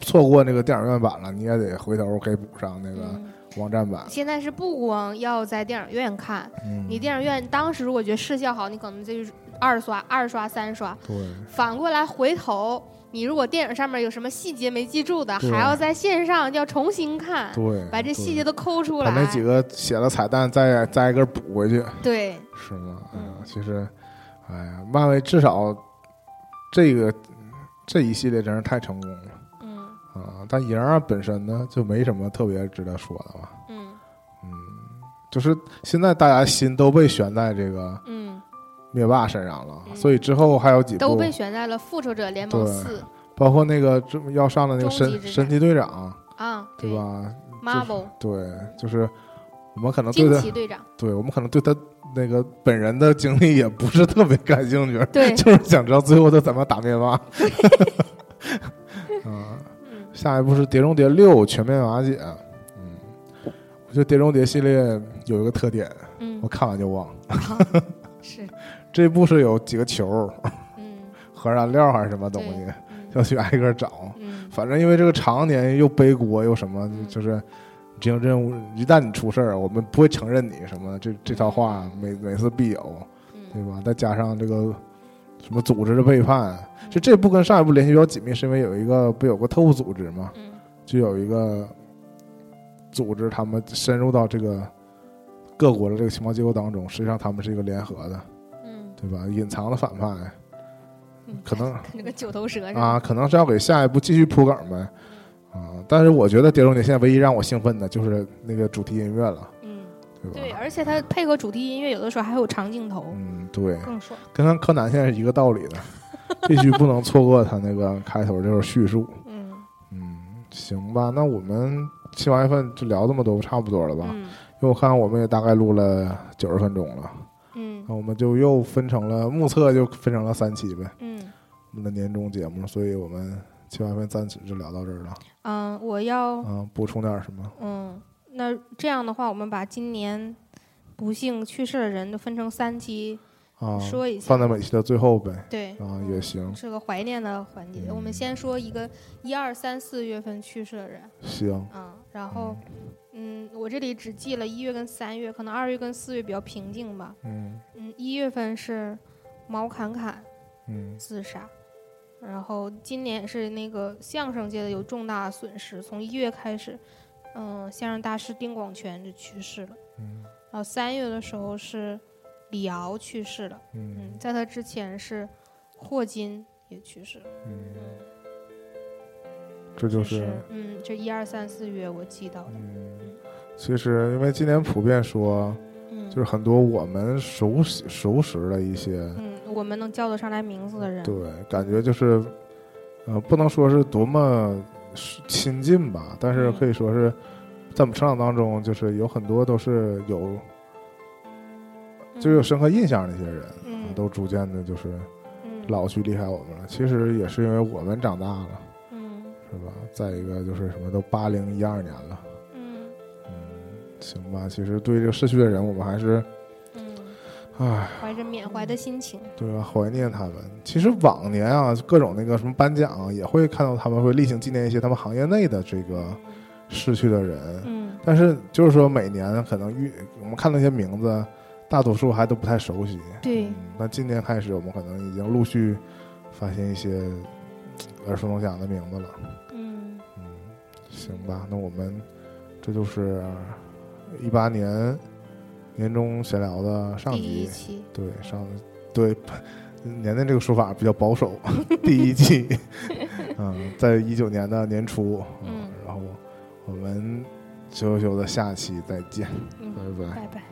[0.00, 4.04] 错过那个电影院版了，你也得回头给补上那个嗯，网站版。
[4.08, 10.96] 现在是不光要在电影院看，嗯，你电影院当时如果觉得视效好，你可能就是二刷、二刷、三刷。
[11.06, 11.16] 对
[11.48, 19.14] 反过来回头，你如果电影上面有什么细节没记住的，还要在线上要重新看，对，把这细节都抠出来把。
[19.14, 22.96] 那几个写了彩蛋再再一个补回去，对，是吗？
[23.14, 23.86] 嗯嗯，其实，
[24.48, 25.76] 哎呀，漫威至少
[26.72, 27.12] 这个
[27.86, 29.30] 这一系列真是太成功了嗯
[30.14, 30.44] 啊！
[30.48, 33.50] 但蚁人二本身呢，就没什么特别值得说的吧？
[33.68, 33.88] 嗯
[34.44, 34.50] 嗯，
[35.30, 38.40] 就是现在大家心都被悬在这个嗯，
[38.90, 43.02] 灭霸身上了，嗯所以之后还有几部都被，悬在了《复仇者联盟四
[43.34, 46.12] 包括那个这要上的那个神神奇队长，》
[46.42, 47.24] 啊，对吧
[47.64, 48.46] ？？Marvel 对，
[48.78, 49.08] 就是
[49.74, 51.74] 我们可能对他，队长，对我们可能对他
[52.14, 57.12] 那个本人的经历也不是特别感兴趣，对，就是想知道最后他怎么打灭霸。
[59.24, 59.58] 啊，嗯
[60.12, 62.16] 下一步是《碟中谍六：全面瓦解》。
[62.78, 63.52] 嗯，
[63.88, 67.06] 我觉得《碟中谍》系列有一个特点，嗯我，看完就忘。
[67.28, 67.58] 好
[68.20, 68.46] 是，
[68.92, 70.30] 这部是有几个球、
[70.76, 70.84] 嗯
[71.34, 74.12] 核燃料还是什么东西，嗯要去挨个找。
[74.18, 77.42] 嗯反正因为这个常年又背锅又什么，嗯就是
[77.98, 80.96] 执行任务，一旦你出事儿，我们不会承认你什么。
[81.00, 82.96] 这这套话每每次必有，
[83.52, 83.82] 对嗯吧？
[83.84, 84.72] 再加上这个
[85.42, 86.56] 什么组织的背叛，
[86.88, 90.42] 就这部跟上一部联系比较紧密，是因为有一个不有个特务组织嘛，嗯。
[90.86, 91.68] 就有一个
[92.90, 94.62] 组织，他们深入到这个
[95.56, 98.20] 各国的这个情报机构当中，实际上他们是一个联合的，
[98.64, 98.90] 嗯。
[99.00, 99.26] 对吧？
[99.26, 100.08] 隐藏的反派。
[101.26, 104.76] 嗯，可能 跟这个九头蛇啊，可能是要给下一步继续铺梗呗。
[105.52, 109.51] 啊，但是我觉得《碟中谍》现在唯一让我兴奋的就是那个主题音乐了，嗯，
[110.22, 110.34] 对吧？
[110.34, 114.18] 对，而且它配合主题音乐，有的时候还有长镜头，嗯，对，更爽。
[114.32, 115.76] 跟咱柯南现在是一个道理的，
[116.48, 119.06] 必须不能错过他那个开头就是叙述。
[119.26, 119.52] 嗯
[119.90, 120.16] 嗯，
[120.50, 121.76] 行吧，那我们
[122.14, 124.06] 七八月份就聊这么多，差不多了吧？
[124.12, 124.24] 嗯
[124.62, 127.10] 因为我看我们也大概录了九十分钟了，
[127.56, 131.20] 嗯那我们就又分成了目测就分成了三期呗，嗯
[131.72, 133.36] 我们的年终节目，所以我们
[133.68, 135.14] 七八月份暂时就聊到这儿了。
[135.42, 137.42] 嗯，我要嗯，补充点什么？
[137.60, 138.00] 嗯，
[138.32, 140.34] 那这样的话，我们把今年
[140.96, 143.18] 不幸去世的人都分成三期
[143.58, 145.44] 啊，说一下放，在每期的最后呗。
[145.48, 147.90] 对，啊，也行，是个怀念的环节。
[147.90, 148.88] 我们先说一个
[149.22, 152.56] 一二三四月份去世的人，行，嗯，然后
[153.12, 157.14] 嗯，我这里只记了一月跟三月，可能二月跟四月比较平静吧。
[157.24, 158.98] 嗯嗯，一月份是
[159.46, 160.24] 毛侃侃
[160.68, 161.46] 嗯自杀，
[162.20, 166.78] 然后今年是那个相声界的有重大损失，从一月开始，
[167.34, 169.76] 嗯，相声大师丁广泉就去世了。
[169.98, 170.22] 嗯。
[170.50, 171.98] 然后三月的时候是
[172.50, 173.96] 李敖去世了，嗯。
[173.98, 175.28] 嗯，在他之前是
[175.76, 177.54] 霍金也去世了，嗯，
[179.76, 183.14] 这就是嗯，这一二三四月我记到的，嗯，
[183.56, 185.56] 其实因为今年普遍说，
[185.90, 191.14] 嗯，就是很多我们熟悉熟识的一些，嗯，我们能叫得上来名字的人，对，
[191.48, 192.22] 感觉就是，
[193.06, 194.54] 呃，不能说是多么
[194.94, 197.10] 亲近吧，但是嗯可以说是
[197.74, 200.36] 在我们成长当中，就是有很多都是有
[201.24, 204.88] 嗯，就有深刻印象的一些人，嗯都逐渐的就是
[205.44, 206.66] 嗯老去离开我们了。
[206.66, 208.48] 其实也是因为我们长大了，
[208.90, 209.72] 嗯是吧？
[209.92, 212.20] 再一个就是什么都八零一二年了，
[212.54, 212.86] 嗯
[213.26, 213.32] 嗯，
[214.00, 214.48] 行吧。
[214.48, 216.24] 其实对这个逝去的人，我们还是，嗯，
[217.58, 219.62] 唉，怀着缅怀的心情，对吧？
[219.62, 220.34] 怀念他们。
[220.64, 226.04] 其实往年啊，各种那个什么颁奖啊，也会看到他们会例行纪念一些他们行业内的这个
[226.68, 227.62] 逝去的人。
[227.66, 231.24] 嗯但是就是说，每年可能遇我们看那些名字，
[231.68, 232.98] 大多数还都不太熟悉。
[233.22, 235.76] 对嗯，那今年开始，我们可能已经陆续
[236.32, 237.22] 发现一些嗯
[238.08, 239.08] 耳熟能详的名字了。
[239.52, 240.24] 嗯嗯，
[240.90, 242.02] 行吧，那我们
[242.60, 243.22] 这就是
[244.20, 244.98] 一八年
[245.76, 247.50] 年终闲聊的上第一集。
[247.50, 248.46] 期，对，上
[248.94, 249.16] 对
[249.82, 251.32] 年年这个说法比较保守，
[251.82, 252.48] 第一季，
[253.38, 256.00] 嗯，在一九年的年初，嗯然后
[256.66, 257.24] 我们
[257.70, 259.26] 羞羞的下期再见，
[259.60, 260.14] 嗯，拜拜。
[260.14, 260.51] 拜拜。